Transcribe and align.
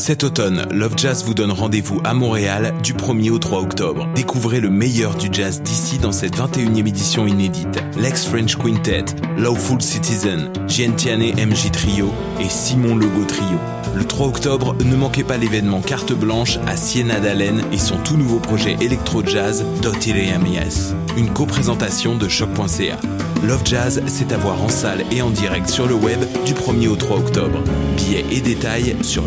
Cet 0.00 0.24
automne, 0.24 0.66
Love 0.72 0.94
Jazz 0.96 1.24
vous 1.26 1.34
donne 1.34 1.52
rendez-vous 1.52 2.00
à 2.04 2.14
Montréal 2.14 2.72
du 2.82 2.94
1er 2.94 3.30
au 3.30 3.38
3 3.38 3.60
octobre. 3.60 4.08
Découvrez 4.14 4.58
le 4.58 4.70
meilleur 4.70 5.14
du 5.14 5.28
jazz 5.30 5.60
d'ici 5.60 5.98
dans 5.98 6.10
cette 6.10 6.38
21e 6.38 6.88
édition 6.88 7.26
inédite. 7.26 7.78
Lex 7.98 8.24
French 8.24 8.56
Quintet, 8.56 9.04
Lawful 9.36 9.82
Citizen, 9.82 10.50
Giantiane 10.66 11.20
MJ 11.20 11.70
Trio 11.70 12.14
et 12.40 12.48
Simon 12.48 12.96
Logo 12.96 13.24
Trio. 13.28 13.58
Le 13.94 14.04
3 14.04 14.28
octobre, 14.28 14.74
ne 14.82 14.96
manquez 14.96 15.22
pas 15.22 15.36
l'événement 15.36 15.82
Carte 15.82 16.14
Blanche 16.14 16.58
à 16.66 16.78
Siena 16.78 17.20
d'Allen 17.20 17.60
et 17.70 17.78
son 17.78 17.98
tout 17.98 18.16
nouveau 18.16 18.38
projet 18.38 18.78
électro-jazz 18.80 19.66
Dotileamias. 19.82 20.94
Une 21.18 21.28
co-présentation 21.28 22.16
de 22.16 22.26
choc.ca. 22.26 22.96
Love 23.42 23.62
Jazz, 23.64 24.02
c'est 24.06 24.32
à 24.32 24.36
voir 24.36 24.62
en 24.62 24.68
salle 24.68 25.04
et 25.10 25.22
en 25.22 25.30
direct 25.30 25.68
sur 25.68 25.86
le 25.86 25.94
web 25.94 26.20
du 26.44 26.52
1er 26.52 26.88
au 26.88 26.96
3 26.96 27.18
octobre. 27.18 27.62
Billets 27.96 28.24
et 28.30 28.40
détails 28.40 28.96
sur 29.02 29.26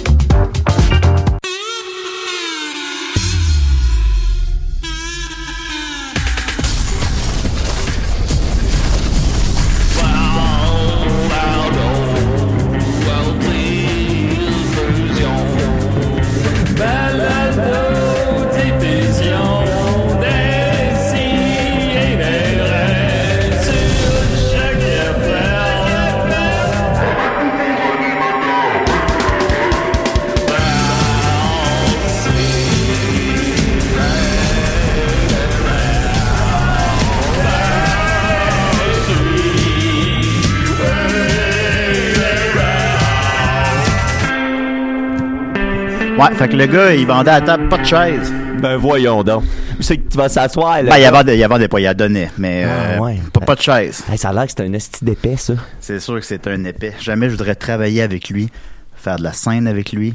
Fait 46.35 46.47
que 46.49 46.55
le 46.55 46.65
gars, 46.65 46.93
il 46.93 47.05
vendait 47.05 47.31
à 47.31 47.39
la 47.39 47.45
table 47.45 47.69
pas 47.69 47.77
de 47.77 47.85
chaise. 47.85 48.33
Ben 48.61 48.77
voyons 48.77 49.23
donc. 49.23 49.43
C'est 49.79 49.97
que 49.97 50.09
tu 50.09 50.17
vas 50.17 50.29
s'asseoir. 50.29 50.83
là. 50.83 50.91
Ben, 50.91 50.97
il 50.97 51.01
y 51.01 51.05
avait, 51.05 51.35
il 51.35 51.39
y 51.39 51.43
avait 51.43 51.67
pas, 51.67 51.79
il 51.79 51.83
y 51.83 51.87
a 51.87 51.93
donné, 51.93 52.29
mais 52.37 52.63
euh, 52.65 52.95
Ah, 52.97 53.01
ouais. 53.01 53.19
pas, 53.33 53.39
pas 53.41 53.55
de 53.55 53.61
chaise. 53.61 54.03
Hey, 54.11 54.17
ça 54.17 54.29
a 54.29 54.33
l'air 54.33 54.45
que 54.45 54.51
c'est 54.55 54.61
un 54.63 54.73
esti 54.73 55.03
d'épais, 55.03 55.35
ça. 55.37 55.53
C'est 55.79 55.99
sûr 55.99 56.19
que 56.19 56.25
c'est 56.25 56.45
un 56.47 56.63
épais. 56.65 56.93
Jamais 56.99 57.27
je 57.27 57.31
voudrais 57.35 57.55
travailler 57.55 58.01
avec 58.01 58.29
lui, 58.29 58.49
faire 58.95 59.15
de 59.17 59.23
la 59.23 59.33
scène 59.33 59.67
avec 59.67 59.91
lui, 59.91 60.13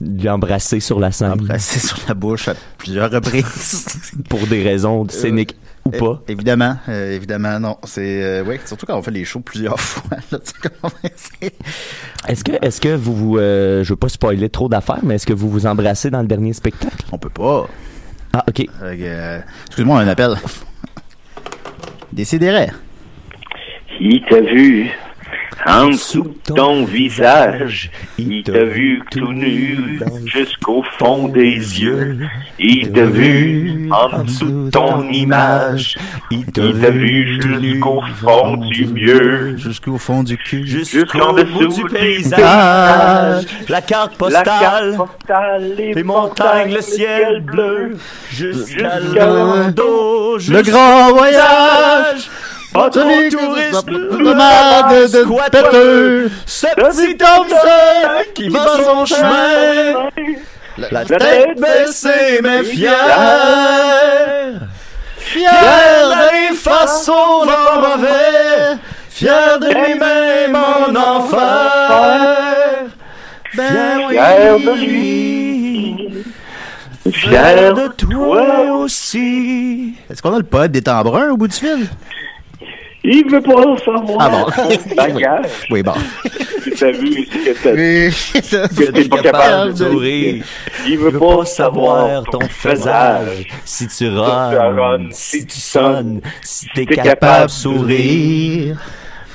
Lui 0.00 0.28
embrasser 0.28 0.80
sur 0.80 1.00
la 1.00 1.10
scène. 1.12 1.32
embrasser 1.32 1.80
sur 1.80 1.98
la 2.08 2.14
bouche 2.14 2.48
à 2.48 2.54
plusieurs 2.78 3.10
reprises. 3.10 3.86
Pour 4.28 4.46
des 4.46 4.62
raisons 4.62 5.06
scéniques 5.08 5.56
ou 5.84 5.90
pas. 5.90 6.22
évidemment, 6.28 6.76
euh, 6.88 7.12
évidemment, 7.14 7.58
non. 7.60 7.76
C'est 7.84 8.22
euh, 8.22 8.42
ouais, 8.44 8.60
surtout 8.64 8.86
quand 8.86 8.96
on 8.98 9.02
fait 9.02 9.10
les 9.10 9.24
shows 9.24 9.40
plusieurs 9.40 9.78
fois. 9.80 10.16
là, 10.32 10.38
tu 10.38 10.46
sais 10.46 10.54
comment 10.80 10.92
c'est. 11.16 11.52
Est-ce 12.28 12.42
que, 12.44 12.52
est-ce 12.62 12.80
que 12.80 12.94
vous, 12.94 13.14
vous 13.14 13.38
euh, 13.38 13.84
je 13.84 13.90
veux 13.90 13.96
pas 13.96 14.08
spoiler 14.08 14.48
trop 14.48 14.68
d'affaires, 14.68 15.00
mais 15.02 15.16
est-ce 15.16 15.26
que 15.26 15.32
vous 15.34 15.50
vous 15.50 15.66
embrassez 15.66 16.10
dans 16.10 16.20
le 16.22 16.26
dernier 16.28 16.52
spectacle? 16.52 17.04
On 17.12 17.18
peut 17.18 17.28
pas. 17.28 17.66
Ah, 18.32 18.44
ok. 18.48 18.66
Euh, 18.82 19.40
Excuse-moi, 19.66 20.00
un 20.00 20.08
appel. 20.08 20.34
Décidérez. 22.12 22.70
Il 24.00 24.22
t'a 24.28 24.40
vu 24.40 24.90
en 25.66 25.88
dessous 25.88 26.24
de 26.24 26.54
ton 26.54 26.84
visage. 26.84 27.90
Il 28.18 28.42
t'a 28.42 28.64
vu 28.64 29.02
tout 29.10 29.32
nu 29.32 30.00
jusqu'au 30.26 30.82
fond 30.98 31.28
des 31.28 31.54
yeux. 31.54 32.18
Il 32.58 32.92
t'a 32.92 33.04
vu 33.04 33.88
en 33.90 34.22
dessous 34.22 34.66
de 34.66 34.70
ton 34.70 35.08
image. 35.10 35.96
Il 36.30 36.44
t'a 36.46 36.90
vu 36.90 37.40
jusqu'au 37.40 38.00
fond 38.20 38.56
du 38.56 38.86
mieux. 38.86 39.56
Jusqu'au 39.56 39.98
fond 39.98 40.22
du 40.22 40.36
cul. 40.36 40.66
Jusqu'en 40.66 41.32
dessous 41.32 41.68
du 41.68 41.84
paysage, 41.84 43.46
la 43.68 43.82
carte 43.82 44.16
postale, 44.16 44.98
les 45.76 46.02
montagnes, 46.02 46.74
le 46.74 46.80
ciel 46.80 47.40
bleu, 47.40 47.96
jusqu'à 48.30 49.00
l'Ando, 49.00 50.38
Le 50.38 50.62
grand 50.62 51.12
voyage. 51.12 52.28
Celui 52.74 53.30
Celui 53.30 53.30
tourisme 53.30 53.86
de 53.86 55.12
de, 55.12 55.50
péteux. 55.50 56.30
ce 56.44 56.66
petit 56.66 57.16
homme 57.22 57.48
seul 57.48 58.32
qui 58.34 58.48
va 58.48 58.66
son 58.84 59.06
chemin, 59.06 60.10
la 60.90 61.04
tête 61.04 61.60
baissée 61.60 62.40
mais 62.42 62.64
fier, 62.64 62.90
fier 65.18 65.52
d'aller 66.08 66.52
face 66.56 67.08
au 67.08 67.44
vent 67.44 67.80
mauvais, 67.80 68.76
fier 69.08 69.58
de 69.60 69.66
lui-même 69.68 70.56
en 70.56 70.94
enfer. 70.96 72.90
Ben 73.56 74.08
Fier 74.10 74.58
de 74.58 74.70
oui, 74.72 76.24
Fier 77.12 77.72
de 77.72 77.86
toi 77.86 78.72
aussi. 78.80 79.94
Est-ce 80.10 80.20
qu'on 80.20 80.34
a 80.34 80.38
le 80.38 80.42
poète 80.42 80.72
des 80.72 80.82
temps 80.82 81.02
bruns 81.04 81.30
au 81.30 81.36
bout 81.36 81.46
du 81.46 81.54
fil? 81.54 81.86
Il 83.06 83.30
veut 83.30 83.42
pas 83.42 83.76
savoir. 83.84 84.18
Ah 84.18 84.28
bon. 84.30 84.74
bagage. 84.96 85.46
Oui, 85.70 85.82
bon. 85.82 85.92
T'as 86.78 86.90
vu 86.90 87.26
que 87.26 88.40
t'as 88.40 88.68
que 88.68 88.90
t'es 88.90 89.04
pas 89.04 89.18
capable 89.18 89.74
de 89.74 89.90
sourire. 89.90 90.44
Il 90.86 90.98
veut 90.98 91.18
pas 91.18 91.44
savoir 91.44 92.24
ton 92.24 92.40
faisage. 92.48 93.46
Si 93.64 93.86
tu 93.86 94.08
ronnes, 94.08 95.08
si 95.12 95.46
tu 95.46 95.60
sonnes, 95.60 96.20
si 96.42 96.66
t'es 96.74 96.86
capable 96.86 97.46
de 97.46 97.50
sourire. 97.50 98.76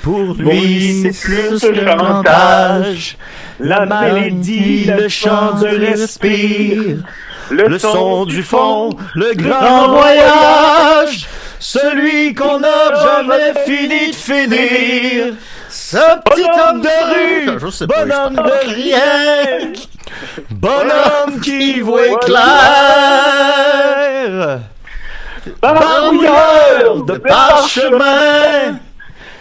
Pour 0.02 0.34
lui, 0.34 1.04
c'est 1.04 1.28
plus 1.28 1.60
que 1.60 1.86
chantage. 1.86 3.18
La 3.60 3.86
maladie, 3.86 4.86
le 4.86 5.08
chant 5.08 5.54
du 5.60 5.68
respire. 5.68 7.04
Le 7.52 7.78
son 7.78 8.26
du 8.26 8.44
fond, 8.44 8.90
le 9.16 9.34
grand 9.36 9.90
voyage. 9.90 11.28
Celui 11.60 12.34
qu'on 12.34 12.60
n'a 12.60 12.96
jamais 12.96 13.54
fini 13.66 14.12
de 14.12 14.16
finir. 14.16 15.34
Ce 15.70 15.98
petit 16.24 16.50
homme 16.68 16.82
de 16.82 16.88
rue, 17.14 17.46
bonhomme 17.86 18.36
de 18.36 18.74
rien. 18.74 19.74
Bonhomme 20.50 21.42
qui 21.42 21.82
voit 21.82 22.18
clair. 22.20 22.40
Barouilleur 25.62 27.04
de 27.06 27.18
parchemin. 27.18 28.80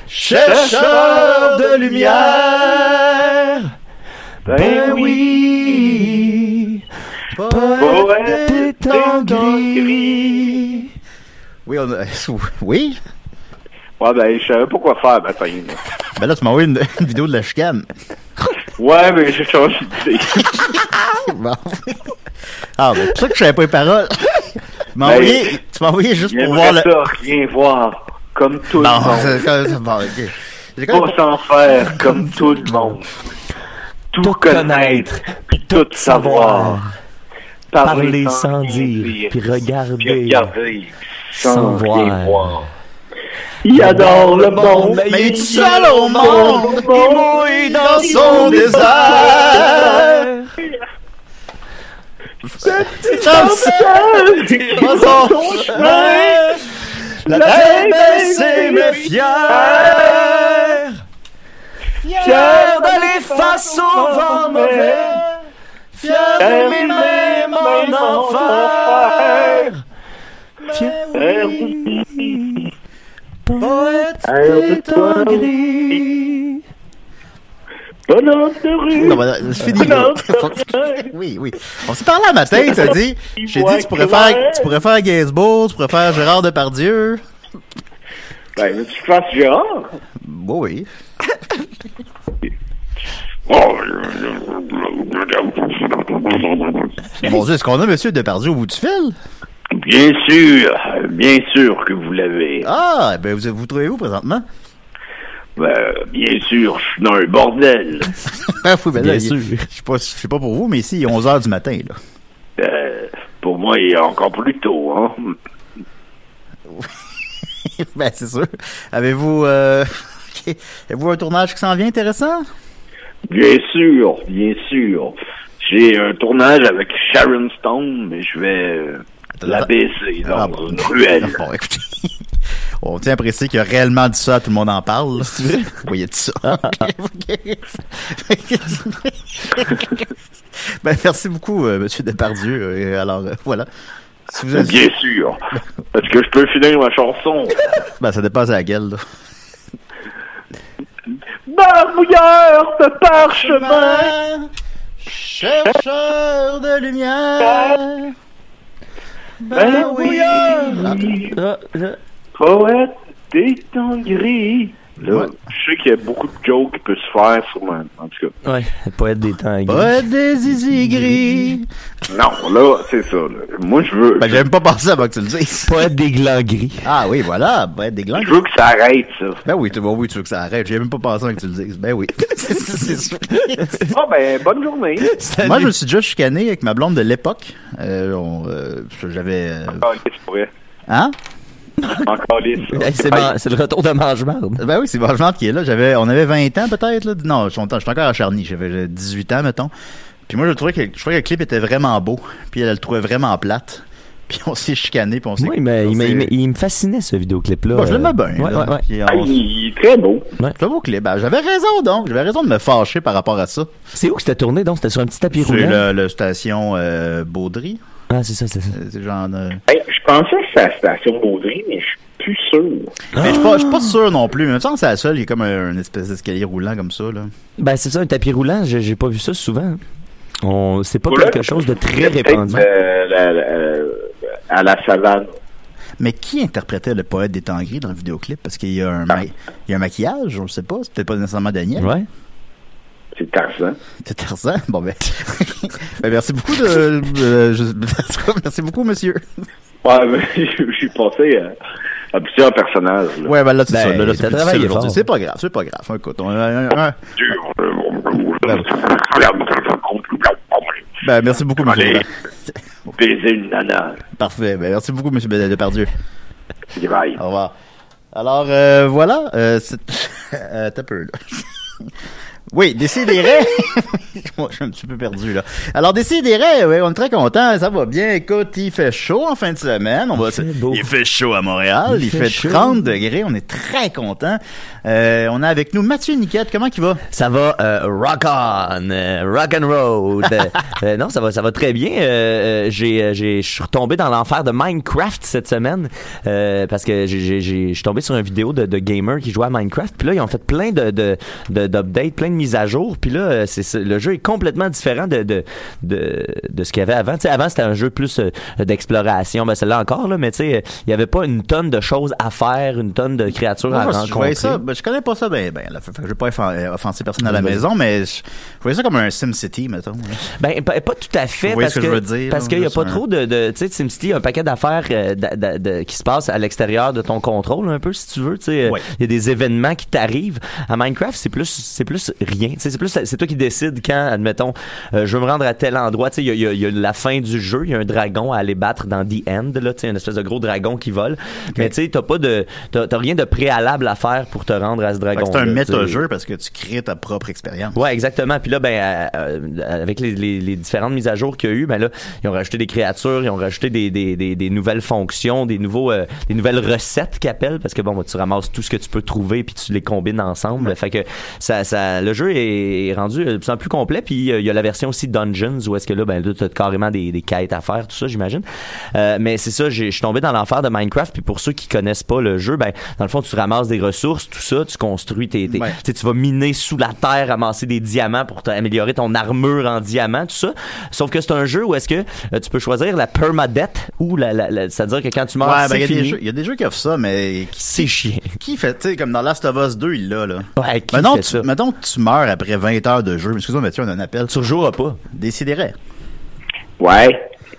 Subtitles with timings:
[0.09, 3.63] Chercheur de lumière.
[4.45, 6.83] Ben oui.
[7.37, 10.88] Poète en gris.
[11.69, 12.05] Oui, on a...
[12.63, 12.99] Oui?
[14.01, 15.45] Ouais, ben, je savais pas quoi faire matin.
[15.47, 15.75] là.
[16.21, 17.85] Ben là, tu m'as envoyé une, une vidéo de la chicane.
[18.79, 20.19] Ouais, mais j'ai changé d'idée.
[21.35, 21.53] Bon.
[22.79, 24.09] Ah, ben, c'est pour ça que je savais pas les paroles.
[24.09, 24.25] Tu
[24.97, 26.81] m'as Ben, envoyé, tu m'as envoyé juste pour voir le...
[26.81, 29.83] ça rien voir, comme tout Non, le monde.
[29.83, 30.31] bon, ok.
[30.79, 33.01] J'ai quand même Pas s'en faire, comme tout le monde.
[34.13, 35.17] Tout, Tout connaître,
[35.49, 36.79] puis tout savoir.
[37.71, 40.87] Parler sans dire, puis regarder puis regarder
[41.39, 42.65] sans sans rien voir.
[43.65, 48.51] Il adore le monde, Mais il est tout seul au monde, il mouille dans son
[48.51, 48.85] désert.
[53.25, 53.49] Dans
[54.99, 56.13] son chemin,
[57.27, 59.25] la tête baissée mais fière,
[62.03, 64.95] fière d'aller face au vent mauvais,
[65.95, 69.73] fière d'aimer même en enfer.
[73.45, 76.63] Poète est en gris.
[78.09, 79.07] Bonhomme de rue.
[79.07, 79.87] Non, ben, c'est fini.
[79.87, 81.51] Bonhomme de Oui, oui.
[81.89, 83.15] On s'est parlé à matin, t'as dit.
[83.37, 87.19] J'ai dit, tu pourrais faire, tu pourrais faire Gainsbourg, tu pourrais faire Gérard Depardieu.
[88.57, 89.91] Ben, veux-tu que je fasse Gérard?
[90.27, 90.87] Oui.
[97.31, 99.13] Mon Dieu, est-ce qu'on a Monsieur Depardieu au bout du fil?
[99.75, 100.75] Bien sûr,
[101.11, 102.63] bien sûr que vous l'avez.
[102.67, 104.43] Ah, ben, vous vous trouvez où présentement?
[105.59, 108.01] Ben, bien sûr, je suis dans un bordel.
[108.65, 109.37] Ah, oui, ben là, Bien sûr.
[109.37, 111.49] Je sais pas, je sais pas pour vous, mais ici, il est 11 h du
[111.49, 111.97] matin, là.
[112.65, 113.07] Euh,
[113.41, 115.15] pour moi, il est encore plus tôt, hein.
[117.97, 118.47] ben, c'est sûr.
[118.93, 119.85] Avez-vous, euh.
[120.91, 122.43] Avez-vous un tournage qui s'en vient intéressant?
[123.31, 125.13] Bien sûr, bien sûr.
[125.69, 128.81] J'ai un tournage avec Sharon Stone, mais je vais
[129.43, 130.69] euh, la baisser dans Ah, bon.
[130.71, 131.29] une ruelle.
[131.39, 131.79] Bon, écoutez.
[132.83, 135.21] On tient à préciser qu'il a réellement dit ça, tout le monde en parle.
[135.25, 135.59] C'est vrai?
[135.91, 136.33] Oui, il a dit ça.
[140.85, 142.79] ben, merci beaucoup, euh, Monsieur Depardieu.
[142.79, 143.65] Et alors, euh, voilà.
[144.31, 145.37] Si vous avez- Bien sûr.
[145.95, 147.47] Est-ce que je peux finir ma chanson?
[148.01, 148.97] Ben, ça dépasse la gueule, là.
[151.47, 154.49] Barbouilleur de parchemin,
[154.99, 158.13] Chercheur de lumière.
[159.41, 161.97] Ben oui, Ah, là.
[162.35, 162.91] poète
[163.33, 164.71] des temps gris.
[165.03, 165.27] Là, Ouais.
[165.49, 167.85] je sais qu'il y a beaucoup de jokes qui peuvent se faire sur ma...
[167.99, 168.65] En tout cas, Ouais,
[168.97, 169.67] poète des temps gris.
[169.67, 171.67] Poète des zizi gris.
[172.17, 173.17] non, là, c'est ça.
[173.17, 173.57] là.
[173.61, 174.19] Moi, je veux...
[174.19, 175.67] Ben, j'ai même pas pensé avant que tu le dises.
[175.69, 176.73] Poète des glands gris.
[176.87, 177.69] Ah oui, voilà.
[177.75, 178.21] Poète des glands.
[178.23, 179.27] Je veux que ça arrête, ça.
[179.47, 180.67] Ben oui, tu, bon, oui, tu veux que ça arrête.
[180.67, 181.79] J'ai même pas pensé avant que tu le dises.
[181.79, 182.07] Ben oui.
[182.37, 183.19] c'est sûr.
[183.97, 184.97] Ah, ben, bonne journée.
[185.47, 187.55] Moi, je me suis déjà chicané avec ma blonde de l'époque.
[187.81, 189.51] Euh, on, euh, j'avais.
[189.51, 189.67] euh,
[190.25, 190.51] pour vrai.
[190.89, 191.11] Hein?
[192.07, 192.41] Encore
[192.95, 194.65] c'est, man- c'est le retour de mange-marde.
[194.65, 195.65] Ben oui, c'est Vachement qui est là.
[195.65, 197.15] J'avais, on avait 20 ans peut-être là.
[197.25, 198.45] Non, je suis encore à Charny.
[198.45, 199.71] J'avais 18 ans mettons.
[200.27, 202.19] Puis moi, je trouvais que je trouvais que le clip était vraiment beau.
[202.51, 203.83] Puis elle, elle le trouvait vraiment plate.
[204.29, 205.21] Puis on s'est chicané.
[205.21, 205.49] Puis on s'est.
[205.49, 207.77] Oui, mais on il, me- s'est- il me- il me fascinait ce vidéoclip-là.
[207.77, 208.27] Bon, je l'aimais bien.
[208.45, 208.61] Ouais, là.
[208.61, 208.79] ouais, ouais.
[208.87, 210.23] Puis Ah, on- il est très beau.
[210.39, 211.03] C'est un beau clip.
[211.03, 212.09] Ben, j'avais raison donc.
[212.09, 213.65] J'avais raison de me fâcher par rapport à ça.
[213.87, 214.77] C'est où que c'était tourné donc?
[214.77, 215.71] C'était sur un petit tapis C'est roulant?
[215.71, 217.79] le, le station euh, Baudry.
[218.11, 218.71] Ah, c'est ça, c'est ça.
[218.91, 219.29] C'est genre.
[219.35, 222.63] euh, Hey, je pensais que c'était la station Baudry, mais je suis plus sûr.
[223.17, 224.45] Mais je suis pas, je suis pas sûr non plus.
[224.45, 225.17] Mais il me semble que c'est la seule.
[225.17, 227.23] Il y a comme un, une espèce d'escalier roulant comme ça là.
[227.59, 228.65] Ben, c'est ça, un tapis roulant.
[228.65, 229.75] J'ai, j'ai pas vu ça souvent.
[230.43, 232.55] On, c'est pas quelque chose de très répandu.
[232.57, 233.93] euh, la- la- euh,
[234.49, 235.27] à la savane.
[236.01, 238.39] Mais qui interprétait le poète des temps gris dans le vidéoclip?
[238.43, 239.31] Parce qu'il y a un, ma- il
[239.69, 240.77] y a un maquillage, on ne sait pas.
[240.83, 241.85] C'est peut-être pas nécessairement Daniel.
[241.85, 242.05] Ouais.
[243.19, 243.75] C'est Tarzan.
[244.05, 244.55] C'est Tarzan?
[244.69, 244.95] Bon, ben.
[246.03, 246.65] ben, merci beaucoup de,
[247.21, 247.65] euh, je-
[248.45, 249.15] merci beaucoup, monsieur.
[249.85, 250.21] Ouais, mais
[250.81, 253.09] j'ai pensé à, à plusieurs personnages.
[253.21, 253.29] là.
[253.29, 253.89] Ouais, ben là, c'est Ben, ça.
[253.97, 254.91] Là, là, c'est.
[254.91, 255.97] C'est pas grave, c'est pas grave.
[255.97, 256.95] Écoute, on un- un-
[261.07, 262.01] ben, merci beaucoup, monsieur.
[262.99, 263.95] Baiser une nana.
[264.19, 264.57] Parfait.
[264.57, 265.87] Ben, merci beaucoup, monsieur Depardieu.
[266.77, 267.17] Ok, bye.
[267.21, 267.55] Au revoir.
[268.13, 269.31] Alors, euh, voilà.
[269.35, 269.79] Euh, c'est-
[270.35, 271.87] euh, t'as peu, là.
[272.53, 273.47] Oui, Décidérez.
[274.39, 275.45] Moi, je suis un petit peu perdu, là.
[275.75, 277.59] Alors, Décidérez, oui, on est très content.
[277.59, 278.15] Ça va bien.
[278.15, 280.11] Écoute, il fait chaud en fin de semaine.
[280.11, 281.97] On va, fait il fait chaud à Montréal.
[281.99, 282.49] Il, Il fait, fait chaud.
[282.51, 283.23] 30 degrés.
[283.25, 284.39] On est très content.
[284.89, 286.49] Euh, on a avec nous Mathieu Niquette.
[286.51, 286.97] Comment il va?
[287.11, 290.25] Ça va euh, rock on, euh, rock and road.
[290.85, 291.91] Euh, non, ça va, ça va très bien.
[292.71, 295.89] J'ai, j'ai, je suis retombé dans l'enfer de Minecraft cette semaine
[296.29, 299.19] euh, parce que j'ai, j'ai, j'ai- je suis tombé sur une vidéo de, de gamers
[299.19, 299.95] qui jouaient à Minecraft.
[299.99, 301.17] Puis là, ils ont fait plein de, de,
[301.51, 302.97] de- d'updates, plein de mise à jour.
[302.97, 305.43] Puis là, c'est le jeu est complètement différent de de
[305.83, 307.15] de, de ce qu'il y avait avant.
[307.15, 308.21] Tu sais, avant c'était un jeu plus
[308.61, 309.45] d'exploration.
[309.47, 312.15] Ben celle-là encore là, mais tu sais, il y avait pas une tonne de choses
[312.21, 314.35] à faire, une tonne de créatures à rencontrer.
[314.37, 316.73] ça, ben, je connais pas ça ben, ben, là, fait que je vais pas euh,
[316.75, 319.93] offenser personne à la maison, mais je, je voyais ça comme un SimCity, mettons.
[319.93, 319.99] là.
[320.41, 321.53] Ben, pas, pas tout à fait.
[321.55, 323.25] Vous parce ce que je veux dire, Parce qu'il y a pas un- trop de,
[323.25, 325.97] de tu sais, SimCity, il y a un paquet d'affaires euh, de- de- de- qui
[325.97, 328.65] se passent à l'extérieur de ton contrôle, un peu, si tu veux, tu sais.
[328.65, 328.71] euh.
[328.99, 330.39] Il y a des événements qui t'arrivent.
[330.69, 332.51] À Minecraft, c'est plus, c'est plus rien.
[332.59, 334.53] C'est plus, c'est toi qui décides quand, admettons,
[334.95, 336.11] euh, je veux me rendre à tel endroit.
[336.11, 337.85] Tu sais, il y a, y y la fin du jeu, il y a un
[337.85, 340.77] dragon à aller battre dans The End, là, tu sais, une espèce de gros dragon
[340.77, 341.17] qui vole.
[341.57, 344.85] Mais tu sais, t'as pas de, t'as rien de préalable à faire pour te rendre
[344.85, 345.25] à ce dragon.
[345.25, 347.75] C'est un méta-jeu parce que tu crées ta propre expérience.
[347.77, 348.39] Ouais, exactement.
[348.41, 351.53] Puis là, ben, euh, euh, avec les, les, les différentes mises à jour qu'il y
[351.53, 351.89] a eu, ben là,
[352.23, 355.59] ils ont rajouté des créatures, ils ont rajouté des, des, des, des nouvelles fonctions, des
[355.59, 358.71] nouveaux, euh, des nouvelles recettes qu'ils appellent, parce que bon, ben, tu ramasses tout ce
[358.71, 360.75] que tu peux trouver puis tu les combines ensemble.
[360.77, 360.99] Fait que
[361.39, 364.03] ça, ça, le jeu est rendu de plus en plus complet.
[364.03, 366.33] Puis euh, il y a la version aussi Dungeons où est-ce que là, ben, là,
[366.37, 368.43] t'as carrément des, des quêtes à faire, tout ça, j'imagine.
[368.95, 371.13] Euh, mais c'est ça, j'ai- je suis tombé dans l'enfer de Minecraft.
[371.13, 373.81] Puis pour ceux qui connaissent pas le jeu, ben, dans le fond, tu ramasses des
[373.81, 375.73] ressources, tout ça, tu construis tes, tes- Ouais.
[375.85, 380.27] tu vas miner sous la terre, ramasser des diamants pour améliorer ton armure en diamant,
[380.27, 380.55] tout ça.
[380.91, 384.17] Sauf que c'est un jeu où est-ce que euh, tu peux choisir la permadeath ou
[384.17, 385.95] la, la, la- c'est-à-dire que quand tu meurs, Ouais, ben, il y, c'est a des
[385.95, 386.09] fini.
[386.09, 388.19] jeux- il y a des jeux qui offrent ça, mais qui, C'est chiant.
[388.41, 390.39] qui fait, tu sais, comme dans Last of Us 2, il l'a, là.
[390.57, 391.41] Ouais, qui Mettons, fait ça?
[391.41, 393.33] tu, mettons que tu meurs après 20 heures de jeu.
[393.37, 394.27] Excuse-moi, Mathieu, on a un appel.
[394.27, 394.97] Tu rejoueras pas.
[395.13, 395.73] Décidérez.
[396.81, 397.09] Ouais,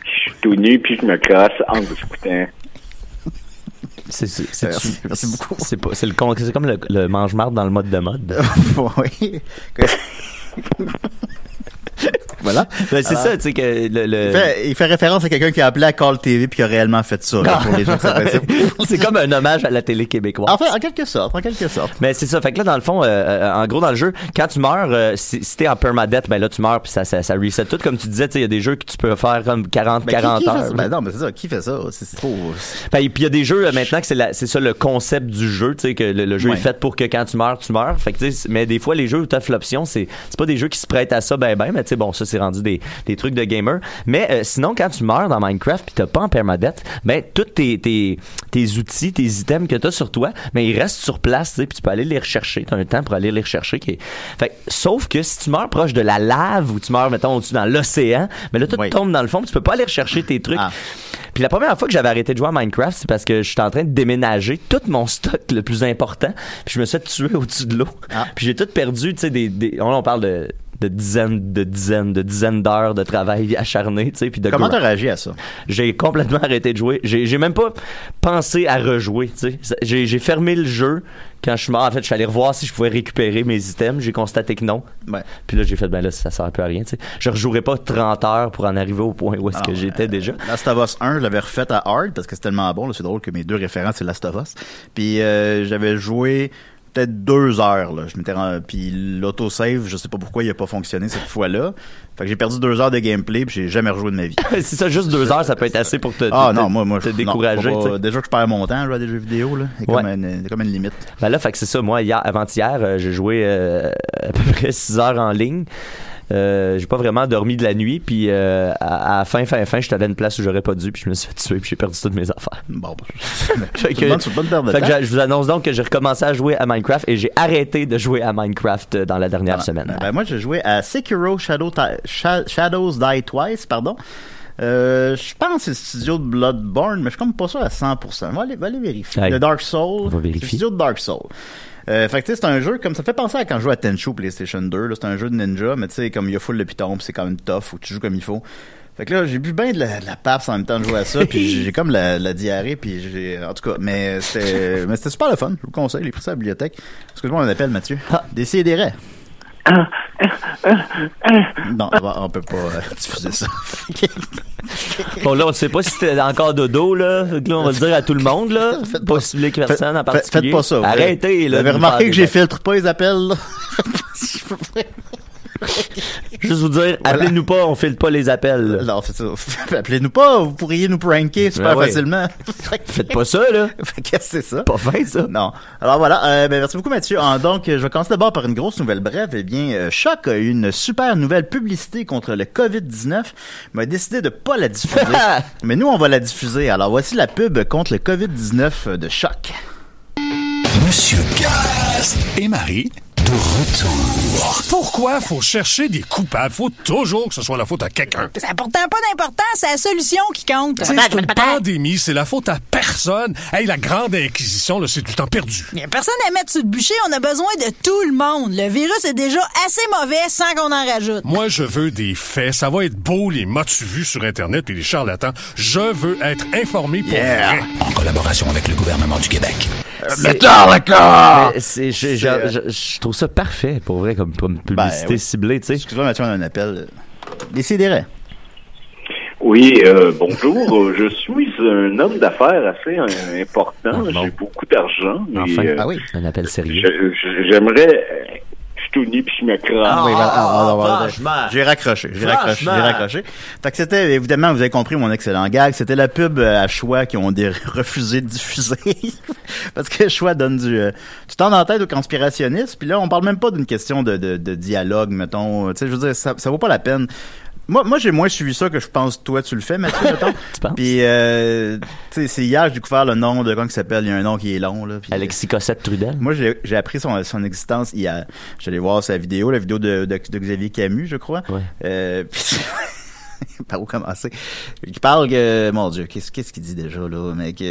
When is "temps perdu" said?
215.13-215.65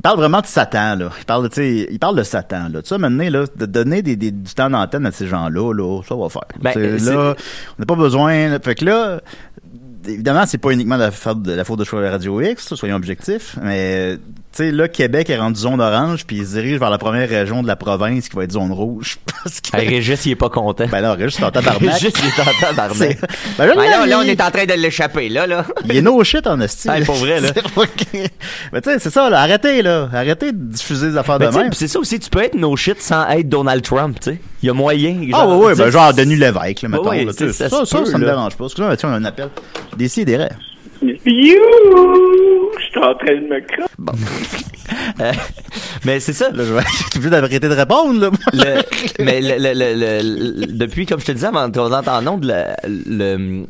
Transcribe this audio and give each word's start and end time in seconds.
Il 0.00 0.02
parle 0.02 0.16
vraiment 0.16 0.40
de 0.40 0.46
Satan, 0.46 0.96
là. 0.96 1.10
Il 1.18 1.24
parle, 1.26 1.50
il 1.58 1.98
parle 1.98 2.16
de 2.16 2.22
Satan, 2.22 2.70
là. 2.72 2.80
Tu 2.80 2.88
sais, 2.88 2.96
maintenant, 2.96 3.28
là, 3.28 3.44
de 3.54 3.66
donner 3.66 4.00
des, 4.00 4.16
des- 4.16 4.30
du 4.30 4.54
temps 4.54 4.70
d'antenne 4.70 5.04
à 5.04 5.10
ces 5.12 5.26
gens-là, 5.26 5.74
là, 5.74 6.00
ça 6.08 6.14
va 6.14 6.30
faire. 6.30 6.40
Ben, 6.58 6.72
là, 7.04 7.34
on 7.76 7.80
n'a 7.80 7.84
pas 7.86 7.96
besoin. 7.96 8.48
là. 8.48 8.58
Fait 8.62 8.74
que 8.74 8.86
là, 8.86 9.20
évidemment, 10.08 10.44
c'est 10.46 10.56
pas 10.56 10.70
uniquement 10.70 10.96
la 10.96 11.10
faute 11.10 11.42
de 11.42 11.52
la 11.52 11.64
faute 11.64 11.80
de 11.80 11.84
choix 11.84 12.00
de 12.00 12.06
Radio 12.06 12.40
X, 12.40 12.74
soyons 12.76 12.96
objectifs, 12.96 13.56
mais 13.62 14.16
sais 14.52 14.70
là 14.72 14.88
Québec 14.88 15.30
est 15.30 15.36
rendu 15.38 15.60
zone 15.60 15.80
orange 15.80 16.24
puis 16.26 16.36
il 16.38 16.46
se 16.46 16.52
dirige 16.54 16.78
vers 16.78 16.90
la 16.90 16.98
première 16.98 17.28
région 17.28 17.62
de 17.62 17.66
la 17.68 17.76
province 17.76 18.28
qui 18.28 18.36
va 18.36 18.44
être 18.44 18.52
zone 18.52 18.72
rouge 18.72 19.18
parce 19.44 19.60
que 19.60 19.76
Hey, 19.76 19.88
Régis, 19.88 20.26
il 20.26 20.32
est 20.32 20.36
pas 20.36 20.48
content. 20.48 20.86
ben 20.90 21.00
là 21.00 21.14
Régis 21.14 21.36
c'est 21.38 21.44
en 21.44 21.50
tabarnak. 21.50 21.92
Régis, 21.94 22.12
il 22.18 22.26
est 22.26 22.40
en 22.48 22.60
tabarnak. 22.60 22.96
C'est- 22.96 23.18
ben 23.58 23.66
là, 23.66 24.06
là, 24.06 24.18
on 24.18 24.22
est 24.22 24.40
en 24.40 24.50
train 24.50 24.64
de 24.66 24.72
l'échapper, 24.74 25.28
là, 25.28 25.46
là. 25.46 25.64
il 25.84 25.96
est 25.96 26.02
no 26.02 26.22
shit 26.24 26.46
en 26.46 26.60
esti. 26.60 26.88
Ah, 26.90 26.96
pour 27.04 27.14
vrai, 27.16 27.40
là. 27.40 27.50
Mais 28.72 28.80
tu 28.80 28.90
sais, 28.90 28.98
c'est 28.98 29.10
ça, 29.10 29.30
là. 29.30 29.40
Arrêtez, 29.40 29.82
là. 29.82 30.08
Arrêtez 30.12 30.52
de 30.52 30.58
diffuser 30.72 31.10
des 31.10 31.16
affaires 31.16 31.38
Ben, 31.38 31.48
de 31.48 31.52
tu 31.52 31.58
même. 31.58 31.72
c'est 31.72 31.88
ça 31.88 31.98
aussi, 31.98 32.18
tu 32.18 32.28
peux 32.30 32.42
être 32.42 32.54
no 32.54 32.74
shit 32.76 33.00
sans 33.00 33.28
être 33.28 33.48
Donald 33.48 33.82
Trump, 33.82 34.18
tu 34.20 34.30
sais. 34.32 34.40
Il 34.62 34.66
y 34.66 34.70
a 34.70 34.74
moyen. 34.74 35.20
Ah, 35.32 35.38
genre, 35.38 35.58
ouais, 35.58 35.66
ouais, 35.66 35.72
tu 35.72 35.78
sais, 35.78 35.84
ben, 35.84 35.90
genre 35.90 36.14
Denis 36.14 36.36
Lévesque, 36.36 36.82
là, 36.82 36.88
mettons. 36.88 37.08
Ouais, 37.10 37.24
là, 37.24 37.32
tu 37.32 37.52
ça 37.52 37.68
ça, 37.68 37.84
ça, 37.86 38.00
me 38.18 38.24
dérange 38.24 38.56
pas. 38.56 38.64
Excuse-moi, 38.64 38.90
Mathieu, 38.90 39.08
on 39.08 39.12
a 39.12 39.16
un 39.16 39.24
appel. 39.24 39.48
Décidérez. 39.96 40.50
You! 41.02 41.60
Je 42.78 42.84
suis 42.84 42.98
en 42.98 43.14
train 43.14 43.34
de 43.36 43.46
me 43.46 43.60
cramer. 43.60 45.32
Mais 46.04 46.20
c'est 46.20 46.32
ça. 46.32 46.50
Là, 46.50 46.64
je 46.64 46.72
être 46.80 46.86
obligé 47.16 47.30
d'arrêter 47.30 47.58
de 47.60 47.74
répondre, 47.74 48.20
là. 48.20 48.30
Le- 48.52 49.24
mais 49.24 49.40
le, 49.40 49.56
le- 49.58 49.74
le- 49.74 49.94
le- 49.94 50.60
le- 50.60 50.66
depuis, 50.72 51.06
comme 51.06 51.20
je 51.20 51.26
te 51.26 51.32
disais 51.32 51.46
avant 51.46 51.68
en 52.08 52.26
ondes, 52.26 52.44
le, 52.44 52.64
le- 53.06 53.66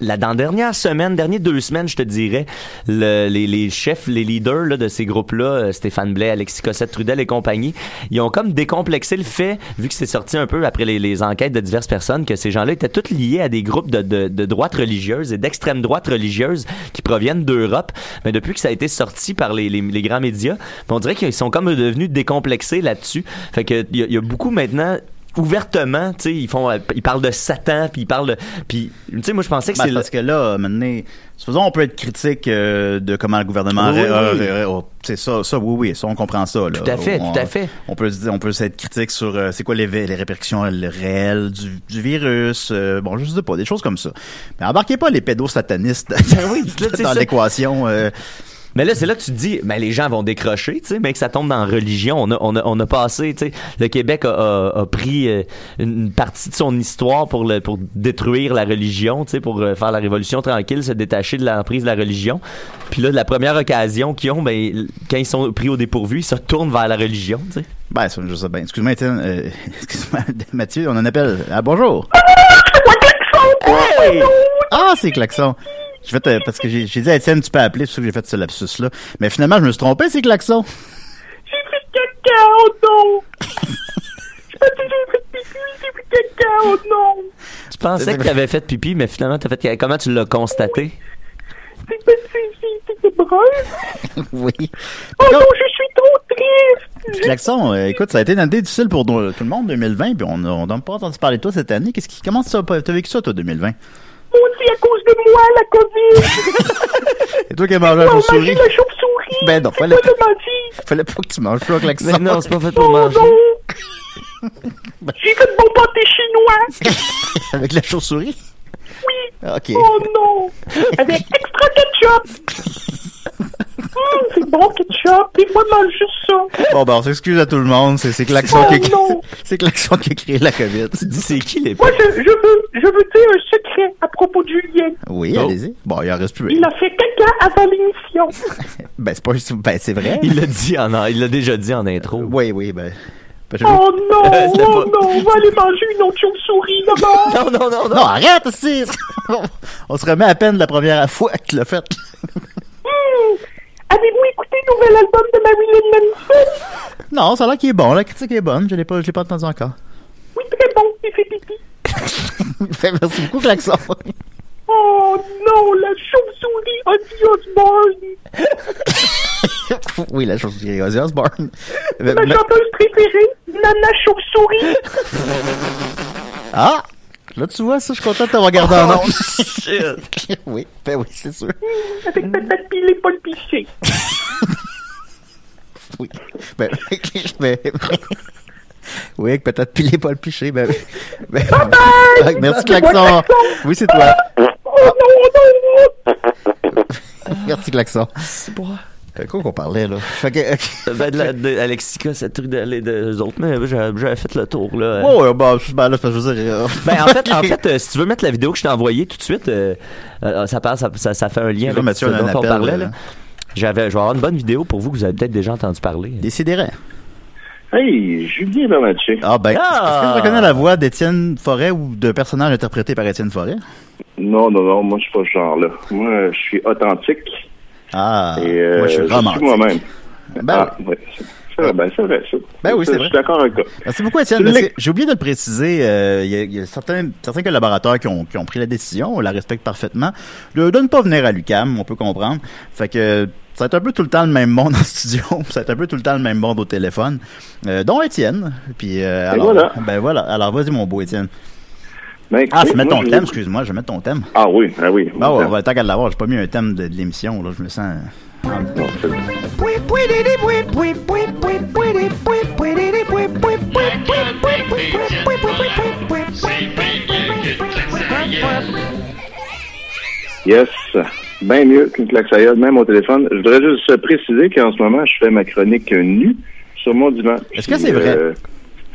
la, 0.00 0.16
dans 0.16 0.28
la 0.28 0.34
dernière 0.34 0.74
semaine, 0.74 1.16
dernières 1.16 1.40
deux 1.40 1.60
semaines, 1.60 1.88
je 1.88 1.96
te 1.96 2.02
dirais, 2.02 2.46
le- 2.86 3.28
les, 3.28 3.46
les 3.46 3.70
chefs, 3.70 4.06
les 4.06 4.24
leaders 4.24 4.64
là, 4.66 4.76
de 4.76 4.88
ces 4.88 5.06
groupes-là, 5.06 5.44
euh, 5.44 5.72
Stéphane 5.72 6.14
Blais, 6.14 6.30
Alexis 6.30 6.62
Cossette, 6.62 6.90
Trudel 6.90 7.20
et 7.20 7.26
compagnie, 7.26 7.74
ils 8.10 8.20
ont 8.20 8.30
comme 8.30 8.52
décomplexé 8.52 9.16
le 9.16 9.24
fait, 9.24 9.58
vu 9.78 9.88
que 9.88 9.94
c'est 9.94 10.06
sorti 10.06 10.36
un 10.36 10.46
peu 10.46 10.64
après 10.64 10.84
les, 10.84 10.98
les 10.98 11.22
enquêtes 11.22 11.52
de 11.52 11.60
diverses 11.60 11.86
personnes, 11.86 12.24
que 12.24 12.36
ces 12.36 12.50
gens-là 12.50 12.72
étaient 12.72 12.88
tous 12.88 13.10
liés 13.12 13.40
à 13.40 13.48
des 13.48 13.62
groupes 13.62 13.90
de, 13.90 14.02
de, 14.02 14.44
droite 14.46 14.74
religieuse 14.74 15.32
et 15.32 15.38
d'extrême 15.38 15.82
droite 15.82 16.06
religieuse 16.06 16.66
qui 16.92 17.02
proviennent 17.02 17.44
d'Europe. 17.44 17.92
Mais 18.24 18.32
depuis 18.32 18.54
que 18.54 18.60
ça 18.60 18.68
a 18.68 18.72
été 18.72 18.88
sorti 18.88 19.34
par 19.34 19.52
les, 19.52 19.68
les, 19.68 20.02
grands 20.02 20.20
médias, 20.20 20.56
on 20.88 21.00
dirait 21.00 21.14
qu'ils 21.14 21.32
sont 21.32 21.50
comme 21.50 21.74
devenus 21.74 22.10
décomplexés 22.10 22.80
là-dessus. 22.80 23.24
Fait 23.52 23.64
que 23.64 23.86
il 23.92 24.12
y 24.12 24.16
a 24.16 24.20
beaucoup 24.20 24.50
maintenant 24.50 24.96
ouvertement, 25.38 26.12
tu 26.12 26.22
sais, 26.24 26.34
ils 26.34 26.48
font, 26.48 26.70
ils 26.94 27.02
parlent 27.02 27.22
de 27.22 27.30
Satan, 27.30 27.88
puis 27.92 28.02
ils 28.02 28.06
parlent 28.06 28.28
de, 28.28 28.36
puis, 28.66 28.90
tu 29.10 29.22
sais, 29.22 29.32
moi 29.32 29.42
je 29.42 29.48
pensais 29.48 29.72
que 29.72 29.78
Ben, 29.78 29.84
c'est, 29.86 29.94
parce 29.94 30.10
que 30.10 30.18
là, 30.18 30.58
maintenant, 30.58 31.00
supposons 31.36 31.62
on 31.64 31.70
peut 31.70 31.82
être 31.82 31.96
critique 31.96 32.48
euh, 32.48 33.00
de 33.00 33.16
comment 33.16 33.38
le 33.38 33.44
gouvernement 33.44 33.90
Oui, 33.92 34.00
euh, 34.00 34.34
oui. 34.34 34.64
oh, 34.66 34.84
c'est 35.02 35.16
ça, 35.16 35.42
ça, 35.44 35.58
oui, 35.58 35.90
oui, 35.90 35.96
ça 35.96 36.06
on 36.06 36.14
comprend 36.14 36.44
ça. 36.46 36.60
Là. 36.60 36.70
Tout 36.70 36.90
à 36.90 36.96
fait, 36.96 37.20
on, 37.20 37.32
tout 37.32 37.38
à 37.38 37.46
fait. 37.46 37.68
On 37.86 37.94
peut, 37.94 38.10
on 38.30 38.38
peut 38.38 38.52
être 38.60 38.76
critique 38.76 39.10
sur 39.10 39.36
euh, 39.36 39.52
c'est 39.52 39.64
quoi 39.64 39.74
les, 39.74 39.86
répercussions 39.86 40.62
réelles 40.62 41.50
du, 41.50 41.80
du 41.88 42.02
virus. 42.02 42.70
euh, 42.72 43.00
bon, 43.00 43.16
je 43.18 43.24
sais 43.24 43.42
pas, 43.42 43.56
des 43.56 43.64
choses 43.64 43.82
comme 43.82 43.98
ça. 43.98 44.10
Mais 44.60 44.66
embarquez 44.66 44.96
pas 44.96 45.10
les 45.10 45.20
pédosatanistes 45.20 46.10
Ben 46.10 46.50
oui, 46.52 46.64
dans 47.02 47.12
l'équation. 47.12 47.86
Euh, 48.78 48.84
Mais 48.84 48.84
là, 48.84 48.94
c'est 48.94 49.06
là 49.06 49.14
que 49.14 49.20
tu 49.20 49.32
te 49.32 49.36
dis, 49.36 49.60
ben, 49.62 49.78
les 49.78 49.92
gens 49.92 50.08
vont 50.08 50.22
décrocher, 50.22 50.80
tu 50.80 50.86
sais, 50.86 51.00
mais 51.00 51.12
que 51.12 51.18
ça 51.18 51.28
tombe 51.28 51.48
dans 51.48 51.58
la 51.58 51.66
religion. 51.66 52.16
On 52.18 52.30
a, 52.30 52.38
on 52.40 52.56
a, 52.56 52.62
on 52.64 52.78
a 52.80 52.86
passé, 52.86 53.34
tu 53.34 53.46
sais, 53.46 53.52
le 53.78 53.88
Québec 53.88 54.24
a, 54.24 54.30
a, 54.30 54.80
a 54.80 54.86
pris 54.86 55.28
euh, 55.28 55.42
une 55.78 56.12
partie 56.12 56.50
de 56.50 56.54
son 56.54 56.78
histoire 56.78 57.28
pour, 57.28 57.44
le, 57.44 57.60
pour 57.60 57.78
détruire 57.94 58.54
la 58.54 58.64
religion, 58.64 59.24
tu 59.24 59.32
sais, 59.32 59.40
pour 59.40 59.60
euh, 59.60 59.74
faire 59.74 59.90
la 59.90 59.98
révolution 59.98 60.42
tranquille, 60.42 60.82
se 60.82 60.92
détacher 60.92 61.36
de 61.36 61.44
l'emprise 61.44 61.82
de 61.82 61.86
la 61.86 61.94
religion. 61.94 62.40
Puis 62.90 63.02
là, 63.02 63.10
de 63.10 63.16
la 63.16 63.24
première 63.24 63.56
occasion 63.56 64.14
qu'ils 64.14 64.30
ont, 64.30 64.42
ben, 64.42 64.86
quand 65.10 65.16
ils 65.16 65.26
sont 65.26 65.52
pris 65.52 65.68
au 65.68 65.76
dépourvu, 65.76 66.20
ils 66.20 66.24
se 66.24 66.36
tournent 66.36 66.70
vers 66.70 66.88
la 66.88 66.96
religion, 66.96 67.40
tu 67.52 67.60
sais. 67.60 67.64
ben, 67.90 68.08
ça, 68.08 68.22
je 68.26 68.34
sais 68.34 68.48
bien. 68.48 68.62
Excuse-moi, 68.62 68.92
euh, 69.02 69.48
excuse-moi, 69.82 70.20
Mathieu, 70.52 70.88
on 70.88 70.96
en 70.96 71.04
appelle. 71.04 71.38
Ah, 71.50 71.62
bonjour. 71.62 72.08
Ah, 74.70 74.94
c'est 74.96 75.10
Klaxon. 75.10 75.54
J'ai 76.08 76.16
fait, 76.16 76.26
euh, 76.26 76.38
parce 76.44 76.58
que 76.58 76.68
j'ai 76.68 76.84
dit 76.86 77.10
à 77.10 77.16
Étienne, 77.16 77.42
tu 77.42 77.50
peux 77.50 77.58
appeler, 77.58 77.84
c'est 77.84 77.90
pour 77.90 77.96
ça 77.96 78.00
que 78.00 78.06
j'ai 78.06 78.12
fait 78.12 78.26
ce 78.26 78.36
lapsus-là. 78.36 78.88
Mais 79.20 79.28
finalement, 79.28 79.58
je 79.58 79.64
me 79.64 79.70
suis 79.72 79.78
trompé, 79.78 80.08
c'est 80.08 80.22
Klaxon. 80.22 80.64
J'ai 81.44 81.52
fait 81.70 81.86
caca, 81.92 82.40
oh 82.60 82.68
non! 82.82 83.20
Je 83.42 84.56
j'ai 84.56 84.58
fait 84.58 85.24
pipi, 85.32 85.58
j'ai 85.80 85.92
fait 85.92 86.08
caca, 86.10 86.48
oh 86.64 86.76
non! 86.88 87.24
Tu 87.70 87.76
pensais 87.78 88.16
que 88.16 88.22
tu 88.22 88.28
avais 88.28 88.46
fait 88.46 88.66
pipi, 88.66 88.94
mais 88.94 89.06
finalement, 89.06 89.38
t'as 89.38 89.50
fait, 89.50 89.76
comment 89.76 89.98
tu 89.98 90.10
l'as 90.12 90.24
constaté? 90.24 90.92
C'est 91.88 91.96
j'ai- 92.06 92.80
c'était 92.86 93.14
brun. 93.16 93.36
oui. 94.32 94.52
Oh 95.18 95.24
non, 95.32 95.40
je 95.54 95.68
suis 95.72 95.88
trop 95.94 96.18
triste! 96.30 97.22
Klaxon, 97.22 97.72
euh, 97.74 97.86
écoute, 97.86 98.10
ça 98.12 98.18
a 98.18 98.20
été 98.22 98.32
une 98.32 98.38
année 98.38 98.62
difficile 98.62 98.88
pour 98.88 99.04
nous- 99.06 99.32
tout 99.32 99.44
le 99.44 99.50
monde, 99.50 99.66
2020, 99.68 100.14
puis 100.16 100.26
on 100.26 100.38
n'a 100.38 100.78
pas 100.80 100.94
entendu 100.94 101.18
parler 101.18 101.36
de 101.36 101.42
toi 101.42 101.52
cette 101.52 101.70
année. 101.70 101.92
Qu'est-ce 101.92 102.08
qui, 102.08 102.20
comment 102.22 102.42
ça, 102.42 102.62
t'as 102.66 102.92
vécu 102.92 103.10
ça, 103.10 103.20
toi, 103.22 103.32
2020? 103.34 103.72
C'est 104.32 104.70
à 104.72 104.76
cause 104.76 105.02
de 105.04 105.14
moi, 105.30 105.42
la 105.56 105.64
COVID! 105.70 107.46
Et 107.50 107.54
toi 107.54 107.66
qui 107.66 107.74
as 107.74 107.78
mangé 107.78 107.96
la 108.04 108.10
chauve-souris? 108.10 108.54
la 108.54 108.68
chauve-souris! 108.70 109.46
Ben 109.46 109.62
non, 109.62 109.70
fallait, 109.70 109.96
pas 109.96 110.08
de 110.08 110.14
mentir! 110.18 110.82
fallait 110.86 111.04
pas 111.04 111.12
que 111.14 111.28
tu 111.28 111.40
manges 111.40 111.60
ça, 111.60 111.78
Klaxon. 111.78 112.06
Mais 112.12 112.18
non, 112.18 112.40
c'est 112.40 112.48
pas 112.50 112.60
fait 112.60 112.72
pour 112.72 112.84
Oh 112.86 112.90
manger. 112.90 113.18
non! 113.20 114.50
J'ai 115.22 115.34
fait 115.34 115.50
mon 115.58 115.72
pâté 115.72 116.00
chinois! 116.04 116.92
Avec 117.52 117.72
la 117.72 117.82
chauve-souris? 117.82 118.36
Oui! 119.06 119.48
Ok. 119.48 119.72
Oh 119.76 119.98
non! 120.14 120.50
Avec 120.98 121.22
extra 121.34 121.68
ketchup! 121.70 122.26
C'est 124.34 124.48
bon 124.50 124.68
ketchup! 124.70 125.36
Des 125.36 125.46
fois, 125.48 125.62
mange 125.70 125.90
juste 125.92 126.10
ça! 126.28 126.68
Bon, 126.72 126.84
ben, 126.84 126.94
on 126.94 127.02
s'excuse 127.02 127.38
à 127.38 127.46
tout 127.46 127.56
le 127.56 127.64
monde. 127.64 127.98
C'est 127.98 128.12
c'est 128.12 128.24
Klaxon 128.24 128.64
Oh 128.70 128.74
qui, 128.78 128.92
c'est 129.44 129.58
Klaxon 129.58 129.96
qui 129.96 130.12
a 130.12 130.14
créé 130.14 130.38
la 130.38 130.52
COVID. 130.52 130.88
Tu 130.98 131.06
dis, 131.06 131.20
c'est 131.20 131.38
qui 131.38 131.60
les 131.60 131.74
Moi, 131.74 131.88
je, 131.98 132.04
je 132.22 132.28
veux, 132.30 132.62
je 132.74 132.86
veux 132.86 132.92
dire 133.14 133.28
un 133.34 133.56
secret 133.56 133.94
à 134.00 134.08
propos 134.08 134.42
de 134.42 134.48
Julien. 134.48 134.90
Oui, 135.08 135.34
Oh. 135.38 135.40
allez-y. 135.46 135.74
Bon, 135.86 136.02
il 136.02 136.12
en 136.12 136.18
reste 136.18 136.36
plus. 136.36 136.52
Il 136.54 136.64
a 136.64 136.70
fait 136.78 136.90
caca 136.90 137.30
avant 137.40 137.70
l'émission. 137.70 138.28
Ben, 138.98 139.14
c'est 139.14 139.22
pas, 139.24 139.32
ben, 139.54 139.78
c'est 139.80 139.92
vrai. 139.92 140.18
Il 140.24 140.34
l'a 140.34 140.46
dit 140.46 140.76
en, 140.76 141.06
il 141.06 141.20
l'a 141.20 141.28
déjà 141.28 141.56
dit 141.56 141.72
en 141.72 141.86
intro. 141.86 142.20
Oui, 142.30 142.50
oui, 142.52 142.72
ben. 142.72 142.92
ben, 143.50 143.58
Oh 143.64 143.90
non! 144.10 144.22
Oh 144.24 144.56
pas- 144.56 144.64
non! 144.64 145.08
On 145.08 145.22
va 145.22 145.32
aller 145.36 145.50
manger 145.52 145.86
une 145.94 146.02
autre 146.02 146.18
chauve-souris 146.20 146.82
d'abord! 146.84 147.30
Non, 147.34 147.50
non, 147.58 147.70
non, 147.70 147.88
non. 147.88 147.94
Non, 147.94 148.02
arrête, 148.02 148.44
aussi! 148.44 148.84
On 149.88 149.96
se 149.96 150.04
remet 150.04 150.24
à 150.24 150.34
peine 150.34 150.58
la 150.58 150.66
première 150.66 151.08
fois 151.08 151.30
que 151.32 151.44
tu 151.48 151.56
l'as 151.56 151.64
fait. 151.64 151.84
Hum, 152.84 153.36
Avez-vous 153.90 154.24
écouté 154.32 154.56
le 154.66 154.74
nouvel 154.74 154.96
album 154.96 155.22
de 155.32 155.40
Marilyn 155.42 155.86
Manson? 155.92 156.50
Non, 157.12 157.36
ça 157.36 157.44
a 157.44 157.46
l'air 157.48 157.56
qu'il 157.58 157.70
est 157.70 157.74
bon. 157.74 157.94
La 157.94 158.04
critique 158.04 158.32
est 158.32 158.40
bonne. 158.40 158.68
Je 158.68 158.74
l'ai 158.74 158.84
pas, 158.84 159.00
je 159.00 159.06
l'ai 159.06 159.12
pas 159.12 159.22
entendu 159.22 159.44
encore. 159.44 159.70
Oui, 160.36 160.44
très 160.50 160.68
bon, 160.74 160.82
il 161.02 161.12
fait 161.12 161.24
pipi. 161.24 161.54
Fait- 162.74 162.92
Merci 163.00 163.22
beaucoup, 163.22 163.40
Klaxon. 163.40 163.72
Oh 164.70 165.16
non, 165.46 165.72
la 165.74 165.88
chauve-souris 165.96 166.82
Ozzy 166.84 167.24
Osbourne. 167.24 167.94
oui, 170.12 170.26
la 170.26 170.34
est 170.34 170.44
Ozzy 170.82 170.98
Osbourne. 170.98 171.50
Ma 172.00 172.12
chanteuse 172.14 172.70
préférée, 172.72 173.30
Nana 173.46 173.88
Chauve-souris. 174.04 174.76
Ah! 176.52 176.82
Là, 177.38 177.46
tu 177.46 177.62
vois, 177.62 177.78
ça, 177.78 177.94
je 177.94 178.00
suis 178.00 178.08
content 178.08 178.26
de 178.26 178.30
t'avoir 178.30 178.50
gardé 178.50 178.74
en 178.74 178.90
Oh, 178.96 179.04
ondes. 179.04 179.12
oui, 180.46 180.66
ben 180.84 180.96
oui, 180.96 181.06
c'est 181.10 181.32
sûr. 181.32 181.48
Avec 182.06 182.32
patate 182.32 182.68
pilée, 182.68 182.96
Paul 183.00 183.18
Piché. 183.20 183.66
Oui. 185.98 186.08
Ben, 186.58 186.68
ben, 187.40 187.56
oui, 189.18 189.30
avec 189.30 189.44
peut-être 189.44 189.72
pilé 189.72 189.98
pas 189.98 190.10
le 190.10 190.16
piché. 190.16 190.50
Ben, 190.52 190.68
ben, 191.28 191.44
Bye! 191.48 192.36
merci, 192.40 192.64
Klaxon. 192.64 193.22
Oui, 193.64 193.74
c'est 193.74 193.86
toi. 193.86 194.14
Oh 194.38 194.44
non, 194.76 194.92
non, 196.74 196.84
Merci, 197.46 197.70
Klaxon. 197.70 198.06
C'est 198.18 198.54
bon. 198.54 198.76
Quoi 199.26 199.42
qu'on 199.42 199.52
parlait, 199.52 199.86
là? 199.88 199.96
Fait 199.98 200.30
que. 200.30 200.92
Ben, 200.92 201.10
de, 201.10 201.18
la- 201.18 201.32
de 201.32 201.58
Alexica, 201.58 202.14
ce 202.14 202.26
truc 202.26 202.46
d'aller 202.46 202.80
des 202.80 203.20
autres, 203.20 203.34
mais 203.38 203.54
j'avais 203.66 204.16
fait 204.16 204.34
le 204.34 204.46
tour, 204.46 204.70
là. 204.78 205.02
Oh, 205.04 205.22
ouais, 205.22 205.34
bah, 205.34 205.56
ben, 205.74 205.88
là, 205.88 205.96
je 206.02 206.08
veux 206.08 206.34
dire. 206.34 206.54
euh, 206.54 206.66
Ben, 206.86 207.02
en 207.02 207.06
fait, 207.08 207.32
en 207.32 207.42
fait 207.42 207.66
euh, 207.66 207.78
si 207.78 207.90
tu 207.92 207.98
veux 207.98 208.06
mettre 208.06 208.24
la 208.24 208.30
vidéo 208.30 208.52
que 208.52 208.58
je 208.58 208.62
t'ai 208.62 208.68
envoyée 208.68 209.06
tout 209.06 209.16
de 209.16 209.22
suite, 209.22 209.48
euh, 209.48 209.74
euh, 210.22 210.46
ça, 210.46 210.60
passe, 210.60 210.80
ça, 210.80 210.90
ça, 210.94 211.14
ça 211.14 211.28
fait 211.28 211.40
un 211.40 211.52
lien 211.52 211.70
avec 211.70 211.96
ce 211.96 212.06
dont 212.06 212.38
on 212.38 212.42
parlait. 212.42 212.76
Là. 212.76 212.90
J'avais, 213.54 213.90
je 213.90 213.94
vais 213.94 214.00
avoir 214.00 214.14
une 214.14 214.20
bonne 214.20 214.36
vidéo 214.36 214.64
pour 214.64 214.78
vous 214.80 214.90
que 214.90 214.96
vous 214.98 215.04
avez 215.04 215.14
peut-être 215.14 215.30
déjà 215.32 215.52
entendu 215.54 215.80
parler. 215.80 216.10
Décidérez. 216.10 216.68
Hey, 217.72 218.26
Julien 218.28 218.66
Bernatchez. 218.68 219.18
Ah, 219.22 219.36
ben, 219.36 219.54
Ah! 219.60 219.60
est-ce 219.82 220.00
que 220.00 220.12
tu 220.20 220.22
reconnais 220.26 220.40
la 220.40 220.52
voix 220.54 220.76
d'Étienne 220.78 221.36
Forêt 221.38 221.70
ou 221.70 221.94
d'un 221.94 222.12
personnage 222.14 222.52
interprété 222.52 222.94
par 222.94 223.06
Étienne 223.06 223.30
Forêt? 223.30 223.56
Non, 224.16 224.50
non, 224.50 224.62
non, 224.62 224.82
moi, 224.82 224.98
je 224.98 225.02
suis 225.04 225.12
pas 225.12 225.20
ce 225.24 225.30
genre-là. 225.38 225.68
Moi, 225.90 226.30
je 226.32 226.38
suis 226.38 226.60
authentique. 226.64 227.18
Ah, 227.92 228.36
et, 228.42 228.46
euh, 228.58 228.78
moi, 228.78 228.86
je 228.88 228.92
suis 228.92 229.12
romantique. 229.12 229.42
moi-même. 229.42 229.78
Ben, 230.42 230.54
ah, 230.68 230.76
vrai, 230.84 230.98
ben, 231.72 231.90
c'est 231.96 232.02
vrai, 232.02 232.22
ça. 232.30 232.36
Ben 232.62 232.74
oui, 232.76 232.84
c'est 232.86 232.92
Je 232.92 232.98
vrai. 232.98 233.06
suis 233.08 233.14
d'accord 233.16 233.40
avec 233.40 233.54
toi. 233.54 233.64
Merci 233.84 234.02
beaucoup, 234.02 234.18
Étienne. 234.20 234.52
J'ai 234.76 234.90
oublié 234.90 235.06
de 235.06 235.12
le 235.12 235.16
préciser. 235.18 235.78
euh, 235.82 236.22
Il 236.24 236.30
y 236.30 236.36
a, 236.36 236.42
il 236.42 236.52
y 236.52 236.60
a 236.60 236.66
certains, 236.66 237.08
certains 237.22 237.42
collaborateurs 237.42 237.98
qui 237.98 238.06
ont, 238.06 238.24
qui 238.24 238.36
ont 238.38 238.44
pris 238.44 238.58
la 238.60 238.66
décision, 238.66 239.16
on 239.16 239.20
la 239.20 239.30
respecte 239.32 239.64
parfaitement, 239.64 240.12
de, 240.54 240.70
de 240.70 240.78
ne 240.78 240.86
pas 240.86 241.02
venir 241.02 241.24
à 241.24 241.32
l'UCAM, 241.32 241.78
on 241.80 241.84
peut 241.84 241.96
comprendre. 241.96 242.40
Fait 242.72 242.88
que 242.88 243.28
ça 243.54 243.64
va 243.64 243.66
être 243.66 243.74
un 243.74 243.80
peu 243.80 243.90
tout 243.92 244.02
le 244.02 244.08
temps 244.08 244.24
le 244.26 244.32
même 244.32 244.50
monde 244.50 244.74
en 244.78 244.84
studio, 244.84 245.24
ça 245.48 245.60
va 245.60 245.60
être 245.62 245.70
un 245.70 245.76
peu 245.76 245.86
tout 245.88 245.96
le 245.96 246.02
temps 246.02 246.12
le 246.14 246.22
même 246.22 246.38
monde 246.38 246.60
au 246.60 246.64
téléphone, 246.64 247.18
euh, 247.66 247.82
dont 247.82 248.02
Étienne. 248.02 248.52
Puis, 248.76 249.02
euh, 249.02 249.32
alors, 249.32 249.46
voilà. 249.46 249.72
Ben 249.84 249.98
voilà. 249.98 250.20
Alors, 250.20 250.52
vas-y, 250.52 250.70
mon 250.70 250.86
beau 250.86 251.00
Étienne. 251.00 251.26
Ben, 252.30 252.46
Ah, 252.52 252.62
je 252.66 252.70
vais 252.72 252.76
mettre 252.76 252.90
moi, 252.90 252.98
ton 253.00 253.06
je- 253.06 253.10
thème, 253.10 253.22
excuse-moi, 253.22 253.62
je 253.64 253.68
vais 253.68 253.74
mettre 253.74 253.86
ton 253.86 254.00
thème. 254.00 254.22
Ah 254.34 254.48
oui, 254.48 254.70
ah 254.82 254.90
oui. 254.92 255.08
Ah 255.20 255.34
ouais, 255.34 255.44
ouais, 255.46 255.62
tant 255.62 255.72
qu'à 255.72 255.82
l'avoir, 255.82 256.10
j'ai 256.10 256.16
pas 256.16 256.26
mis 256.26 256.36
un 256.36 256.46
thème 256.46 256.74
de, 256.74 256.86
de 256.88 256.94
l'émission, 256.94 257.42
là, 257.42 257.50
je 257.56 257.62
me 257.62 257.68
sens... 257.68 257.96
Non, 258.44 258.86
c'est- 259.00 259.08
Yes. 270.46 270.68
Bien 271.42 271.64
mieux 271.64 271.86
qu'une 271.88 272.08
claque 272.08 272.32
même 272.56 272.78
au 272.78 272.84
téléphone. 272.84 273.28
Je 273.30 273.36
voudrais 273.36 273.60
juste 273.60 273.96
préciser 273.98 274.50
qu'en 274.50 274.72
ce 274.72 274.82
moment, 274.82 275.04
je 275.06 275.12
fais 275.20 275.30
ma 275.30 275.44
chronique 275.44 275.90
nue 275.92 276.36
sur 276.76 276.94
mon 276.94 277.10
divan. 277.10 277.36
Est-ce 277.52 277.68
que 277.68 277.76
c'est 277.76 277.92
vrai? 277.92 278.16
euh, 278.16 278.32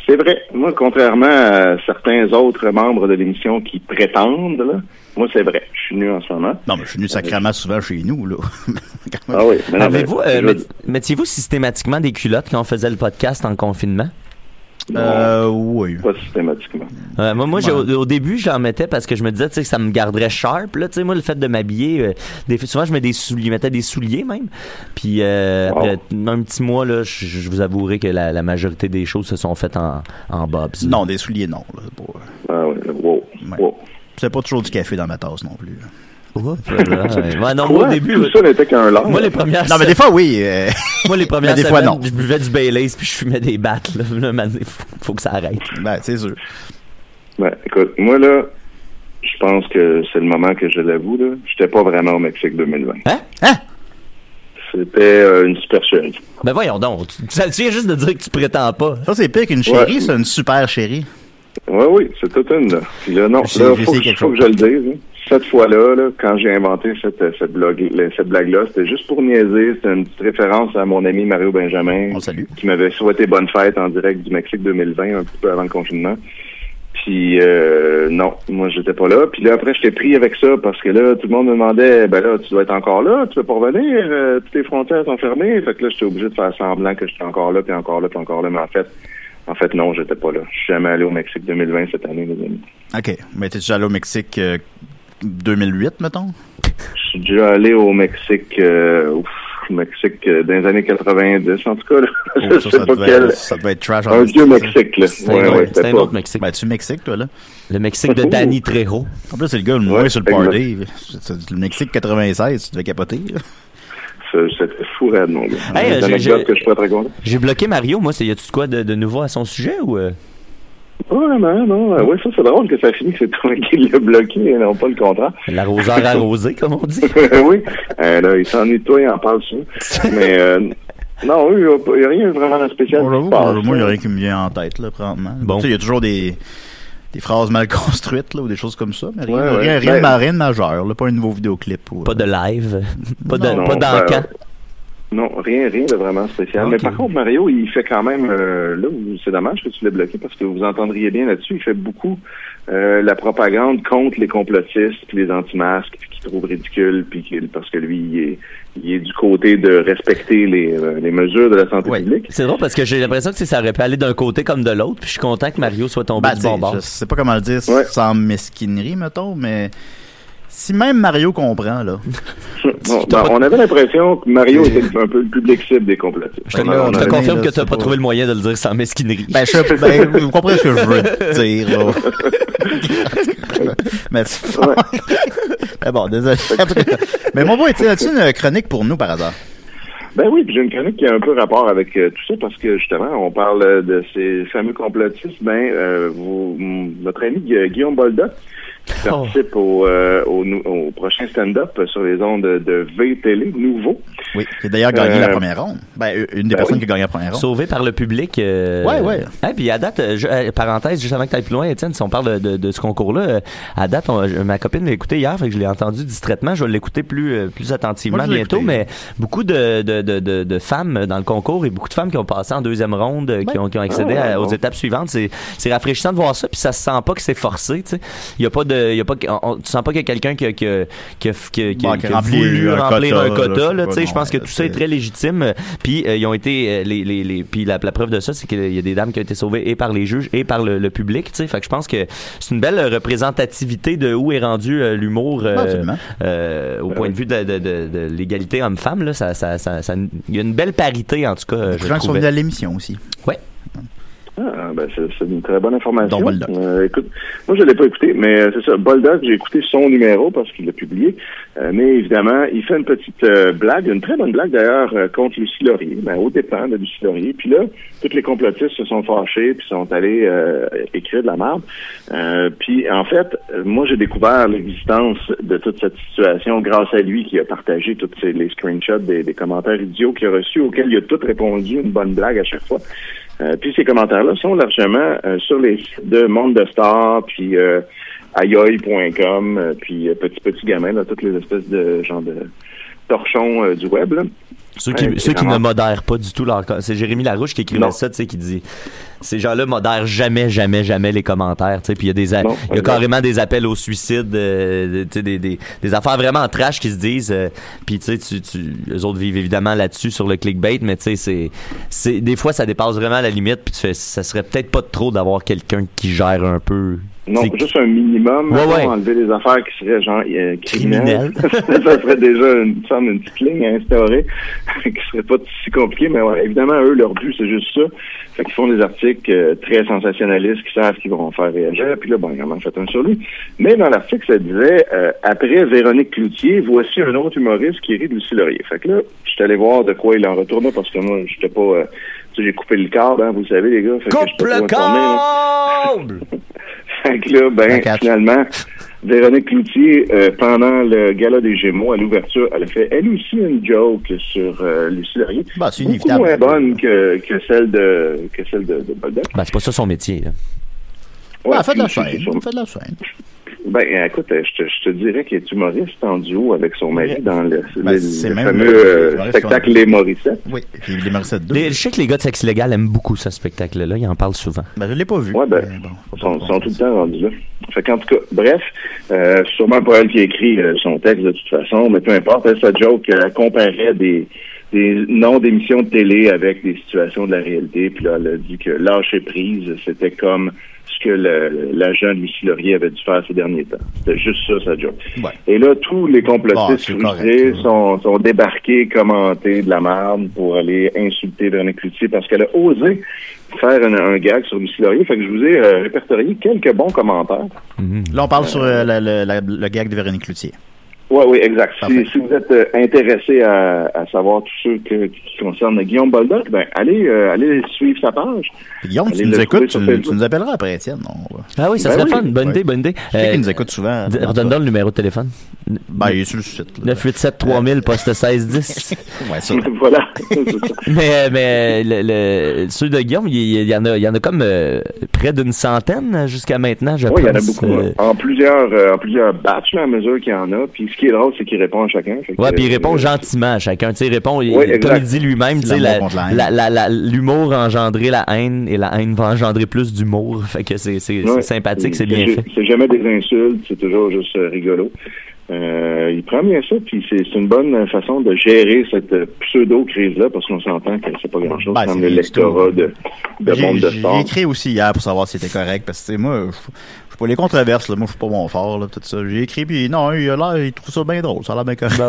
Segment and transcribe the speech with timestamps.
[0.08, 0.44] c'est vrai.
[0.54, 4.82] Moi, contrairement à certains autres membres de l'émission qui prétendent, là,
[5.16, 5.63] moi, c'est vrai.
[5.74, 6.54] Je suis nu en ce moment.
[6.68, 8.36] Non, mais je suis venu sacrément souvent chez nous, là.
[9.30, 9.58] Ah oui.
[9.72, 10.54] mais non, mais- Avez-vous, euh,
[10.88, 14.10] mettiez-vous systématiquement des culottes quand on faisait le podcast en confinement?
[14.96, 15.96] Euh, oui.
[15.96, 16.86] Pas systématiquement.
[17.19, 17.72] Euh, moi, moi Ouais.
[17.72, 19.91] au, au début, j'en mettais parce que je me disais tu sais, que ça me
[19.91, 20.76] garderait sharp.
[20.76, 22.13] Là, Tu sais, moi, le fait de m'habiller, euh,
[22.48, 24.48] des, souvent, je mets des souliers, je mettais des souliers même.
[24.96, 25.78] Puis euh, Wow.
[25.78, 29.26] après un petit mois, là, je, je vous avouerai que la, la majorité des choses
[29.28, 30.72] se sont faites en, en bobs.
[30.82, 30.88] là.
[30.89, 31.63] Non, des souliers, non.
[31.76, 32.19] Là, c'est pas-
[32.50, 32.76] Ah oui.
[33.02, 33.24] Wow.
[33.52, 33.58] Ouais.
[33.60, 33.78] wow.
[34.17, 35.78] C'est pas toujours du café dans ma tasse non plus.
[36.36, 36.60] Oups.
[37.41, 39.08] Ouais, non, moi, au début, Tout ça n'était qu'un lard.
[39.08, 40.38] moi, les premières Non, mais des fois, oui.
[40.39, 40.69] euh,
[41.08, 42.00] Moi, les premières Mais des fois, non.
[42.02, 43.93] je buvais du Baileys puis je fumais des battes.
[43.96, 45.60] Là, faut, faut que ça arrête.
[45.82, 46.34] ben, c'est sûr.
[47.38, 48.43] Ben, écoute, moi, là,
[49.22, 51.36] je pense que c'est le moment que je l'avoue, là.
[51.46, 52.93] J'étais pas vraiment au Mexique 2020.
[53.06, 53.19] Hein?
[53.41, 53.54] Hein?
[54.72, 56.19] C'était euh, une supercherie.
[56.43, 57.08] Ben voyons donc.
[57.08, 58.96] Tu, ça tu viens juste de dire que tu prétends pas.
[59.06, 60.00] Ça, c'est pire qu'une chérie, Ouais.
[60.02, 61.06] c'est une super chérie.
[61.67, 62.80] Oui, oui, c'est toute une, là.
[63.04, 64.93] Puis là, non, là, faut, que, faut que je le dise.
[64.93, 64.98] hein.
[65.29, 69.75] Cette fois-là, là, quand j'ai inventé cette, cette, la- cette blague-là, c'était juste pour niaiser.
[69.75, 72.12] C'était une petite référence à mon ami Mario Benjamin.
[72.15, 72.43] On salue.
[72.57, 75.69] Qui m'avait souhaité bonne fête en direct du Mexique 2020, un petit peu avant le
[75.69, 76.17] confinement.
[77.03, 79.27] Puis euh, non, moi j'étais pas là.
[79.31, 82.07] Puis là après j'étais pris avec ça parce que là tout le monde me demandait
[82.07, 85.03] ben là tu dois être encore là, tu veux pas revenir, Euh, toutes les frontières
[85.03, 85.59] sont fermées.
[85.62, 88.07] Fait que là j'étais obligé de faire semblant que j'étais encore là, puis encore là,
[88.09, 88.49] puis encore là.
[88.49, 88.86] Mais en fait,
[89.47, 90.41] en fait non, j'étais pas là.
[90.49, 92.62] Je suis jamais allé au Mexique 2020 cette année, les amis.
[92.97, 93.17] OK.
[93.38, 94.57] Mais t'es déjà allé au Mexique euh,
[95.23, 96.27] 2008, mettons?
[96.95, 99.27] Je suis déjà allé au Mexique, euh, ouf,
[99.69, 102.01] Mexique euh, dans les années 90 en tout cas.
[102.01, 102.07] Là.
[102.36, 103.31] Oh, je ça, sais ça pas devait, quel.
[103.31, 104.07] ça devait être trash.
[104.07, 104.45] Un vieux.
[104.45, 105.07] Mexique là.
[105.07, 105.97] C'est Ouais, un, ouais, autre- c'est c'était un pas.
[105.99, 106.41] autre Mexique.
[106.41, 107.27] Ben, tu Mexique, toi, là?
[107.69, 108.23] Le Mexique de.
[108.23, 109.05] Danny Trejo.
[109.31, 110.77] En plus, c'est le gars le moins Ouais, sur le party.
[111.51, 113.19] Le Mexique 96, tu devais capoter.
[113.33, 113.39] là.
[114.57, 115.57] C'était fou raide, mon gars.
[115.75, 117.99] Hey, euh, j'ai- bloqué Mario.
[117.99, 119.95] Moi, c'est y a-tu de quoi de, de nouveau à son sujet ou
[121.13, 121.19] euh?
[121.19, 121.93] Pas vraiment, non.
[121.93, 124.58] Euh, Ouais, ça, c'est drôle que ça finit que c'est toi qui l'as bloqué et
[124.58, 125.32] non pas le contraire.
[125.47, 127.02] l'arroseur arrosé, comme on dit?
[127.45, 127.62] oui.
[128.02, 129.63] Euh, là, il s'ennuie de toi, il en parle souvent.
[130.15, 130.60] Mais, euh,
[131.26, 133.02] non, oui, il n'y a, rien vraiment de spécial.
[133.04, 135.32] Bon, moi, il n'y a rien qui me vient en tête, là, présentement.
[135.41, 135.56] Bon.
[135.58, 136.36] Tu sais, il y a toujours des,
[137.13, 139.58] des phrases mal construites, là, ou des choses comme ça, mais rien, Ouais, ouais.
[139.62, 141.91] rien, rien, Ben- de rien de majeur, là, pas un nouveau vidéoclip.
[141.91, 142.82] Ou, Pas de live.
[143.30, 144.06] Pas de, Non, pas d'encan.
[144.10, 144.23] ben,
[145.13, 146.67] Non, rien, rien de vraiment spécial.
[146.67, 148.88] Mais par contre, Mario, il fait quand même, euh, là,
[149.23, 152.19] c'est dommage que tu l'aies bloqué parce que vous entendriez bien là-dessus, il fait beaucoup
[152.69, 157.49] euh, la propagande contre les complotistes, puis les anti-masques, puis qu'il trouve ridicule, puis qu'il-
[157.49, 158.39] parce que lui, il est,
[158.82, 161.99] il est du côté de respecter les, euh, les mesures de la santé Ouais.
[162.02, 162.26] publique.
[162.30, 164.71] C'est drôle parce que j'ai l'impression que ça aurait pu aller d'un côté comme de
[164.71, 165.02] l'autre.
[165.02, 166.76] Puis je suis content que Mario soit tombé Ben, du bon bord.
[166.76, 167.84] je sais pas comment le dire Ouais.
[167.84, 169.69] sans mesquinerie, mettons, mais
[170.56, 171.98] Si même Mario comprend, là.
[172.88, 176.42] Bon, ben, on avait l'impression que Mario était un peu le public cible des complotistes.
[176.48, 178.34] Je te, On on te confirme là, que tu n'as pas trouvé le moyen de
[178.34, 179.26] le dire sans mesquinerie.
[179.30, 181.02] Ben, je, ben, vous comprenez ce que je veux
[181.34, 181.86] dire, là.
[184.12, 184.24] Mais,
[185.92, 186.36] bon, désolé.
[187.34, 189.34] Mais mon boy, as-tu une chronique pour nous par hasard?
[190.16, 192.36] Ben oui, puis j'ai une chronique qui a un peu rapport avec euh, tout ça
[192.39, 195.42] parce que justement, on parle de ces fameux complotistes.
[195.42, 196.56] Ben, euh, vous,
[197.02, 198.32] notre ami Gu- Guillaume Bolda,
[198.86, 199.10] qui Oh.
[199.10, 204.02] participe au, euh, au, prochain stand-up sur les ondes de, de V-Télé, nouveau.
[204.36, 205.78] Oui, il a d'ailleurs gagné Euh, la première ronde.
[205.98, 206.80] Ben, une des ben personnes oui.
[206.80, 207.39] qui a gagné la première ronde.
[207.41, 208.39] Sauvé par le public.
[208.39, 209.26] euh, Ouais, ouais.
[209.50, 211.65] Et puis à date, euh, je- euh, parenthèse, juste avant que tu ailles plus loin,
[211.67, 213.39] Étienne, si on parle de, de- de ce concours-là, euh,
[213.76, 216.56] à date, on- je- ma copine l'a écouté hier, fait que je l'ai entendu distraitement.
[216.56, 218.63] Je vais l'écouter plus, euh, plus attentivement Moi, bientôt, écouté.
[218.65, 218.88] mais
[219.19, 222.17] beaucoup de, de, de, de, de femmes dans le concours et beaucoup de femmes qui
[222.17, 224.52] ont passé en deuxième ronde, euh, qui, ont, qui ont accédé ah, à- aux bon.
[224.52, 225.10] étapes suivantes.
[225.10, 227.84] C'est, c'est rafraîchissant de voir ça, puis ça se sent pas que c'est forcé.
[227.84, 228.00] Tu sais,
[228.39, 230.03] il y a pas de, il y a pas, on- tu sens pas qu'il y
[230.03, 230.86] a quelqu'un qui, a- qui, a-
[231.19, 233.15] qui, a- qui, a- qui, a- Bon, qui a qui a rempli voulu un remplir
[233.15, 233.73] quota, un quota.
[233.73, 235.53] là, je tu sais sais, pas, je pense que tout ça est très légitime.
[235.83, 238.33] Puis euh, ils ont été euh, les, les, les puis la, la preuve de ça,
[238.33, 240.43] c'est qu'il y a des dames qui ont été sauvées et par les juges et
[240.43, 241.25] par le, le public.
[241.31, 242.05] Tu sais, fait que je pense que
[242.39, 245.43] c'est une belle représentativité de où est rendu euh, l'humour
[246.21, 249.03] euh, au point de vue de, de, de, de l'égalité homme-femme.
[249.03, 249.95] Là, ça, ça, ça, ça-
[250.29, 251.71] il y a une belle parité en tout cas.
[251.71, 252.97] Les Je gens qui sont venus à l'émission aussi.
[253.27, 253.38] Ouais.
[254.73, 256.19] Ah, ben c'est une très bonne information.
[256.49, 257.05] Euh, écoute,
[257.47, 258.77] moi je l'ai pas écouté, mais euh, c'est ça.
[258.77, 261.15] Boldock, j'ai écouté son numéro parce qu'il l'a publié.
[261.57, 265.07] Euh, mais évidemment, il fait une petite euh, blague, une très bonne blague d'ailleurs euh,
[265.07, 267.33] contre Lucie Laurier, ben, au dépens de Lucie Laurier.
[267.33, 267.59] Puis là,
[268.01, 271.62] tous les complotistes se sont fâchés puis sont allés euh, écrire de la merde.
[272.12, 273.27] Euh, puis en fait,
[273.63, 278.09] moi j'ai découvert l'existence de toute cette situation grâce à lui qui a partagé tous
[278.23, 281.91] les screenshots des, des commentaires idiots qu'il a reçus auxquels il a tout répondu une
[281.91, 282.79] bonne blague à chaque fois.
[283.41, 287.58] Euh, puis ces commentaires-là sont largement euh, sur les sites de Monde de Star, puis
[287.58, 287.82] euh,
[288.41, 292.36] ayoy.com, euh, puis euh, Petit Petit Gamin, là, toutes les espèces de genre de
[293.17, 294.13] torchons euh, du web.
[294.13, 294.23] Là.
[294.78, 296.63] Ceux qui, Ouais, ceux c'est qui ne modèrent pas du tout leur...
[296.80, 297.91] C'est Jérémy Larouche qui écrivait Non.
[297.91, 298.63] ça, tu sais, qui dit...
[299.21, 301.93] Ces gens-là modèrent jamais, jamais, jamais les commentaires, tu sais.
[301.93, 302.34] Puis il y a des...
[302.34, 305.93] a- Non, y a carrément des appels au suicide, euh, tu sais, des, des, des
[305.93, 307.32] affaires vraiment trash qui se disent.
[307.32, 307.49] euh,
[307.86, 311.04] puis tu sais, tu, tu, eux autres vivent évidemment là-dessus sur le clickbait, mais tu
[311.04, 311.52] sais, c'est...
[311.91, 313.93] c'est- Des fois, ça dépasse vraiment la limite, puis tu fais...
[313.93, 316.97] Ça serait peut-être pas trop d'avoir quelqu'un qui gère un peu...
[317.25, 318.86] Non, juste un minimum, Ouais, ouais.
[318.86, 321.31] enlever les affaires qui seraient genre euh, Criminelles.
[321.41, 324.25] ça serait déjà une, semble une petite ligne à instaurer
[324.83, 327.81] qui serait pas si compliqué, mais ouais, évidemment, eux, leur but, c'est juste ça.
[328.33, 331.95] Fait qu'ils font des articles euh, très sensationnalistes qui savent qu'ils vont faire réagir.
[332.01, 333.17] Puis là, bon, ils en ont fait un sur lui.
[333.57, 338.09] Mais dans l'article, ça disait euh, après Véronique Cloutier, voici un autre humoriste qui rit
[338.09, 338.59] de Lucie Laurier.
[338.67, 341.19] Fait que là, je suis allé voir de quoi il en retournait parce que moi,
[341.27, 341.62] j'étais pas.
[341.62, 341.83] euh,
[342.33, 343.91] tu sais, j'ai coupé le câble, hein, vous le savez, les gars.
[344.03, 346.19] Fait que Coupe pas le câble!
[347.04, 348.46] Fait que là, ben, finalement,
[349.04, 353.36] Véronique Cloutier, euh, pendant le gala des Gémeaux, à l'ouverture, elle a fait elle aussi
[353.36, 355.46] une joke sur euh, Lucie Laurier.
[355.58, 358.84] Bah, c'est Beaucoup moins bonne que, que celle de que celle de.
[359.04, 360.32] Ben, c'est pas ça son métier, là.
[361.46, 362.96] Ouais, Ah, faites de la de chaîne.
[363.65, 367.15] Ben, écoute, je te, je te dirais qu'il est humoriste en duo avec son mari
[367.21, 370.41] dans le, Ben, le- c'est le même fameux le- euh, spectacle Les Morissettes.
[370.52, 371.56] Oui, puis les Morissette 2.
[371.56, 373.95] Les- je sais que les gars de Sexe Légal aiment beaucoup ce spectacle-là.
[373.97, 374.63] Ils en parlent souvent.
[374.78, 375.34] Ben, je l'ai pas vu.
[375.34, 377.30] Ouais, ben, bon, Ils sont, tout le temps rendus là.
[377.73, 378.62] Fait qu'en tout cas, bref,
[379.12, 382.12] euh, sûrement pas elle qui a écrit euh, son texte de toute façon, mais peu
[382.12, 384.28] importe, elle, sa joke, elle comparait des,
[384.73, 388.38] des noms d'émissions de télé avec des situations de la réalité, puis là, elle a
[388.38, 390.52] dit que lâcher prise, c'était comme
[391.04, 393.78] que le- l'agent Lucie Laurier avait dû faire ces derniers temps.
[393.96, 394.72] C'était juste ça, sa.
[394.72, 395.32] Ouais.
[395.48, 397.56] Et là, tous les complotistes Bon, frustrés correct.
[397.62, 402.56] sont, sont débarqués, commentés de la merde pour aller insulter Véronique Cloutier parce qu'elle a
[402.56, 403.02] osé
[403.60, 405.06] faire un, un gag sur Lucie Laurier.
[405.06, 407.46] Fait que je vous ai euh, répertorié quelques bons commentaires.
[408.13, 410.52] Là, on parle sur euh, la- la- la- le gag de Véronique Cloutier.
[411.15, 411.73] Oui, oui, exact.
[411.88, 416.10] Si, si vous êtes euh, intéressé à, à savoir tout ce que, qui concerne Guillaume
[416.10, 418.47] Boldoc, ben allez, euh, allez suivre sa page.
[418.84, 420.97] Guillaume, Allez tu nous écoutes, tu, nous appelleras après, Étienne.
[421.08, 422.10] On va- Ah oui, ça Ben serait oui.
[422.12, 422.21] fun.
[422.32, 422.52] Bonne Ouais.
[422.54, 422.93] idée, bonne idée.
[423.12, 424.06] Je sais Euh, qu'il nous écoute souvent.
[424.06, 425.30] Redonne-donc le numéro de téléphone.
[425.89, 426.80] Ben, il est sur le site.
[426.80, 426.93] là.
[426.93, 428.95] 987 3000 poste 1610.
[429.32, 429.54] Ouais, ça.
[429.80, 430.08] voilà.
[430.88, 432.02] Mais mais le,
[432.63, 434.82] le, ceux de Guillaume, il, il y en a il y en a comme euh,
[435.12, 437.56] près d'une centaine jusqu'à maintenant, je Oui, il y en a pense.
[437.62, 437.71] beaucoup.
[437.73, 438.04] Euh, hein.
[438.10, 440.67] En plusieurs, euh, en plusieurs batchs, à mesure qu'il y en a.
[440.67, 442.18] Puis ce qui est drôle, c'est qu'il répond à chacun.
[442.38, 443.89] Ouais, puis il euh, répond gentiment à chacun.
[443.92, 446.70] Tu sais, répond, il- Oui, comme il dit lui-même, tu sais, l'amour la- la la-
[446.70, 450.44] la- la- l'humour a engendré la haine et la haine va engendrer plus d'humour.
[450.48, 451.42] Fait que c'est Ouais.
[451.42, 452.46] sympathique, c'est bien C'est- fait.
[452.56, 454.92] C'est jamais des insultes, c'est toujours juste euh, rigolo.
[455.54, 460.46] Euh, il prend bien ça, puis c'est une bonne façon de gérer cette pseudo-crise-là, parce
[460.48, 462.92] qu'on s'entend que c'est pas grand-chose Ben, comme l'électorat de,
[463.39, 464.20] de J'ai- monde de J'ai sport.
[464.20, 467.18] écrit aussi hier pour savoir si c'était correct, parce que, tu sais, moi, je suis
[467.20, 467.96] pas les controverses, là.
[467.96, 469.18] Moi, je suis pas mon fort, là, tout ça.
[469.28, 471.44] J'ai écrit, puis non, il a l'air, il trouve ça bien drôle.
[471.46, 472.02] Ça a l'air bien correct.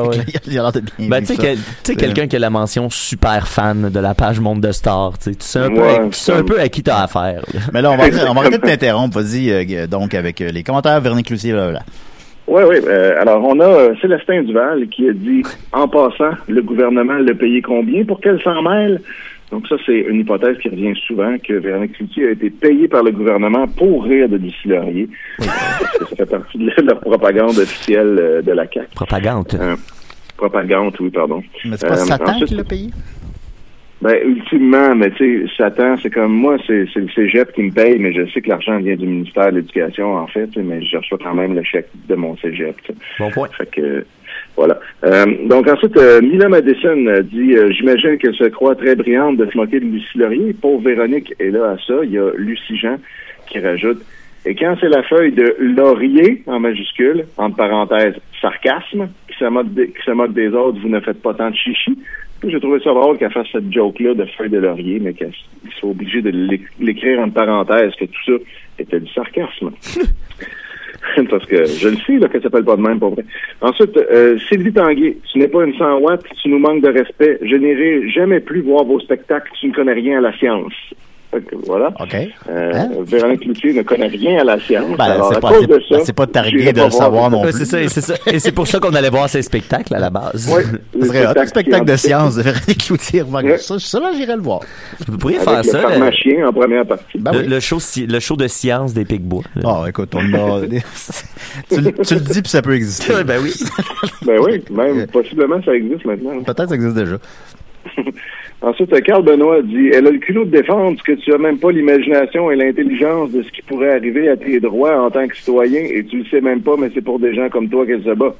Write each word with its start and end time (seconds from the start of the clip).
il 0.47 0.59
a 0.59 0.63
l'air 0.63 0.73
de 0.73 0.81
bien 0.99 1.09
Ben, 1.09 1.21
tu 1.25 1.35
sais, 1.35 1.97
quelqu'un 1.97 2.27
qui 2.27 2.37
a 2.37 2.39
la 2.39 2.51
mention 2.51 2.89
super 2.89 3.47
fan 3.47 3.91
de 3.91 4.01
la 4.01 4.15
page 4.15 4.41
Monde 4.41 4.61
de 4.61 4.73
Stars, 4.73 5.19
tu 5.19 5.31
sais, 5.31 5.37
tu 5.37 5.45
sais 5.47 5.59
un 5.59 5.69
peu, 5.71 5.81
Ouais, 5.83 5.99
à- 5.99 6.09
tu 6.09 6.15
sais 6.19 6.33
un 6.33 6.43
peu 6.45 6.59
à 6.59 6.69
qui 6.69 6.83
t'as 6.83 7.03
affaire. 7.03 7.43
là. 7.53 7.61
Mais 7.75 7.83
là, 7.83 7.91
on 7.93 7.97
va, 7.97 8.05
arrêter- 8.05 8.19
on 8.29 8.33
va 8.35 8.41
arrêter 8.43 8.59
de 8.59 8.63
t'interrompre. 8.67 9.19
Vas-y, 9.21 9.51
euh, 9.51 9.87
donc, 9.87 10.15
avec 10.15 10.41
euh, 10.41 10.51
les 10.51 10.63
commentaires 10.63 11.01
Véronique 11.01 11.29
Lucier, 11.31 11.53
là, 11.53 11.71
là. 11.71 11.81
Oui, 12.47 12.63
oui. 12.69 12.77
euh, 12.87 13.15
alors, 13.21 13.43
on 13.45 13.59
a 13.61 13.65
euh, 13.67 13.95
Célestin 14.01 14.43
Duval 14.43 14.87
qui 14.89 15.09
a 15.09 15.13
dit, 15.13 15.43
en 15.73 15.89
passant, 15.89 16.33
le 16.49 16.61
gouvernement 16.63 17.15
l'a 17.15 17.35
payé 17.35 17.63
combien 17.63 18.05
pour 18.05 18.21
qu'elle 18.21 18.41
s'en 18.43 18.63
mêle? 18.63 19.01
Donc 19.51 19.67
ça, 19.69 19.77
c'est 19.87 19.99
une 20.01 20.21
hypothèse 20.21 20.59
qui 20.59 20.69
revient 20.69 20.95
souvent, 21.07 21.37
que 21.39 21.53
Véronique 21.55 21.93
Cloutier 21.93 22.29
a 22.29 22.31
été 22.33 22.51
payée 22.51 22.89
par 22.89 23.03
le 23.03 23.13
gouvernement 23.13 23.67
pour 23.69 24.05
rire 24.05 24.29
de 24.29 24.37
Lucie 24.37 24.69
Laurier. 24.69 25.09
Euh, 25.41 25.45
parce 25.47 25.99
que 25.99 26.05
ça 26.07 26.17
fait 26.17 26.27
partie 26.27 26.59
de 26.59 26.71
leur 26.83 27.01
propagande 27.01 27.57
officielle 27.59 28.17
euh, 28.21 28.43
de 28.43 28.53
la 28.53 28.65
CAQ. 28.65 28.89
Propagande. 28.95 29.59
propagande, 30.37 30.95
oui, 31.01 31.11
pardon. 31.11 31.43
Mais 31.65 31.77
c'est 31.77 31.87
pas 31.87 31.95
Euh, 31.95 32.05
Satan 32.05 32.25
ensuite- 32.33 32.49
qui 32.49 32.55
l'a 32.57 32.65
payé? 32.65 32.91
Ben, 34.03 34.17
ultimement, 34.25 34.95
mais 34.95 35.11
tu 35.13 35.47
sais, 35.47 35.55
Satan, 35.57 35.97
c'est 36.03 36.11
comme 36.11 36.33
moi, 36.33 36.57
c'est 36.67 36.87
le 36.95 37.09
cégep 37.15 37.53
qui 37.53 37.63
me 37.63 37.71
paye, 37.71 37.99
mais 37.99 38.13
je 38.13 38.31
sais 38.31 38.43
que 38.43 38.49
l'argent 38.49 38.79
vient 38.79 38.97
du 38.97 39.07
ministère 39.07 39.51
de 39.51 39.57
l'Éducation, 39.57 40.17
en 40.17 40.27
fait, 40.27 40.51
mais 40.57 40.85
je 40.85 40.97
reçois 40.97 41.19
quand 41.23 41.35
même 41.35 41.55
le 41.55 41.63
chèque 41.63 41.89
de 42.09 42.15
mon 42.15 42.37
cégep. 42.37 42.77
tu 42.83 42.93
sais. 42.93 42.99
Bon 43.19 43.31
point. 43.31 43.49
Fait 43.57 43.71
que, 43.71 44.05
voilà. 44.57 44.79
Euh, 45.05 45.27
donc, 45.47 45.69
ensuite, 45.69 45.97
euh, 45.97 46.21
Mila 46.21 46.49
Madison 46.49 47.07
euh, 47.07 47.23
dit 47.23 47.55
euh, 47.57 47.73
J'imagine 47.73 48.19
qu'elle 48.19 48.35
se 48.35 48.45
croit 48.45 48.75
très 48.75 48.95
brillante 48.95 49.37
de 49.37 49.51
se 49.51 49.57
moquer 49.57 49.81
de 49.81 49.87
Lucie 49.87 50.19
Laurier. 50.19 50.53
Pauvre 50.53 50.83
Véronique 50.83 51.35
est 51.39 51.51
là 51.51 51.71
à 51.71 51.77
ça. 51.87 51.95
Il 52.03 52.11
y 52.11 52.19
a 52.19 52.31
Lucie 52.37 52.77
Jean 52.77 52.97
qui 53.49 53.59
rajoute 53.59 54.03
Et 54.45 54.55
quand 54.55 54.77
c'est 54.81 54.89
la 54.89 55.03
feuille 55.03 55.33
de 55.33 55.57
Laurier, 55.59 56.43
en 56.47 56.61
majuscule, 56.61 57.27
entre 57.37 57.57
parenthèses, 57.57 58.15
sarcasme, 58.41 59.09
qui 59.29 59.39
se 59.39 59.45
moque 59.45 59.75
qui 59.75 60.03
se 60.05 60.11
moque 60.13 60.35
des 60.35 60.49
autres, 60.49 60.79
vous 60.81 60.89
ne 60.89 61.01
faites 61.01 61.21
pas 61.23 61.35
tant 61.35 61.51
de 61.51 61.57
chichi. 61.57 61.99
J'ai 62.49 62.61
trouvé 62.61 62.81
ça 62.81 62.91
drôle 62.93 63.19
qu'elle 63.19 63.33
fasse 63.33 63.49
cette 63.53 63.73
joke-là 63.73 64.15
de 64.15 64.25
feuille 64.37 64.51
de 64.51 64.59
laurier, 64.59 64.99
mais 65.01 65.13
qu'elle 65.15 65.33
soit 65.79 65.91
obligé 65.91 66.21
de 66.23 66.31
l'éc- 66.31 66.69
l'écrire 66.81 67.21
en 67.21 67.31
parenthèse, 67.31 67.93
que 67.99 68.05
tout 68.05 68.23
ça 68.27 68.33
était 68.79 69.01
du 69.01 69.11
sarcasme. 69.13 69.71
Parce 71.31 71.45
que 71.47 71.65
je 71.67 71.89
le 71.89 71.97
sais 71.99 72.19
là, 72.19 72.29
qu'elle 72.29 72.43
s'appelle 72.43 72.65
pas 72.65 72.77
de 72.77 72.81
même, 72.83 72.99
pour 72.99 73.11
vrai. 73.11 73.25
Ensuite, 73.61 73.97
euh, 73.97 74.39
Sylvie 74.49 74.73
Tanguay, 74.73 75.17
tu 75.31 75.39
n'es 75.39 75.49
pas 75.49 75.65
une 75.65 75.75
100 75.75 75.99
watts, 75.99 76.25
tu 76.43 76.49
nous 76.49 76.59
manques 76.59 76.83
de 76.83 76.89
respect. 76.89 77.39
Je 77.43 77.57
n'irai 77.57 78.09
jamais 78.11 78.41
plus 78.41 78.63
voir 78.63 78.85
vos 78.85 78.99
spectacles, 79.01 79.51
tu 79.61 79.69
ne 79.69 79.73
connais 79.75 79.93
rien 79.93 80.19
à 80.19 80.21
la 80.23 80.33
science. 80.39 80.73
Voilà. 81.66 81.88
OK. 82.01 82.16
Euh, 82.49 82.73
Véronique 83.07 83.40
Cloutier 83.40 83.73
ne 83.75 83.83
connaît 83.83 84.07
rien 84.07 84.40
à 84.40 84.44
la 84.44 84.61
science. 84.61 84.97
Ben, 84.97 85.05
Alors, 85.05 85.29
c'est 85.31 85.37
à 85.37 85.40
pas- 85.40 85.49
cause 85.49 85.61
c'est- 85.61 85.66
de 85.66 85.83
ça, 85.99 86.05
c'est 86.05 86.12
pas 86.12 86.27
targué 86.27 86.59
j'irai 86.59 86.73
de 86.73 86.77
le 86.79 86.83
voir 86.88 86.92
savoir 86.92 87.31
non 87.31 87.42
plus. 87.42 87.53
c'est 87.53 87.64
ça, 87.64 87.81
et 87.83 87.88
c'est 87.88 88.01
ça. 88.01 88.14
Et 88.27 88.38
c'est 88.38 88.53
pour 88.53 88.66
ça 88.66 88.79
qu'on 88.81 88.94
allait 88.94 89.11
voir 89.11 89.29
ces 89.29 89.42
spectacles 89.42 89.94
à 89.94 89.99
la 89.99 90.11
base. 90.11 90.51
Oui, 90.55 90.62
serait 91.07 91.27
hot, 91.27 91.33
un 91.38 91.47
spectacle 91.47 91.85
de 91.85 91.97
science 91.97 92.37
de 92.37 92.42
Véronique 92.42 92.92
remarque. 93.27 93.59
Ça, 93.59 93.79
ça, 93.79 94.01
là, 94.01 94.12
j'irais 94.16 94.37
le 94.37 94.42
voir. 94.42 94.61
Vous 95.09 95.18
pourriez 95.18 95.38
Avec 95.38 95.49
faire 95.49 95.59
le 95.62 95.68
ça. 95.68 95.83
le- 95.83 95.88
pharmacien 95.88 96.49
en 96.49 96.53
première 96.53 96.87
partie. 96.87 97.18
Ben 97.18 97.33
le, 97.33 97.38
oui. 97.40 97.47
le 97.49 97.61
show, 97.61 97.79
le 97.97 98.18
de 98.37 98.49
science 98.49 98.94
des 98.94 99.05
Picbois. 99.05 99.42
Oh, 99.64 99.85
écoute, 99.88 100.14
on 100.14 100.18
a... 100.35 100.61
tu, 101.70 101.81
le- 101.81 101.92
tu 101.92 102.14
le 102.14 102.20
dis, 102.20 102.42
puis 102.42 102.51
ça 102.51 102.62
peut 102.62 102.75
exister. 102.75 103.12
Ouais, 103.14 103.25
ben 103.25 103.40
oui. 103.42 103.53
Ben 104.27 104.38
oui, 104.40 104.62
même 104.70 105.07
possiblement 105.09 105.62
ça 105.64 105.75
existe 105.75 106.05
maintenant. 106.05 106.42
Peut-être 106.42 106.68
ça 106.68 106.75
existe 106.75 106.94
déjà. 106.94 107.16
Ensuite, 108.66 109.03
Carl 109.03 109.22
Benoît 109.22 109.61
dit 109.62 109.90
Elle 109.92 110.07
a 110.07 110.11
le 110.11 110.18
culot 110.18 110.44
de 110.44 110.50
défendre 110.50 111.00
que 111.03 111.12
tu 111.12 111.33
as 111.35 111.38
même 111.38 111.59
pas 111.59 111.70
l'imagination 111.70 112.50
et 112.50 112.57
l'intelligence 112.57 113.31
de 113.31 113.42
ce 113.42 113.50
qui 113.50 113.62
pourrait 113.62 113.96
arriver 113.96 114.29
à 114.29 114.37
tes 114.37 114.59
droits 114.61 114.98
en 115.05 115.11
tant 115.11 115.27
que 115.29 115.37
citoyen 115.37 115.81
et 115.81 116.05
tu 116.05 116.18
le 116.18 116.24
sais 116.31 116.40
même 116.40 116.62
pas, 116.62 116.77
mais 116.79 116.90
c'est 116.94 117.03
pour 117.03 117.18
des 117.18 117.35
gens 117.35 117.48
comme 117.50 117.68
toi 117.68 117.85
qu'elle 117.87 118.03
se 118.03 118.14
bat. 118.14 118.35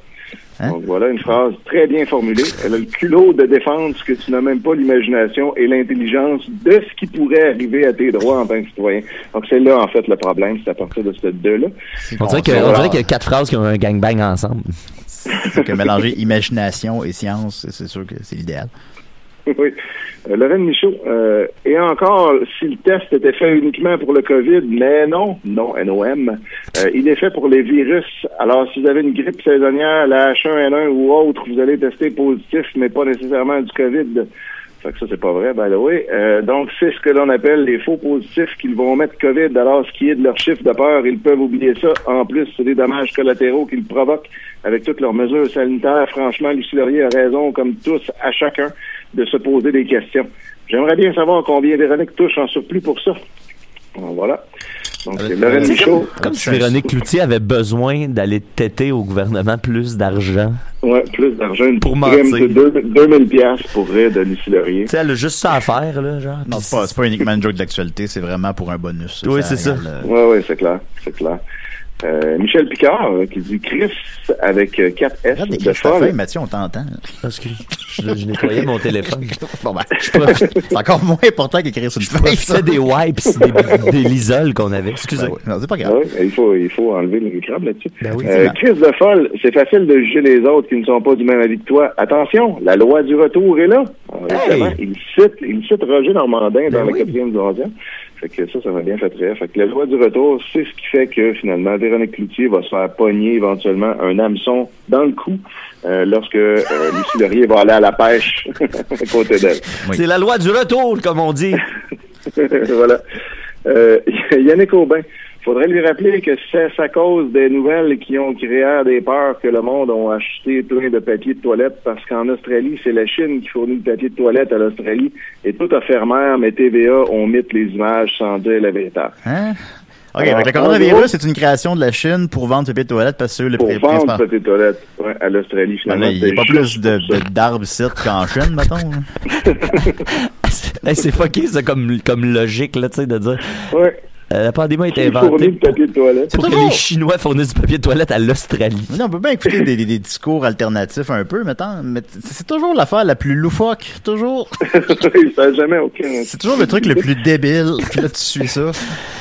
Hein? 0.60 0.70
Donc 0.70 0.84
voilà 0.84 1.08
une 1.08 1.18
phrase 1.18 1.52
très 1.66 1.87
bien 1.87 2.06
formulée. 2.06 2.42
Elle 2.64 2.74
a 2.74 2.78
le 2.78 2.84
culot 2.84 3.32
de 3.32 3.44
défendre 3.44 3.94
ce 3.96 4.04
que 4.04 4.12
tu 4.14 4.30
n'as 4.30 4.40
même 4.40 4.60
pas 4.60 4.74
l'imagination 4.74 5.54
et 5.56 5.66
l'intelligence 5.66 6.48
de 6.64 6.72
ce 6.72 6.94
qui 6.98 7.06
pourrait 7.06 7.50
arriver 7.50 7.87
à 7.87 7.92
tes 7.92 8.10
droits 8.10 8.40
en 8.40 8.46
tant 8.46 8.62
que 8.62 8.68
citoyen. 8.68 9.00
Donc 9.34 9.44
c'est 9.50 9.58
là 9.60 9.78
en 9.80 9.88
fait 9.88 10.06
le 10.08 10.16
problème, 10.16 10.58
c'est 10.64 10.70
à 10.70 10.74
partir 10.74 11.02
de 11.04 11.12
ce 11.12 11.26
deux-là. 11.26 11.66
On 12.20 12.26
dirait, 12.26 12.40
que- 12.42 12.52
on 12.52 12.72
dirait 12.72 12.88
qu'il 12.88 13.00
y 13.00 13.02
a 13.02 13.06
quatre 13.06 13.24
phrases 13.26 13.50
qui 13.50 13.56
ont 13.56 13.64
un 13.64 13.76
gangbang 13.76 14.20
ensemble. 14.20 14.62
C'est 15.52 15.64
que 15.64 15.72
mélanger 15.72 16.14
imagination 16.20 17.02
et 17.04 17.12
science, 17.12 17.66
c'est 17.70 17.87
sûr 17.88 18.06
que 18.06 18.14
c'est 18.22 18.37
l'idéal. 18.37 18.68
oui. 19.59 19.74
Euh, 20.30 20.59
Michaud, 20.59 20.94
euh, 21.07 21.46
et 21.66 21.78
encore, 21.78 22.33
si 22.59 22.66
le 22.66 22.76
test 22.76 23.12
était 23.12 23.33
fait 23.33 23.57
uniquement 23.59 23.98
pour 23.98 24.14
le 24.14 24.22
COVID, 24.22 24.62
mais 24.68 25.07
non, 25.07 25.38
non, 25.44 25.74
NOM, 25.85 26.30
euh, 26.30 26.90
il 26.94 27.09
est 27.09 27.16
fait 27.16 27.30
pour 27.30 27.48
les 27.48 27.62
virus. 27.62 28.26
Alors, 28.38 28.66
si 28.72 28.80
vous 28.80 28.88
avez 28.88 29.02
une 29.02 29.12
grippe 29.12 29.42
saisonnière, 29.42 30.07
la 30.07 30.33
H1N1 30.33 30.88
ou 30.88 31.12
autre, 31.12 31.42
vous 31.46 31.61
allez 31.61 31.78
tester 31.78 32.11
positif, 32.11 32.66
mais 32.76 32.88
pas 32.88 33.04
nécessairement 33.04 33.61
du 33.61 33.72
COVID. 33.72 34.26
Fait 34.85 34.92
que 34.92 34.98
ça, 34.98 35.07
c'est 35.09 35.20
pas 35.20 35.33
vrai, 35.33 35.54
by 35.54 35.70
the. 35.70 36.12
Euh, 36.12 36.42
donc, 36.42 36.68
c'est 36.78 36.92
ce 36.92 37.00
que 37.00 37.09
l'on 37.09 37.30
appelle 37.30 37.64
les 37.64 37.78
faux 37.78 37.96
positifs 37.96 38.54
qu'ils 38.61 38.74
vont 38.74 38.96
mettre 38.96 39.16
COVID. 39.18 39.57
Alors, 39.57 39.87
ce 39.87 39.92
qui 39.92 40.11
est 40.11 40.14
de 40.14 40.22
leur 40.22 40.37
chiffre 40.37 40.62
de 40.62 40.72
peur, 40.72 41.07
ils 41.07 41.18
peuvent 41.18 41.40
oublier 41.40 41.72
ça. 41.80 41.94
En 42.07 42.26
plus, 42.26 42.46
c'est 42.54 42.64
des 42.64 42.74
dommages 42.74 43.12
collatéraux 43.12 43.64
qu'ils 43.64 43.85
provoquent 43.85 44.28
avec 44.62 44.85
toutes 44.85 45.00
leurs 45.00 45.14
mesures 45.14 45.50
sanitaires. 45.50 46.07
Franchement, 46.11 46.50
Lucie 46.52 46.76
Laurier 46.76 47.04
a 47.04 47.09
raison, 47.09 47.50
comme 47.50 47.76
tous, 47.76 48.11
à 48.20 48.30
chacun, 48.30 48.68
de 49.14 49.24
se 49.24 49.37
poser 49.37 49.72
des 49.72 49.85
questions. 49.85 50.27
J'aimerais 50.68 50.96
bien 50.96 51.12
savoir 51.14 51.44
combien 51.44 51.77
Véronique 51.77 52.14
touche 52.16 52.37
en 52.38 52.46
surplus 52.48 52.81
pour 52.81 52.98
ça. 53.00 53.12
Voilà. 53.96 54.44
Donc, 55.07 55.20
c'est 55.20 55.37
Michaud. 55.37 56.07
comme, 56.14 56.22
comme 56.22 56.35
si 56.35 56.48
Véronique 56.48 56.87
Cloutier 56.87 57.20
avait 57.20 57.38
besoin 57.38 58.09
d'aller 58.09 58.40
têter 58.40 58.90
au 58.90 59.05
gouvernement 59.05 59.59
plus 59.59 59.98
d'argent. 59.98 60.53
Ouais, 60.83 61.05
plus 61.12 61.33
d'argent, 61.33 61.66
une 61.66 61.79
Pour 61.79 61.94
mentir. 61.94 62.24
de 62.24 62.46
deux- 62.46 62.72
2000 62.83 63.29
piastres 63.29 63.68
pour 63.74 63.87
rire 63.88 64.11
de 64.11 64.20
Lucie 64.20 64.48
Laurier. 64.48 64.83
Tu 64.85 64.88
sais, 64.88 64.96
elle 64.96 65.11
a 65.11 65.14
juste 65.14 65.37
ça 65.38 65.53
à 65.53 65.61
faire, 65.61 66.00
là, 66.00 66.20
genre. 66.20 66.38
Non, 66.48 66.57
c'est 66.59 66.74
pas, 66.74 66.87
pas 67.03 67.07
uniquement 67.07 67.33
une 67.35 67.42
joke 67.42 67.55
d'actualité, 67.55 68.07
c'est 68.07 68.20
vraiment 68.20 68.55
pour 68.55 68.70
un 68.70 68.79
bonus. 68.79 69.22
Oui, 69.27 69.42
c'est 69.44 69.59
ça. 69.59 69.77
euh, 69.87 70.03
Ouais, 70.07 70.24
ouais, 70.38 70.44
c'est 70.46 70.57
clair, 70.57 70.81
c'est 71.05 71.14
clair. 71.14 71.38
Euh, 72.05 72.37
Michel 72.38 72.69
Picard 72.69 73.12
euh, 73.12 73.27
qui 73.27 73.40
dit 73.40 73.59
Chris 73.61 73.90
avec 74.40 74.79
euh, 74.79 74.90
4 74.90 75.17
S 75.25 75.38
Arrête 75.38 75.47
de 75.47 75.51
d'écrire 75.53 75.73
ta 75.73 75.88
folle. 75.90 76.12
Mathieu, 76.12 76.40
on 76.40 76.47
t'entend. 76.47 76.85
Excuse. 77.25 77.57
Je, 77.95 78.14
je 78.14 78.27
nettoyais 78.27 78.62
mon 78.64 78.79
téléphone. 78.79 79.23
Bon, 79.62 79.73
ben, 79.73 79.81
c'est 79.99 80.77
encore 80.77 81.03
moins 81.03 81.17
important 81.27 81.62
qu'écrire 81.62 81.90
sur 81.90 82.01
une 82.01 82.07
Je 82.07 82.11
feuille. 82.11 82.37
profitais 82.37 82.62
des 82.62 82.79
wipes, 82.79 83.21
des, 83.85 83.90
des 83.93 84.09
lisoles 84.09 84.53
qu'on 84.53 84.73
avait. 84.73 84.90
Excusez. 84.90 85.27
Ben 85.27 85.33
oui. 85.33 85.38
Non, 85.47 85.57
c'est 85.59 85.67
pas 85.69 85.77
Ah 85.79 85.83
grave. 85.85 85.97
oui, 86.03 86.11
il 86.25 86.31
faut, 86.31 86.55
il 86.55 86.69
faut 86.71 86.95
enlever 86.95 87.21
le 87.21 87.40
crabe 87.40 87.64
là-dessus. 87.64 87.88
Ben 88.03 88.12
oui, 88.17 88.25
Euh, 88.29 88.49
Chris 88.57 88.75
de 88.75 88.93
folle, 88.99 89.31
c'est 89.40 89.55
facile 89.55 89.87
de 89.87 89.99
juger 90.01 90.21
les 90.21 90.40
autres 90.40 90.69
qui 90.69 90.77
ne 90.77 90.85
sont 90.85 91.01
pas 91.01 91.14
du 91.14 91.25
même 91.25 91.40
avis 91.40 91.59
que 91.59 91.64
toi. 91.64 91.95
Attention, 91.97 92.59
la 92.62 92.77
loi 92.77 93.03
du 93.03 93.14
retour 93.17 93.59
est 93.59 93.67
là. 93.69 93.85
Hey! 94.51 94.62
il 94.79 94.95
cite, 95.14 95.35
il 95.40 95.64
cite 95.67 95.83
Roger 95.83 96.12
Normandin 96.12 96.64
dans 96.64 96.71
Ben 96.81 96.87
la 96.87 96.93
oui. 96.93 96.99
quatrième 96.99 97.31
dimension. 97.31 97.71
Fait 98.20 98.29
que 98.29 98.46
ça, 98.50 98.61
ça 98.62 98.70
m'a 98.70 98.81
bien 98.81 98.96
fait 98.96 99.12
rire. 99.14 99.37
Fait 99.38 99.48
que 99.48 99.59
la 99.59 99.66
loi 99.66 99.87
du 99.87 99.96
retour, 99.96 100.40
c'est 100.53 100.64
ce 100.64 100.70
qui 100.70 100.87
fait 100.90 101.07
que 101.07 101.33
finalement, 101.35 101.77
Véronique 101.77 102.12
Cloutier 102.12 102.48
va 102.48 102.62
se 102.62 102.68
faire 102.68 102.90
pogner 102.94 103.35
éventuellement 103.35 103.94
un 104.00 104.18
hameçon 104.18 104.68
dans 104.88 105.05
le 105.05 105.12
cou 105.12 105.38
euh, 105.85 106.05
lorsque 106.05 106.35
euh, 106.37 106.62
Lucie 106.96 107.18
Laurier 107.18 107.46
va 107.46 107.61
aller 107.61 107.72
à 107.72 107.81
la 107.81 107.92
pêche 107.92 108.48
à 108.61 109.07
côté 109.12 109.38
d'elle. 109.38 109.61
C'est 109.92 110.07
la 110.07 110.18
loi 110.18 110.38
du 110.38 110.50
retour, 110.50 111.00
comme 111.03 111.20
on 111.20 111.33
dit. 111.33 111.55
voilà. 112.37 113.00
Euh, 113.66 114.00
Yannick 114.33 114.72
Aubin, 114.72 115.00
faudrait 115.44 115.68
lui 115.68 115.85
rappeler 115.87 116.20
que 116.20 116.33
c'est 116.50 116.80
à 116.80 116.88
cause 116.88 117.30
des 117.33 117.48
nouvelles 117.50 117.98
qui 117.98 118.18
ont 118.18 118.35
créé 118.35 118.64
des 118.85 119.00
peurs 119.00 119.38
que 119.40 119.48
le 119.48 119.61
monde 119.61 119.90
a 119.90 120.14
acheté 120.14 120.62
plein 120.62 120.88
de 120.90 120.98
papier 120.98 121.35
de 121.35 121.40
toilette 121.40 121.79
parce 121.85 122.04
qu'en 122.06 122.29
Australie, 122.29 122.79
c'est 122.83 122.92
la 122.92 123.06
Chine 123.06 123.40
qui 123.42 123.48
fournit 123.48 123.77
le 123.85 123.92
papier 123.92 124.08
de 124.08 124.14
toilette 124.16 124.52
à 124.52 124.58
l'Australie 124.58 125.12
et 125.44 125.52
tout 125.52 125.69
a 125.75 126.04
mer, 126.06 126.38
mais 126.38 126.52
TVA 126.52 127.04
ont 127.10 127.27
mis 127.27 127.42
les 127.52 127.66
images 127.75 128.12
sans 128.19 128.38
dire 128.38 128.60
la 128.60 128.71
vérité. 128.71 129.00
Hein? 129.27 129.52
OK, 130.16 130.21
Alors, 130.23 130.35
avec 130.35 130.46
le 130.46 130.52
coronavirus, 130.52 131.06
c'est 131.06 131.25
une 131.25 131.33
création 131.35 131.75
de 131.75 131.81
la 131.81 131.90
Chine 131.90 132.29
pour 132.31 132.46
vendre 132.46 132.69
papier 132.69 132.85
de 132.85 132.88
toilette 132.88 133.16
parce 133.19 133.37
que 133.37 133.42
le 133.42 133.58
Pour 133.58 133.66
prix 133.69 133.79
vendre 133.79 134.16
papier 134.16 134.38
de 134.38 134.44
toilette 134.44 134.87
ouais, 134.98 135.14
à 135.21 135.29
l'Australie, 135.29 135.75
Ben 135.75 135.81
finalement. 135.94 136.06
il 136.06 136.25
n'y 136.25 136.31
a 136.31 136.35
pas 136.37 136.44
plus 136.44 136.81
de- 136.81 136.98
ça. 137.10 137.19
de- 137.19 137.31
d'arbres 137.33 137.64
ici 137.64 137.83
qu'en 138.04 138.25
Chine, 138.27 138.54
mettons. 138.56 138.77
Hey, 140.87 140.94
c'est 140.94 141.12
fucké, 141.12 141.46
ça, 141.46 141.62
comme, 141.62 141.98
comme 142.04 142.25
logique, 142.27 142.77
là, 142.77 142.88
tu 142.88 142.96
sais, 143.00 143.06
de 143.06 143.19
dire. 143.19 143.38
Ouais. 143.73 143.96
Euh, 144.35 144.44
la 144.44 144.52
pandémie 144.52 144.85
a 144.85 144.88
été 144.88 145.10
fournit 145.10 145.26
inventée 145.26 145.46
le 145.46 145.52
papier 145.58 145.87
de 145.87 145.92
toilette? 145.92 146.35
pour 146.35 146.48
que 146.48 146.54
les 146.66 146.70
Chinois 146.70 147.18
fournissent 147.18 147.54
du 147.54 147.60
papier 147.60 147.78
de 147.78 147.82
toilette 147.82 148.10
à 148.10 148.18
l'Australie. 148.18 148.87
Mais 148.90 148.98
non, 148.98 149.06
on 149.06 149.10
peut 149.10 149.18
bien 149.18 149.32
écouter 149.32 149.60
des, 149.62 149.76
des- 149.76 149.85
des 149.87 149.98
discours 149.98 150.44
alternatifs 150.44 151.10
un 151.10 151.24
peu, 151.24 151.44
mettons, 151.44 151.82
mais 151.82 152.00
t- 152.02 152.08
c'est 152.24 152.46
toujours 152.46 152.74
l'affaire 152.74 153.04
la 153.04 153.14
plus 153.14 153.35
loufoque, 153.35 153.85
toujours. 154.02 154.48
ça 155.37 155.52
jamais 155.52 155.78
aucun... 155.78 156.08
C'est 156.24 156.38
toujours 156.38 156.56
le 156.58 156.66
truc 156.66 156.87
le 156.87 156.94
plus 156.94 157.14
débile, 157.16 157.72
puis 157.90 158.00
là, 158.00 158.08
tu 158.08 158.18
suis 158.20 158.48
ça. 158.48 158.70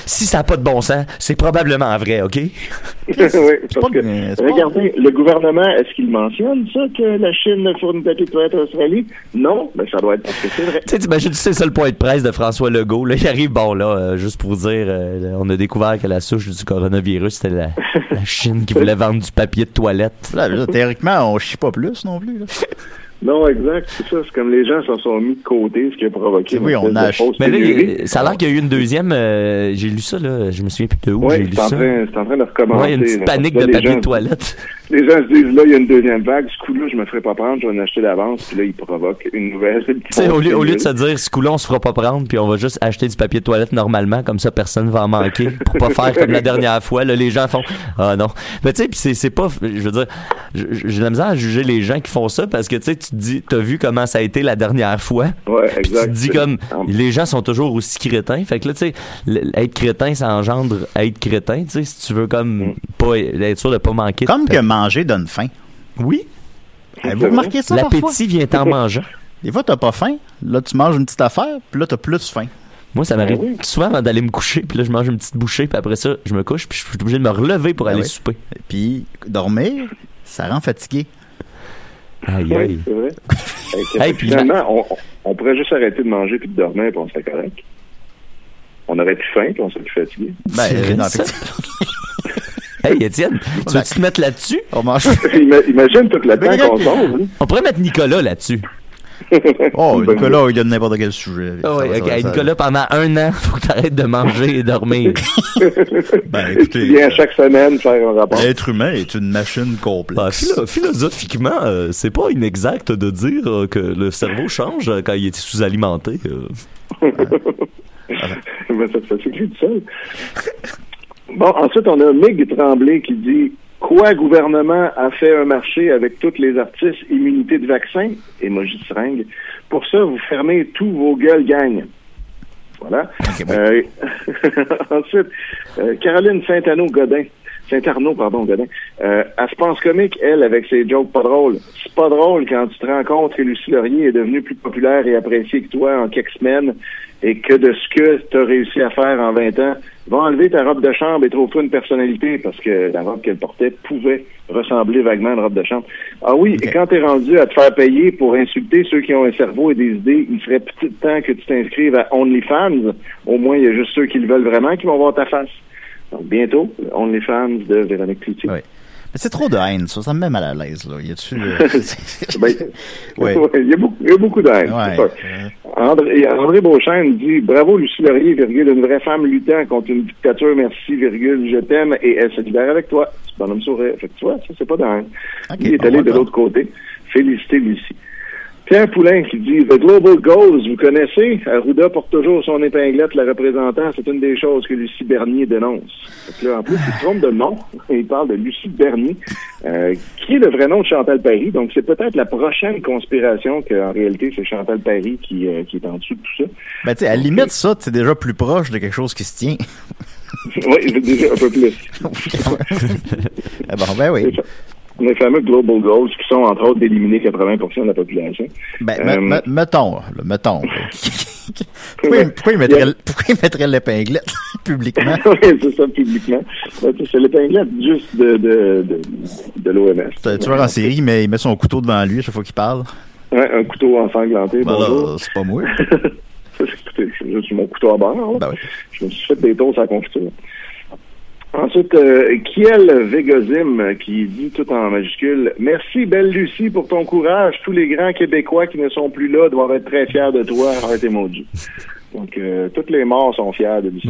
si 0.06 0.26
ça 0.26 0.38
n'a 0.40 0.44
pas 0.44 0.58
de 0.58 0.64
bon 0.64 0.82
sens, 0.82 1.06
c'est 1.20 1.36
probablement 1.36 1.98
vrai, 1.98 2.22
OK? 2.22 2.36
oui, 3.08 3.16
parce 3.18 3.32
que, 3.34 4.44
regardez, 4.52 4.94
le 4.98 5.10
gouvernement, 5.12 5.68
est-ce 5.78 5.94
qu'il 5.96 6.10
mentionne 6.10 6.66
ça, 6.74 6.80
que 6.98 7.04
la 7.18 7.34
Chine 7.34 7.70
fournit 7.80 8.02
des 8.02 8.10
papier 8.12 8.26
de 8.26 8.32
toilette 8.32 8.54
à 8.54 8.58
l'Australie? 8.58 9.06
Non, 9.36 9.72
mais 9.76 9.84
ça 9.92 9.98
doit 9.98 10.16
être 10.16 10.24
parce 10.24 10.38
que 10.40 10.48
c'est 10.56 10.64
vrai. 10.64 10.82
Tu 10.88 10.92
sais, 10.92 11.00
t'imagines, 11.00 11.34
c'est 11.34 11.54
ça 11.54 11.66
le 11.66 11.72
point 11.74 11.90
de 11.90 11.96
presse 11.96 12.24
de 12.24 12.32
François 12.32 12.70
Legault. 12.70 13.06
Là, 13.06 13.16
il 13.16 13.28
arrive, 13.28 13.50
bon, 13.50 13.74
là, 13.74 13.86
euh, 13.88 14.18
juste 14.18 14.40
pour 14.40 14.56
dire, 14.56 14.70
euh, 14.88 15.03
on 15.40 15.50
a 15.50 15.58
découvert 15.58 16.00
que 16.02 16.08
la 16.08 16.20
souche 16.20 16.50
du 16.50 16.64
coronavirus, 16.66 17.34
c'était 17.36 17.50
la, 17.54 17.70
la 18.12 18.26
Chine 18.26 18.66
qui 18.66 18.74
voulait 18.74 18.96
vendre 18.96 19.22
du 19.22 19.32
papier 19.32 19.66
de 19.66 19.70
toilette. 19.72 20.32
Là, 20.36 20.48
là, 20.48 20.66
théoriquement, 20.68 21.34
on 21.34 21.38
chie 21.40 21.58
pas 21.58 21.72
plus 21.72 22.06
non 22.06 22.20
plus. 22.20 22.40
là. 22.40 22.46
Non, 23.22 23.48
exact, 23.48 23.86
c'est 23.88 24.04
ça. 24.10 24.18
C'est 24.26 24.34
comme 24.34 24.52
les 24.52 24.66
gens 24.66 24.82
se 24.86 25.02
sont 25.02 25.18
mis 25.22 25.36
de 25.36 25.44
côté, 25.44 25.90
ce 25.94 25.98
qui 25.98 26.04
a 26.06 26.10
provoqué. 26.10 26.58
Oui, 26.58 26.74
une 26.74 26.78
on 26.80 26.96
a 26.98 27.10
Mais 27.40 27.48
là, 27.48 27.58
il- 27.58 28.06
ça 28.06 28.20
a 28.20 28.24
l'air 28.24 28.34
qu'il 28.36 28.50
y 28.50 28.52
a 28.52 28.54
eu 28.54 28.58
une 28.60 28.68
deuxième. 28.68 29.14
euh, 29.14 29.72
j'ai 29.76 29.88
lu 29.88 30.00
ça, 30.00 30.20
là. 30.20 30.52
Je 30.52 30.62
me 30.62 30.68
souviens 30.68 30.88
plus 30.88 31.00
de 31.10 31.14
où 31.16 31.28
Oui, 31.28 31.36
j'ai 31.38 31.44
lu 31.44 31.58
en, 31.58 31.70
ça. 31.70 31.78
c'est 31.80 32.18
en 32.18 32.26
train 32.26 32.36
de 32.36 32.44
recommencer. 32.44 32.82
Ouais, 32.84 32.88
il 32.90 32.92
y 32.92 32.94
a 32.94 32.98
une 32.98 33.04
petite 33.04 33.26
panique 33.26 33.54
de 33.56 33.66
papier 33.66 33.90
gens- 33.92 33.96
de 33.96 34.02
toilette. 34.02 34.58
Les 34.90 35.08
gens 35.08 35.18
se 35.18 35.34
disent, 35.34 35.56
là, 35.56 35.64
il 35.66 35.72
y 35.72 35.74
a 35.76 35.78
une 35.78 35.88
deuxième 35.88 36.24
vague, 36.24 36.46
ce 36.50 36.66
coup-là, 36.66 36.88
je 36.92 36.98
me 36.98 37.06
ferai 37.06 37.22
pas 37.22 37.34
prendre, 37.34 37.62
je 37.62 37.68
vais 37.68 37.80
en 37.80 37.82
acheter 37.82 38.02
d'avance, 38.02 38.44
puis 38.50 38.58
là, 38.58 38.64
il 38.66 38.74
provoque 38.74 39.28
une 39.32 39.52
nouvelle. 39.52 39.84
Tu 39.86 39.96
sais, 40.12 40.30
au 40.30 40.40
lieu, 40.40 40.56
au 40.56 40.64
lieu 40.64 40.76
de 40.76 40.80
se 40.80 40.90
dire, 40.90 41.18
ce 41.18 41.30
coup-là, 41.30 41.52
on 41.54 41.58
se 41.58 41.66
fera 41.68 41.80
pas 41.80 41.94
prendre, 41.94 42.28
puis 42.28 42.38
on 42.38 42.48
va 42.48 42.58
juste 42.58 42.78
acheter 42.82 43.08
du 43.08 43.16
papier 43.16 43.40
de 43.40 43.46
toilette 43.46 43.72
normalement, 43.72 44.24
comme 44.24 44.40
ça, 44.40 44.52
personne 44.52 44.90
va 44.90 45.04
en 45.04 45.08
manquer, 45.08 45.50
pour 45.66 45.78
pas 45.78 45.90
faire 45.90 46.14
comme 46.14 46.32
la 46.32 46.42
dernière 46.42 46.84
fois. 46.84 47.06
Là, 47.06 47.16
les 47.16 47.32
gens 47.32 47.48
font, 47.48 47.62
ah 47.98 48.16
non. 48.18 48.28
Mais 48.64 48.74
tu 48.74 48.84
sais, 48.84 48.88
puis 48.90 49.00
c'est, 49.00 49.14
c'est 49.14 49.30
pas, 49.30 49.48
je 49.62 49.68
veux 49.68 49.92
dire, 49.92 50.06
j'ai 50.54 51.00
de 51.00 51.04
la 51.04 51.10
misère 51.10 51.28
à 51.28 51.36
juger 51.36 51.64
les 51.64 51.82
gens 51.82 52.00
qui 52.00 52.12
font 52.12 52.28
ça, 52.28 52.48
parce 52.48 52.68
que 52.68 52.76
tu 52.76 52.84
sais, 52.84 52.96
tu 52.96 53.10
te 53.12 53.16
dis, 53.16 53.42
t'as 53.42 53.58
vu 53.58 53.80
comment 53.80 54.06
ça 54.06 54.20
a 54.20 54.22
été 54.22 54.42
la 54.42 54.56
dernière 54.56 55.02
fois? 55.02 55.28
Ouais, 55.48 55.70
Puis 55.82 55.92
tu 55.92 55.98
exact. 55.98 56.08
te 56.08 56.12
dis 56.12 56.30
comme, 56.30 56.58
les 56.88 57.12
gens 57.12 57.26
sont 57.26 57.42
toujours 57.42 57.74
aussi 57.74 58.00
crétins. 58.00 58.44
Fait 58.44 58.60
que 58.60 58.68
là, 58.68 58.74
tu 58.74 58.92
sais, 58.92 58.94
être 59.56 59.74
crétin, 59.74 60.14
ça 60.14 60.34
engendre 60.34 60.76
être 60.96 61.20
crétin, 61.20 61.64
tu 61.64 61.70
sais, 61.70 61.84
si 61.84 62.08
tu 62.08 62.14
veux 62.14 62.28
comme, 62.28 62.74
pas 62.98 63.18
être 63.18 63.60
sûr 63.60 63.72
de 63.72 63.78
pas 63.78 63.94
manquer. 63.94 64.26
Comme 64.26 64.48
que 64.48 64.60
manger 64.74 65.04
donne 65.06 65.28
faim. 65.28 65.48
Oui. 66.00 66.22
Avez-vous 67.04 67.26
remarqué 67.26 67.62
ça 67.62 67.76
parfois? 67.76 68.00
L'appétit 68.02 68.28
vient 68.28 68.48
en 68.54 68.66
mangeant. 68.70 69.04
Des 69.44 69.52
fois, 69.52 69.64
t'as 69.64 69.78
pas 69.78 69.92
faim. 69.92 70.18
Là, 70.46 70.62
tu 70.62 70.78
manges 70.78 70.96
une 70.96 71.06
petite 71.06 71.22
affaire, 71.22 71.58
puis 71.70 71.80
là, 71.80 71.88
t'as 71.88 71.98
plus 71.98 72.30
faim. 72.32 72.46
Moi, 72.96 73.06
ça 73.06 73.18
m'arrive 73.18 73.40
Ben 73.40 73.58
souvent 73.64 73.88
avant 73.88 74.02
d'aller 74.02 74.22
me 74.22 74.30
coucher, 74.30 74.62
puis 74.62 74.78
là, 74.78 74.84
je 74.84 74.92
mange 74.92 75.08
une 75.08 75.18
petite 75.18 75.36
bouchée, 75.36 75.66
puis 75.68 75.78
après 75.78 75.96
ça, 75.96 76.16
je 76.26 76.34
me 76.36 76.44
couche, 76.44 76.68
puis 76.68 76.78
je 76.80 76.86
suis 76.86 76.98
obligé 77.02 77.18
de 77.18 77.24
me 77.24 77.30
relever 77.32 77.74
pour 77.74 77.88
Ben 77.88 77.94
aller 77.94 78.04
oui. 78.04 78.08
souper. 78.08 78.38
Puis, 78.70 79.06
dormir, 79.28 79.90
ça 80.24 80.48
rend 80.48 80.62
fatigué. 80.62 81.08
Aïe, 82.26 82.46
Oui, 82.46 82.56
aïe. 82.56 82.80
c'est 82.86 82.94
vrai. 82.94 83.10
Hey, 84.00 84.14
puis 84.14 84.30
finalement, 84.30 84.64
on, 84.70 84.86
on 85.26 85.36
pourrait 85.36 85.58
juste 85.58 85.74
arrêter 85.74 86.04
de 86.04 86.08
manger 86.08 86.38
puis 86.38 86.48
de 86.48 86.56
dormir, 86.56 86.86
puis 86.90 86.98
on 87.00 87.10
serait 87.10 87.24
correct. 87.24 87.58
On 88.88 89.00
aurait 89.00 89.16
plus 89.16 89.28
faim, 89.34 89.48
puis 89.52 89.62
on 89.64 89.70
serait 89.72 89.84
plus 89.84 90.02
fatigué. 90.06 90.34
Ben, 90.56 90.64
euh, 90.72 90.96
non, 90.96 91.04
ça. 91.06 91.24
effectivement. 91.24 91.68
Hey, 92.84 93.02
Étienne, 93.04 93.40
tu 93.68 93.74
veux-tu 93.78 93.96
te 93.96 94.02
mettre 94.02 94.20
là-dessus? 94.22 94.60
On 94.74 94.84
mange. 94.84 95.06
Ima- 95.34 95.66
Imagine 95.70 96.10
tout 96.10 96.20
le 96.24 96.38
temps 96.38 96.70
qu'on 96.70 96.78
sauve. 96.78 97.22
hein. 97.22 97.26
On 97.40 97.46
pourrait 97.48 97.62
mettre 97.62 97.80
Nicolas 97.80 98.22
là-dessus. 98.22 98.62
Oh, 99.76 100.04
Nicolas, 100.06 100.46
il 100.50 100.54
donne 100.56 100.68
n'importe 100.70 100.98
quel 100.98 101.12
sujet. 101.12 101.54
Ah 101.64 101.68
Ça 101.80 101.80
ça 101.80 101.86
Hey, 101.86 102.00
ça 102.02 102.28
va. 102.28 102.30
Nicolas, 102.30 102.56
pendant 102.56 102.86
un 102.90 103.18
an, 103.18 103.32
faut 103.32 103.56
que 103.58 103.68
t'arrêtes 103.68 103.96
de 103.96 104.04
manger 104.04 104.58
et 104.60 104.64
dormir. 104.64 105.14
Ben, 106.26 106.46
Tu 106.48 106.52
écoutez, 106.54 106.86
viens 106.88 107.10
chaque 107.10 107.32
semaine 107.34 107.80
faire 107.80 108.10
un 108.10 108.14
rapport. 108.20 108.40
l'être 108.42 108.70
humain 108.70 108.92
est 108.92 109.14
une 109.16 109.30
machine 109.32 109.76
Bah, 109.76 109.80
complexe. 109.82 110.52
philo- 110.54 110.66
philosophiquement, 110.68 111.62
euh, 111.64 111.90
c'est 111.94 112.10
pas 112.12 112.30
inexact 112.32 112.92
de 112.92 113.10
dire 113.12 113.48
euh, 113.48 113.68
que 113.68 113.80
le 113.80 114.12
cerveau 114.12 114.48
change 114.50 114.90
euh, 114.90 115.02
quand 115.04 115.14
il 115.14 115.28
est 115.28 115.36
sous-alimenté. 115.36 116.20
euh. 116.26 116.48
Mais 118.70 118.88
ça, 118.88 119.00
ça 119.10 119.16
seul. 119.60 119.82
Bon, 121.36 121.48
ensuite, 121.48 121.88
on 121.88 122.00
a 122.00 122.14
Mig 122.14 122.48
Tremblay 122.56 123.02
qui 123.02 123.14
dit 123.14 123.52
Quoi, 123.80 124.14
gouvernement 124.14 124.90
a 124.96 125.12
fait 125.12 125.36
un 125.36 125.44
marché 125.44 125.92
avec 125.92 126.18
tous 126.20 126.34
les 126.38 126.58
artistes 126.58 127.04
immunité 127.10 127.58
de 127.58 127.68
vaccin? 127.68 128.12
Émoji 128.42 128.78
de 128.78 128.84
seringue. 128.86 129.26
Pour 129.70 129.86
ça, 129.88 130.02
vous 130.04 130.18
fermez 130.30 130.66
tous 130.68 130.90
vos 130.90 131.18
gueules, 131.18 131.46
gang. 131.46 131.84
Voilà. 132.80 133.12
Euh, 133.50 133.82
ensuite, 134.90 135.28
euh, 135.80 135.96
Caroline 135.96 136.42
Saint-Arnaud-Godin. 136.48 137.26
Saint-Arnaud, 137.70 138.16
pardon, 138.16 138.46
Godin. 138.46 138.66
Euh, 139.02 139.24
elle 139.38 139.50
se 139.50 139.56
pense 139.56 139.80
comique, 139.82 140.18
elle, 140.22 140.44
avec 140.44 140.66
ses 140.68 140.88
jokes 140.88 141.12
pas 141.12 141.24
drôles. 141.24 141.58
C'est 141.82 141.94
pas 141.94 142.10
drôle 142.10 142.46
quand 142.48 142.68
tu 142.68 142.78
te 142.78 142.86
rends 142.86 143.04
compte 143.04 143.36
que 143.36 143.42
Lucie 143.42 143.72
Laurier 143.72 144.08
est 144.08 144.12
devenue 144.12 144.42
plus 144.42 144.56
populaire 144.56 145.06
et 145.08 145.16
appréciée 145.16 145.62
que 145.62 145.70
toi 145.70 146.04
en 146.04 146.08
quelques 146.08 146.32
semaines 146.40 146.76
et 147.24 147.38
que 147.38 147.54
de 147.54 147.74
ce 147.74 147.90
que 147.90 148.22
tu 148.30 148.38
as 148.38 148.44
réussi 148.44 148.82
à 148.82 148.90
faire 148.90 149.20
en 149.20 149.32
20 149.32 149.58
ans, 149.60 149.76
va 150.08 150.18
enlever 150.18 150.50
ta 150.50 150.64
robe 150.64 150.82
de 150.82 150.92
chambre 150.92 151.26
et 151.26 151.30
trouve-toi 151.30 151.64
une 151.64 151.70
personnalité 151.70 152.38
parce 152.38 152.60
que 152.60 152.92
la 152.92 153.02
robe 153.02 153.22
qu'elle 153.22 153.38
portait 153.38 153.72
pouvait 153.72 154.26
ressembler 154.50 155.02
vaguement 155.02 155.30
à 155.30 155.34
une 155.34 155.40
robe 155.40 155.54
de 155.54 155.64
chambre. 155.64 155.86
Ah 156.22 156.36
oui, 156.36 156.58
et 156.62 156.68
quand 156.68 156.88
t'es 156.88 157.00
rendu 157.00 157.40
à 157.40 157.46
te 157.46 157.54
faire 157.54 157.74
payer 157.74 158.12
pour 158.12 158.36
insulter 158.36 158.84
ceux 158.90 159.00
qui 159.00 159.14
ont 159.14 159.24
un 159.24 159.32
cerveau 159.32 159.72
et 159.72 159.76
des 159.76 159.92
idées, 159.92 160.28
il 160.30 160.42
serait 160.42 160.60
petit 160.60 160.92
temps 160.92 161.22
que 161.22 161.32
tu 161.32 161.46
t'inscrives 161.46 161.96
à 161.96 162.14
OnlyFans. 162.14 162.94
Au 163.26 163.38
moins, 163.38 163.56
il 163.56 163.64
y 163.64 163.68
a 163.68 163.74
juste 163.74 163.92
ceux 163.96 164.06
qui 164.06 164.20
le 164.20 164.28
veulent 164.28 164.48
vraiment 164.48 164.76
qui 164.76 164.86
vont 164.86 164.98
voir 164.98 165.14
ta 165.14 165.26
face. 165.26 165.50
Donc, 166.12 166.26
bientôt, 166.26 166.70
OnlyFans 166.92 167.66
de 167.70 167.78
Véronique 167.78 168.20
Cloutier. 168.20 168.50
Oui. 168.50 168.60
Mais 169.14 169.20
c'est 169.20 169.30
trop 169.30 169.48
de 169.48 169.58
haine, 169.58 169.88
ça. 169.88 170.02
Ça 170.02 170.14
me 170.14 170.20
met 170.22 170.30
mal 170.30 170.44
à 170.44 170.54
l'aise, 170.56 170.90
là. 170.90 171.00
Y 171.00 171.12
a-tu. 171.12 171.36
euh, 171.36 171.58
Ben, 172.40 172.50
il, 173.54 173.70
y 173.70 173.74
a 173.74 173.78
beaucoup, 173.78 173.96
il 174.02 174.10
y 174.10 174.14
a 174.14 174.18
beaucoup 174.18 174.42
d'aide. 174.42 174.72
Ouais. 174.72 174.96
c'est 174.96 174.96
ça. 174.98 175.52
André, 175.76 176.28
André 176.28 176.62
Beauchesne 176.62 177.18
dit 177.18 177.40
Bravo 177.42 177.78
Lucie 177.78 178.02
Laurier, 178.02 178.34
virgule, 178.34 178.70
une 178.70 178.82
vraie 178.86 179.00
femme 179.00 179.26
luttant 179.26 179.66
contre 179.68 179.92
une 179.92 180.04
dictature, 180.04 180.56
merci, 180.56 180.96
virgule, 180.96 181.50
je 181.52 181.60
t'aime 181.60 181.96
et 182.02 182.16
elle 182.16 182.32
se 182.32 182.42
libère 182.42 182.70
avec 182.72 182.90
toi. 182.90 183.08
C'est 183.26 183.38
bonhomme 183.38 183.62
sourire. 183.62 183.94
Fait 184.00 184.08
que 184.08 184.14
tu 184.18 184.26
vois, 184.26 184.38
ça, 184.48 184.54
c'est 184.58 184.68
pas 184.68 184.78
dingue. 184.78 185.06
Ok, 185.52 185.58
Il 185.62 185.74
est 185.76 185.86
allé 185.86 186.02
de 186.02 186.12
l'autre 186.12 186.32
côté. 186.32 186.68
Félicité 187.12 187.60
Lucie. 187.60 187.96
Pierre 188.66 188.90
Poulain 188.90 189.24
qui 189.24 189.40
dit 189.40 189.66
The 189.66 189.78
Global 189.78 190.16
Goals, 190.22 190.70
vous 190.70 190.78
connaissez? 190.78 191.42
Arruda 191.46 191.90
porte 191.90 192.10
toujours 192.10 192.44
son 192.46 192.64
épinglette, 192.64 193.14
la 193.14 193.26
représentant. 193.26 193.92
C'est 193.96 194.08
une 194.08 194.22
des 194.22 194.40
choses 194.40 194.66
que 194.68 194.74
Lucie 194.74 195.04
Bernier 195.04 195.46
dénonce. 195.46 195.92
Là, 196.42 196.60
en 196.60 196.64
plus, 196.64 196.76
il 196.76 196.94
se 196.94 197.04
trompe 197.04 197.20
de 197.20 197.30
nom. 197.30 197.58
Il 197.90 198.06
parle 198.06 198.30
de 198.30 198.36
Lucie 198.36 198.70
Bernier, 198.70 199.18
euh, 199.66 199.94
qui 200.18 200.36
est 200.36 200.40
le 200.40 200.50
vrai 200.50 200.68
nom 200.68 200.82
de 200.82 200.86
Chantal 200.86 201.22
Paris. 201.22 201.52
Donc, 201.52 201.72
c'est 201.74 201.86
peut-être 201.86 202.16
la 202.16 202.26
prochaine 202.26 202.82
conspiration 202.82 203.62
qu'en 203.62 203.92
réalité, 203.92 204.32
c'est 204.36 204.46
Chantal 204.46 204.80
Paris 204.80 205.20
qui, 205.22 205.48
euh, 205.48 205.64
qui 205.64 205.78
est 205.78 205.86
en 205.86 205.98
dessous 205.98 206.16
de 206.16 206.22
tout 206.22 206.44
ça. 206.44 206.50
Ben, 206.86 206.96
tu 206.96 207.00
sais, 207.00 207.08
à 207.08 207.16
la 207.16 207.22
limite, 207.22 207.50
ça, 207.50 207.76
c'est 207.78 207.92
déjà 207.92 208.16
plus 208.16 208.34
proche 208.34 208.72
de 208.72 208.78
quelque 208.78 208.96
chose 208.96 209.14
qui 209.14 209.26
se 209.26 209.38
tient. 209.38 209.58
oui, 210.68 211.02
déjà 211.02 211.34
un 211.34 211.38
peu 211.38 211.50
plus. 211.50 211.78
Ah 213.70 213.76
bon, 213.76 213.86
ben 213.98 214.12
oui. 214.12 214.38
Les 215.00 215.16
fameux 215.16 215.42
Global 215.42 215.82
Goals 215.82 216.10
qui 216.10 216.28
sont, 216.30 216.44
entre 216.44 216.64
autres, 216.70 216.80
d'éliminer 216.80 217.20
80% 217.20 217.82
de 217.82 217.88
la 217.88 217.94
population. 217.94 218.46
Ben, 218.82 218.96
Euh, 219.00 219.16
me- 219.20 219.22
me- 219.22 219.42
mettons, 219.48 219.96
là, 219.96 220.24
mettons. 220.24 220.62
pourquoi, 221.98 223.36
mettrait 223.42 223.68
l'épinglette 223.68 224.34
publiquement? 224.64 225.16
oui, 225.26 225.38
c'est 225.62 225.76
ça, 225.76 225.88
publiquement. 225.88 226.44
C'est 226.72 227.14
l'épinglette 227.20 227.68
juste 227.82 228.16
de, 228.16 228.38
de, 228.38 228.86
de, 228.88 229.02
de 229.58 229.72
l'OMS. 229.72 230.10
C'est 230.22 230.30
un 230.32 230.38
tueur 230.38 230.62
en 230.62 230.68
série, 230.68 231.02
mais 231.02 231.24
il 231.24 231.30
met 231.30 231.38
son 231.38 231.56
couteau 231.56 231.82
devant 231.82 232.04
lui 232.06 232.20
à 232.20 232.22
chaque 232.22 232.34
fois 232.34 232.44
qu'il 232.44 232.54
parle. 232.54 232.84
Ouais, 233.32 233.50
un 233.52 233.64
couteau 233.64 233.98
ensanglanté, 233.98 234.60
Ben 234.60 234.74
bonjour. 234.74 235.20
c'est 235.20 235.34
pas 235.34 235.44
moi. 235.44 235.64
Écoutez, 236.60 237.10
c'est 237.20 237.56
mon 237.56 237.66
couteau 237.66 237.96
à 237.96 237.98
barre. 237.98 238.16
là. 238.16 238.38
Ben 238.40 238.50
oui. 238.52 238.58
Je 238.92 239.06
me 239.06 239.10
suis 239.10 239.26
fait 239.26 239.42
des 239.42 239.56
tours 239.56 239.74
à 239.78 239.82
la 239.82 239.88
confiture. 239.88 240.30
Ensuite, 241.54 241.94
euh, 241.94 242.36
Kiel 242.46 242.90
Vegozim 243.10 243.94
qui 244.04 244.26
dit 244.26 244.50
tout 244.50 244.70
en 244.72 244.90
majuscule 244.90 245.54
Merci, 245.60 246.06
belle 246.08 246.30
Lucie, 246.30 246.72
pour 246.72 246.88
ton 246.88 247.06
courage. 247.06 247.56
Tous 247.64 247.72
les 247.72 247.88
grands 247.90 248.12
Québécois 248.12 248.66
qui 248.66 248.80
ne 248.80 248.90
sont 248.90 249.10
plus 249.12 249.28
là 249.28 249.50
doivent 249.50 249.72
être 249.74 249.86
très 249.86 250.08
fiers 250.08 250.32
de 250.34 250.42
toi. 250.44 250.72
Heart 250.74 251.04
emoji. 251.04 251.46
Donc, 252.14 252.36
euh, 252.38 252.70
toutes 252.70 252.90
les 252.90 253.06
morts 253.06 253.36
sont 253.36 253.52
fiers 253.54 253.82
de 253.84 253.90
Lucie. 253.90 254.10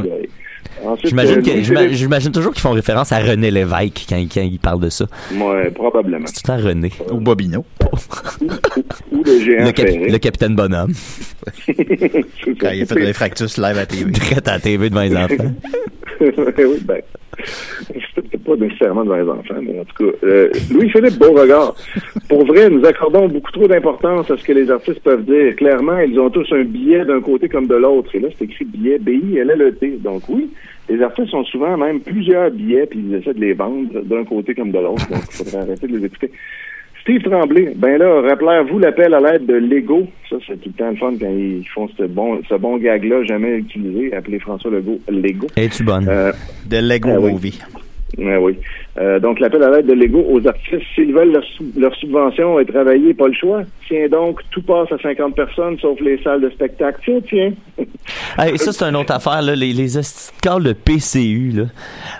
J'imagine 1.03 1.41
euh, 1.45 1.87
j'imagine 1.91 2.31
toujours 2.31 2.53
qu'ils 2.53 2.61
font 2.61 2.71
référence 2.71 3.11
à 3.11 3.19
René 3.19 3.51
Lévesque 3.51 4.05
quand, 4.09 4.15
quand 4.33 4.41
ils 4.41 4.59
parlent 4.59 4.79
de 4.79 4.89
ça. 4.89 5.05
Ouais, 5.33 5.69
probablement. 5.71 6.25
C'est 6.27 6.41
tout 6.43 6.51
le 6.51 6.57
temps 6.61 6.67
René. 6.67 6.89
Ou 7.11 7.19
Bobino. 7.19 7.65
Ou 9.11 9.23
le 9.23 9.39
géant 9.39 9.65
Le, 9.65 9.71
cap- 9.71 9.87
ferré. 9.87 10.09
le 10.09 10.17
capitaine 10.17 10.55
Bonhomme. 10.55 10.93
Quand 11.67 12.69
il 12.71 12.83
a 12.83 12.85
fait 12.85 12.95
le 12.95 13.13
fractus 13.13 13.57
live 13.57 13.77
à 13.77 13.85
TV. 13.85 14.11
Traite 14.13 14.47
à 14.47 14.53
la 14.53 14.59
TV 14.59 14.89
devant 14.89 15.01
les 15.01 15.15
enfants. 15.15 15.51
oui, 16.21 16.79
ben, 16.83 17.01
pas 18.45 18.55
nécessairement 18.55 19.03
devant 19.03 19.15
les 19.15 19.29
enfants, 19.29 19.61
mais 19.61 19.79
en 19.79 19.86
tout 19.86 20.05
cas, 20.05 20.17
euh, 20.23 20.49
Louis-Philippe 20.71 21.17
Beauregard. 21.17 21.75
Pour 22.29 22.45
vrai, 22.45 22.69
nous 22.69 22.86
accordons 22.86 23.27
beaucoup 23.27 23.51
trop 23.51 23.67
d'importance 23.67 24.29
à 24.29 24.38
ce 24.38 24.43
que 24.43 24.53
les 24.53 24.69
artistes 24.69 25.01
peuvent 25.01 25.23
dire. 25.23 25.55
Clairement, 25.55 25.99
ils 25.99 26.19
ont 26.19 26.29
tous 26.29 26.47
un 26.51 26.63
billet 26.63 27.05
d'un 27.05 27.21
côté 27.21 27.49
comme 27.49 27.67
de 27.67 27.75
l'autre. 27.75 28.13
Et 28.15 28.19
là, 28.19 28.29
c'est 28.38 28.45
écrit 28.45 28.65
billet, 28.65 28.99
B-I-L-L-E-T. 28.99 29.99
Donc 30.03 30.23
oui, 30.29 30.49
les 30.89 31.01
artistes 31.01 31.34
ont 31.34 31.45
souvent 31.45 31.77
même 31.77 32.01
plusieurs 32.01 32.51
billets, 32.51 32.86
puis 32.86 32.99
ils 33.07 33.15
essaient 33.15 33.34
de 33.34 33.39
les 33.39 33.53
vendre 33.53 34.01
d'un 34.01 34.23
côté 34.25 34.53
comme 34.53 34.71
de 34.71 34.79
l'autre. 34.79 35.09
Donc, 35.09 35.21
il 35.29 35.36
faudrait 35.36 35.63
arrêter 35.63 35.88
de 35.88 35.97
les 35.97 36.05
écouter. 36.05 36.31
Steve 37.03 37.21
Tremblay, 37.23 37.73
ben 37.75 37.97
là, 37.97 38.21
rappelez-vous 38.21 38.79
l'appel 38.79 39.13
à 39.13 39.19
l'aide 39.19 39.45
de 39.45 39.55
Lego. 39.55 40.07
Ça, 40.29 40.37
c'est 40.47 40.55
tout 40.61 40.69
le 40.69 40.73
temps 40.73 40.89
le 40.89 40.95
fun 40.95 41.11
quand 41.19 41.29
ils 41.29 41.67
font 41.75 41.89
ce 41.97 42.03
bon, 42.03 42.39
ce 42.47 42.55
bon 42.55 42.77
gag-là, 42.77 43.23
jamais 43.25 43.57
utilisé, 43.57 44.13
appelé 44.15 44.39
François 44.39 44.71
Legault 44.71 44.99
Lego. 45.09 45.47
Es-tu 45.57 45.83
bonne? 45.83 46.07
Euh, 46.07 46.31
De 46.65 46.77
Lego 46.77 47.09
Ah 47.13 47.19
oui. 47.19 47.31
Movie. 47.33 47.59
Oui. 48.18 48.57
Euh, 48.99 49.20
donc, 49.20 49.39
l'appel 49.39 49.64
à 49.64 49.72
l'aide 49.72 49.88
de 49.88 49.93
Lego 49.93 50.24
aux 50.30 50.45
artistes, 50.47 50.84
s'ils 50.93 51.14
veulent 51.14 51.32
leur, 51.32 51.43
sou- 51.57 51.72
leur 51.76 51.95
subvention 51.95 52.59
et 52.59 52.66
travailler, 52.66 53.14
pas 53.16 53.28
le 53.28 53.34
choix. 53.34 53.64
Tiens 53.88 54.07
donc, 54.07 54.41
tout 54.51 54.61
passe 54.61 54.91
à 54.91 54.97
50 55.01 55.36
personnes, 55.36 55.78
sauf 55.80 55.99
les 55.99 56.22
salles 56.22 56.41
de 56.41 56.49
spectacle. 56.51 56.99
Tiens, 57.03 57.20
tiens. 57.28 57.53
Hey, 58.38 58.57
ça, 58.57 58.72
c'est 58.74 58.84
une 58.86 58.95
autre 58.95 59.14
affaire, 59.14 59.41
là. 59.41 59.55
Les, 59.55 59.74
les 59.74 59.93
de 59.93 60.74
PCU, 60.74 61.51
là. 61.55 61.64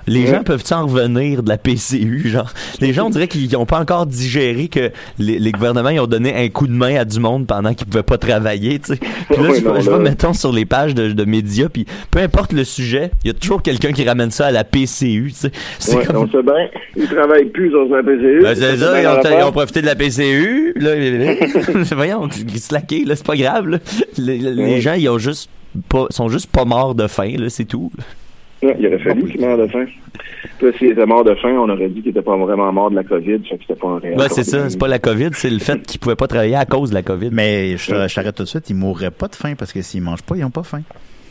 Les 0.08 0.28
gens 0.28 0.44
peuvent-ils 0.44 0.74
en 0.74 0.86
revenir 0.88 1.44
de 1.44 1.50
la 1.50 1.58
PCU, 1.58 2.22
genre? 2.30 2.52
Les 2.80 2.94
gens, 2.94 3.08
on 3.08 3.10
dirait 3.10 3.28
qu'ils 3.28 3.52
n'ont 3.52 3.66
pas 3.66 3.80
encore 3.80 4.06
digéré 4.06 4.68
que 4.68 4.92
les, 5.20 5.40
les 5.40 5.52
gouvernements, 5.52 5.90
ils 5.90 6.00
ont 6.00 6.08
donné 6.08 6.34
un 6.36 6.48
coup 6.50 6.68
de 6.68 6.72
main 6.74 6.96
à 6.96 7.06
du 7.06 7.20
monde 7.20 7.48
pendant 7.48 7.74
qu'ils 7.74 7.88
pouvaient 7.88 8.04
pas 8.04 8.18
travailler, 8.18 8.80
tu 8.80 8.94
sais. 8.94 9.00
Puis 9.00 9.44
là, 9.44 9.54
je, 9.56 9.64
non, 9.66 9.80
je 9.82 9.90
là- 9.92 9.98
vais, 9.98 10.04
mettons, 10.04 10.34
sur 10.34 10.52
les 10.54 10.66
pages 10.66 10.96
de, 10.96 11.12
de 11.12 11.26
médias, 11.26 11.68
puis 11.70 11.86
peu 12.12 12.20
importe 12.20 12.54
le 12.54 12.64
sujet, 12.64 13.12
il 13.24 13.28
y 13.28 13.32
a 13.32 13.34
toujours 13.34 13.62
quelqu'un 13.62 13.92
qui 13.92 14.08
ramène 14.08 14.32
ça 14.32 14.48
à 14.48 14.52
la 14.52 14.64
PCU, 14.64 15.32
Ouais, 15.90 16.06
comme... 16.06 16.16
on 16.18 16.28
sait 16.30 16.44
bien. 16.44 16.70
Ils 16.96 17.08
travaillent 17.08 17.50
plus 17.50 17.70
sur 17.70 17.86
la 17.86 18.04
PCU. 18.04 18.40
Ben, 18.42 18.56
c'est 18.56 18.78
ça, 18.78 19.02
ils 19.02 19.08
ont, 19.08 19.14
dans 19.16 19.20
ils 19.20 19.24
l'affaire. 19.24 19.48
ont 19.48 19.52
profité 19.52 19.82
de 19.82 19.86
la 19.88 19.96
PCU. 19.96 20.74
Là, 20.76 20.92
voyons, 21.96 22.30
slacké, 22.56 23.06
là, 23.06 23.16
c'est 23.16 23.26
pas 23.26 23.36
grave. 23.36 23.68
là. 23.68 23.78
Les, 24.18 24.38
les 24.38 24.54
Ouais. 24.76 24.82
gens, 24.82 24.94
ils 24.94 25.10
ont 25.10 25.18
juste 25.18 25.50
pas, 25.90 26.06
sont 26.10 26.30
juste 26.30 26.52
pas 26.52 26.66
morts 26.66 26.96
de 26.96 27.08
faim, 27.08 27.34
là, 27.38 27.50
c'est 27.50 27.66
tout. 27.66 27.92
Ouais, 28.62 28.76
il 28.80 28.88
aurait 28.88 29.00
fallu 29.00 29.30
qu'il 29.30 29.42
meure 29.42 29.58
de 29.58 29.68
faim. 29.68 29.86
Puis 30.60 30.68
s'il 30.78 30.92
était 30.92 31.06
mort 31.06 31.24
de 31.26 31.36
faim, 31.36 31.50
on 31.58 31.68
aurait 31.70 31.90
dit 31.90 32.02
qu'il 32.02 32.12
était 32.12 32.22
pas 32.22 32.38
vraiment 32.38 32.72
mort 32.72 32.90
de 32.92 32.96
la 32.96 33.04
COVID, 33.04 33.40
fait 33.50 33.58
que 33.58 33.62
c'était 33.68 33.80
pas 33.80 33.88
un 33.90 34.00
réel. 34.00 34.18
Ouais, 34.18 34.30
c'est 34.30 34.44
ça, 34.46 34.70
c'est 34.70 34.78
pas 34.80 34.88
la 34.88 35.00
COVID, 35.00 35.30
c'est 35.34 35.50
le 35.50 35.60
fait 35.60 35.82
qu'ils 35.86 36.00
pouvaient 36.00 36.16
pas 36.16 36.28
travailler 36.28 36.56
à 36.56 36.66
cause 36.66 36.92
de 36.92 36.96
la 36.96 37.02
COVID. 37.02 37.30
Mais 37.34 37.76
je 37.76 37.92
te- 37.92 38.08
je 38.08 38.16
t'arrête 38.16 38.36
tout 38.36 38.44
de 38.44 38.48
suite, 38.48 38.70
ils 38.70 38.76
mourraient 38.76 39.12
pas 39.12 39.28
de 39.28 39.36
faim 39.36 39.54
parce 39.58 39.74
que 39.74 39.82
s'ils 39.82 40.02
mangent 40.02 40.22
pas, 40.22 40.38
ils 40.38 40.46
ont 40.46 40.50
pas 40.50 40.64
faim. 40.64 40.82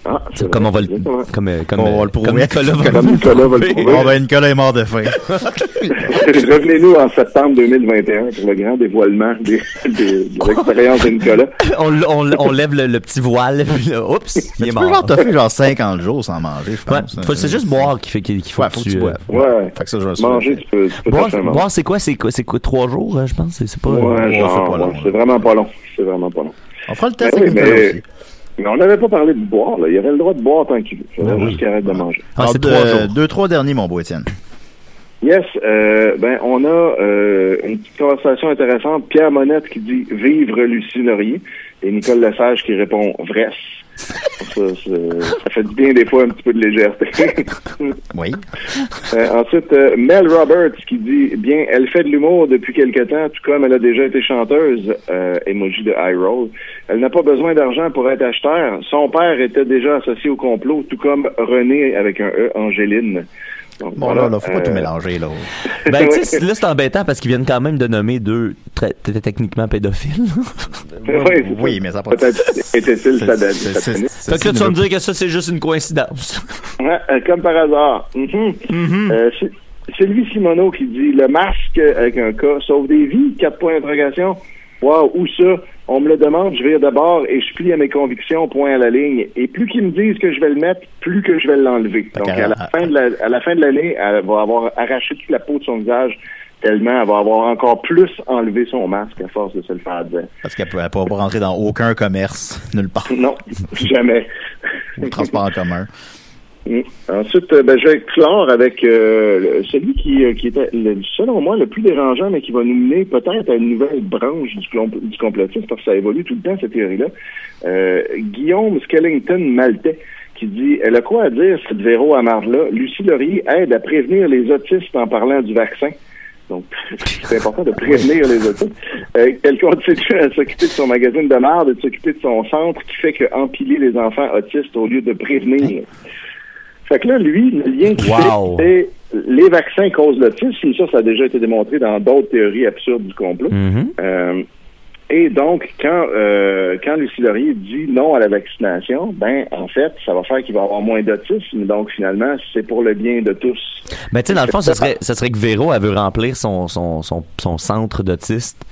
Ah, 0.05 0.21
C'est 0.35 0.51
comme 0.51 0.67
on 0.67 0.71
va 0.71 0.81
le, 0.81 0.89
comme, 1.33 1.47
euh, 1.49 1.63
comme, 1.67 1.79
On 1.81 1.85
va 1.97 2.01
euh, 2.01 2.05
le 2.05 2.11
prouver. 2.11 2.29
comme 2.29 2.41
Nicolas 2.41 2.73
va 2.75 2.91
Comme 2.91 3.07
Nicolas 3.13 3.47
va 3.47 3.59
le 3.59 3.67
prouver. 3.69 3.85
Bon, 3.93 4.05
ben, 4.05 4.23
Nicolas 4.23 4.49
est 4.51 4.55
mort 4.55 4.73
de 4.73 4.85
faim. 4.85 5.03
Revenez-nous 5.81 6.95
en 6.95 7.09
septembre 7.09 7.55
2021 7.57 8.31
pour 8.31 8.49
le 8.49 8.55
grand 8.55 8.77
dévoilement 8.77 9.35
des, 9.41 9.61
des, 9.89 10.25
des 10.25 10.51
expériences 10.51 11.03
de 11.03 11.09
Nicolas. 11.11 11.47
on, 11.79 11.93
on, 12.03 12.31
on 12.39 12.51
lève 12.51 12.75
le, 12.75 12.87
le 12.87 13.01
petit 13.01 13.21
voile, 13.21 13.65
puis 13.65 13.91
là, 13.91 14.05
oups, 14.05 14.51
il 14.59 14.69
est 14.69 14.73
mort. 14.73 14.93
genre 14.93 15.07
t'as 15.07 15.17
fait 15.17 15.33
genre 15.33 15.51
50 15.51 16.01
jours 16.01 16.25
sans 16.25 16.41
manger, 16.41 16.73
je 16.87 16.93
Ouais, 16.93 17.01
pense. 17.03 17.17
faut- 17.25 17.35
c'est 17.35 17.49
juste 17.49 17.67
boire 17.67 18.01
qu'il 18.01 18.11
fait 18.11 18.21
qu'il 18.23 18.43
faut, 18.45 18.63
Ouais, 18.63 18.69
faut 18.71 18.81
que 18.81 18.89
tu 18.89 18.97
euh, 18.97 19.01
boives. 19.01 19.19
Ouais. 19.29 19.73
Fait 19.77 19.85
que 19.85 19.91
ça, 19.91 20.01
je 20.01 20.09
vais 20.09 20.13
Manger, 20.21 20.57
tu 20.57 20.67
peux, 20.69 20.89
tu 20.89 21.03
peux 21.03 21.11
Boire, 21.11 21.29
boire, 21.53 21.71
c'est 21.71 21.83
quoi, 21.83 21.99
c'est 21.99 22.15
quoi, 22.15 22.31
c'est 22.31 22.45
quoi, 22.45 22.59
trois 22.61 22.89
jours, 22.89 23.19
hein, 23.19 23.27
je 23.27 23.35
pense, 23.35 23.63
c'est 23.65 23.81
pas. 23.81 23.91
Ouais, 23.91 24.39
genre, 24.39 24.71
pas 24.71 24.77
long, 24.79 24.89
ouais, 24.89 24.97
c'est 25.03 25.11
vraiment 25.11 25.41
pas 25.41 25.55
long. 25.55 25.67
C'est 25.97 26.03
vraiment 26.03 26.31
pas 26.31 26.43
long. 26.43 26.53
On 26.89 26.95
fera 26.95 27.09
le 27.09 27.15
Ben 27.17 27.31
test 27.31 27.35
oui, 27.37 27.43
avec 27.43 27.55
Nicolas 27.55 27.77
mais, 27.77 27.89
aussi. 27.91 28.03
Mais 28.59 28.67
on 28.69 28.77
n'avait 28.77 28.99
pas 28.99 29.09
parlé 29.09 29.35
de 29.35 29.39
boire, 29.39 29.79
là. 29.79 29.89
Il 29.89 29.99
avait 29.99 30.11
le 30.11 30.19
droit 30.19 30.35
de 30.35 30.43
boire 30.43 30.67
tant 30.67 30.81
qu'il 30.83 30.99
veut. 30.99 31.05
Il 31.17 31.25
fallait 31.25 31.37
Ben 31.37 31.47
juste 31.47 31.59
qu'il 31.59 31.69
arrête 31.69 31.85
de 31.85 31.93
manger. 31.93 32.23
Ah, 32.37 32.47
c'est 32.49 32.65
Alors, 32.65 32.81
trois 32.81 32.91
jours. 32.91 33.15
Deux, 33.15 33.29
trois 33.29 33.49
derniers, 33.49 33.75
mon 33.75 33.89
beau 33.89 34.01
Étienne. 34.01 34.25
Yes, 35.23 35.45
euh, 35.65 36.17
ben 36.19 36.39
on 36.43 36.65
a 36.65 36.69
euh, 36.69 37.57
une 37.65 37.79
petite 37.79 37.97
conversation 37.97 38.49
intéressante. 38.49 39.09
Pierre 39.09 39.31
Monette 39.31 39.69
qui 39.69 39.79
dit 39.79 40.05
Vivre 40.11 40.61
Lucie 40.63 41.03
Laurier 41.03 41.41
et 41.83 41.93
Nicole 41.93 42.21
Lesage 42.21 42.65
qui 42.65 42.75
répond 42.75 43.15
Vresse. 43.21 43.55
Ça, 43.97 44.63
ça 44.75 45.51
fait 45.51 45.63
du 45.63 45.75
bien 45.75 45.93
des 45.93 46.05
fois 46.05 46.25
un 46.25 46.29
petit 46.29 46.43
peu 46.43 46.53
de 46.53 46.61
légèreté. 46.61 47.07
Oui. 48.15 48.31
Euh, 49.15 49.29
ensuite, 49.31 49.73
euh, 49.73 49.97
Mel 49.97 50.29
Roberts 50.29 50.77
qui 50.87 50.99
dit 50.99 51.35
bien, 51.37 51.65
elle 51.69 51.89
fait 51.89 52.05
de 52.05 52.09
l'humour 52.09 52.47
depuis 52.47 52.73
quelque 52.73 53.01
temps, 53.01 53.29
tout 53.31 53.43
comme 53.43 53.65
elle 53.65 53.73
a 53.73 53.79
déjà 53.79 54.05
été 54.05 54.23
chanteuse. 54.23 54.95
Euh, 55.11 55.39
emoji 55.47 55.83
de 55.83 55.91
high 55.91 56.17
roll. 56.17 56.49
Elle 56.89 57.01
n'a 57.01 57.11
pas 57.11 57.23
besoin 57.23 57.55
d'argent 57.55 57.91
pour 57.91 58.09
être 58.11 58.23
acheteur. 58.23 58.81
Son 58.89 59.09
père 59.09 59.41
était 59.41 59.65
déjà 59.65 59.97
associé 59.97 60.31
au 60.31 60.37
complot, 60.37 60.85
tout 60.89 60.97
comme 60.97 61.29
René 61.39 61.97
avec 61.97 62.21
un 62.21 62.29
E, 62.29 62.51
Angéline. 62.55 63.25
Donc, 63.81 63.97
Bon, 63.97 64.07
voilà, 64.07 64.23
là, 64.23 64.29
là, 64.31 64.41
faut 64.41 64.53
pas 64.53 64.61
tout 64.61 64.71
euh, 64.71 64.75
mélanger, 64.75 65.19
là. 65.19 65.29
Ben, 65.91 66.09
tu 66.09 66.25
sais, 66.25 66.41
là, 66.41 66.55
c'est 66.55 66.65
embêtant 66.67 67.05
parce 67.05 67.21
qu'ils 67.21 67.31
viennent 67.31 67.47
quand 67.47 67.61
même 67.61 67.79
de 67.79 67.87
nommer 67.87 68.21
deux 68.21 68.55
très, 68.75 68.93
très 68.93 69.21
techniquement 69.21 69.67
pédophiles. 69.69 70.25
Oui, 71.09 71.45
Oui, 71.59 71.75
ça. 71.77 71.81
mais 71.83 71.91
ça 71.91 72.03
pas 72.03 72.13
était-il 72.13 72.63
Fait 72.63 72.81
que 74.39 74.47
là, 74.49 74.53
tu 74.53 74.59
vas 74.59 74.69
me 74.71 74.75
dire 74.75 74.89
que 74.89 74.99
ça, 74.99 75.15
c'est 75.15 75.29
juste 75.29 75.49
une 75.49 75.61
coïncidence. 75.61 76.41
Ouais, 76.81 76.99
euh, 77.11 77.21
comme 77.27 77.41
par 77.43 77.57
hasard. 77.57 78.09
Mhm. 78.15 78.55
Euh, 79.13 79.31
c'est- 79.39 79.51
Sylvie 79.97 80.29
Simoneau 80.33 80.71
qui 80.71 80.87
dit 80.87 81.13
le 81.13 81.29
masque 81.29 81.79
avec 81.79 82.17
un 82.19 82.33
cas 82.33 82.59
sauve 82.67 82.89
des 82.89 83.07
vies, 83.07 83.35
quatre 83.39 83.59
points 83.59 83.75
d'interrogation. 83.75 84.37
Wow, 84.81 85.13
où 85.15 85.27
ça? 85.29 85.57
On 85.95 86.01
me 86.01 86.09
le 86.09 86.17
demande, 86.17 86.55
je 86.57 86.63
vais 86.63 86.79
d'abord 86.79 87.27
et 87.29 87.43
je 87.43 87.55
plie 87.55 87.71
à 87.71 87.77
mes 87.77 87.91
convictions, 87.91 88.49
point 88.49 88.77
à 88.77 88.79
la 88.79 88.89
ligne. 88.89 89.27
Et 89.37 89.47
plus 89.47 89.67
qu'ils 89.67 89.83
me 89.83 89.91
disent 89.91 90.19
que 90.19 90.33
je 90.33 90.41
vais 90.41 90.49
le 90.49 90.55
mettre, 90.55 90.81
plus 91.01 91.23
que 91.23 91.39
je 91.39 91.47
vais 91.49 91.57
l'enlever. 91.57 92.11
Donc, 92.17 92.31
à 92.31 92.49
la, 92.49 92.57
fin 92.73 92.87
de 92.87 92.95
la, 92.95 93.11
à 93.23 93.29
la 93.29 93.41
fin 93.43 93.55
de 93.55 93.61
l'année, 93.61 93.95
elle 94.01 94.25
va 94.25 94.41
avoir 94.41 94.73
arraché 94.79 95.15
toute 95.15 95.29
la 95.29 95.39
peau 95.39 95.59
de 95.59 95.65
son 95.65 95.79
visage 95.79 96.19
tellement 96.63 97.03
elle 97.03 97.09
va 97.09 97.19
avoir 97.19 97.49
encore 97.49 97.83
plus 97.83 98.11
enlevé 98.27 98.67
son 98.71 98.87
masque 98.87 99.21
à 99.21 99.29
force 99.29 99.53
de 99.55 99.63
se 99.63 99.73
le 99.73 99.81
faire 99.81 100.05
dire. 100.05 100.29
Parce 100.43 100.55
qu'elle 100.55 100.69
peut 100.69 100.79
elle 100.83 100.89
pourra 100.91 101.07
pas 101.07 101.17
rentrer 101.17 101.41
dans 101.41 101.57
aucun 101.57 101.93
commerce, 101.95 102.63
nulle 102.73 102.89
part, 102.89 103.09
Non, 103.15 103.35
jamais. 103.75 104.27
ou 104.99 105.09
transport 105.09 105.45
en 105.47 105.51
commun. 105.51 105.87
Ensuite, 107.09 107.53
euh, 107.53 107.63
ben, 107.63 107.79
je 107.79 107.89
vais 107.89 108.01
clore 108.01 108.49
avec 108.49 108.85
euh, 108.85 109.63
celui 109.71 109.95
qui, 109.95 110.25
euh, 110.25 110.33
qui 110.35 110.49
était, 110.49 110.69
le- 110.73 111.03
selon 111.17 111.41
moi, 111.41 111.57
le 111.57 111.67
plus 111.67 111.83
dérangeant, 111.83 112.31
mais 112.31 112.41
qui 112.41 112.53
va 112.53 112.63
nous 112.63 112.75
mener 112.75 113.05
peut-être 113.05 113.51
à 113.51 113.55
une 113.55 113.71
nouvelle 113.71 114.01
branche 114.01 114.55
du, 114.57 115.19
complotisme, 115.19 115.67
parce 115.69 115.81
que 115.81 115.85
ça 115.91 115.97
évolue 115.97 116.25
tout 116.25 116.35
le 116.35 116.41
temps, 116.41 116.57
cette 116.61 116.73
théorie-là. 116.73 117.07
Euh, 117.65 118.03
Guillaume 118.17 118.81
Skellington 118.83 119.39
Maltais, 119.39 119.99
qui 120.37 120.47
dit 120.47 120.79
«Elle 120.83 120.97
a 120.97 121.01
quoi 121.01 121.25
à 121.25 121.31
dire, 121.31 121.59
cette 121.69 121.81
Véro 121.81 122.15
Amard-là? 122.15 122.71
Lucie 122.71 123.03
Laurier 123.03 123.43
aide 123.49 123.73
à 123.73 123.81
prévenir 123.81 124.29
les 124.29 124.51
autistes 124.51 124.95
en 124.95 125.07
parlant 125.09 125.43
du 125.43 125.55
vaccin.» 125.55 125.91
Donc, 126.49 126.65
c'est 127.25 127.37
important 127.37 127.63
de 127.65 127.71
prévenir 127.73 128.27
les 128.29 128.47
autistes. 128.49 128.75
Euh, 129.17 129.33
elle 129.43 129.59
continue 129.59 130.21
à 130.21 130.31
s'occuper 130.31 130.67
de 130.67 130.71
son 130.71 130.87
magazine 130.87 131.27
de 131.29 131.37
marde 131.37 131.75
de 131.75 131.81
s'occuper 131.81 132.13
de 132.13 132.21
son 132.21 132.45
centre 132.45 132.81
qui 132.83 132.95
fait 132.97 133.13
que 133.13 133.25
empiler 133.33 133.79
les 133.79 133.97
enfants 133.97 134.29
autistes 134.35 134.77
au 134.77 134.87
lieu 134.87 135.01
de 135.01 135.13
prévenir. 135.13 135.85
Fait 136.93 136.99
que 136.99 137.09
là, 137.09 137.17
lui, 137.19 137.51
le 137.51 137.71
lien 137.71 137.95
qui 137.95 138.11
Wow. 138.11 138.59
fait, 138.59 138.91
c'est 139.13 139.23
les 139.27 139.49
vaccins 139.49 139.89
causent 139.89 140.19
l'autisme. 140.19 140.75
Ça, 140.77 140.85
ça 140.93 140.99
a 140.99 141.03
déjà 141.03 141.25
été 141.25 141.39
démontré 141.39 141.79
dans 141.79 141.99
d'autres 141.99 142.29
théories 142.29 142.67
absurdes 142.67 143.05
du 143.07 143.15
complot. 143.15 143.49
Mhm. 143.51 143.89
Euh, 143.99 144.43
et 145.09 145.31
donc, 145.31 145.69
quand, 145.81 146.07
euh, 146.15 146.77
quand 146.85 146.97
Lucie 146.97 147.23
Laurier 147.23 147.55
dit 147.55 147.87
non 147.89 148.15
à 148.15 148.19
la 148.19 148.29
vaccination, 148.29 149.13
ben, 149.15 149.47
en 149.53 149.69
fait, 149.69 149.93
ça 150.05 150.13
va 150.13 150.23
faire 150.23 150.43
qu'il 150.43 150.55
va 150.55 150.61
y 150.61 150.65
avoir 150.65 150.83
moins 150.83 151.03
d'autisme. 151.03 151.65
Donc, 151.65 151.91
finalement, 151.91 152.37
c'est 152.53 152.67
pour 152.67 152.83
le 152.83 152.93
bien 152.93 153.23
de 153.23 153.33
tous. 153.33 153.59
Ben, 154.13 154.23
tu 154.23 154.29
sais, 154.29 154.35
dans 154.35 154.45
le 154.45 154.51
fond, 154.51 154.61
ce 154.61 154.75
serait, 154.75 154.97
ce 155.01 155.15
serait 155.15 155.31
que 155.31 155.39
Véro, 155.39 155.73
elle 155.73 155.81
veut 155.81 155.95
remplir 155.95 156.37
son, 156.37 156.69
son, 156.69 157.03
son, 157.03 157.25
son 157.39 157.57
centre 157.57 158.03
d'autistes. 158.03 158.63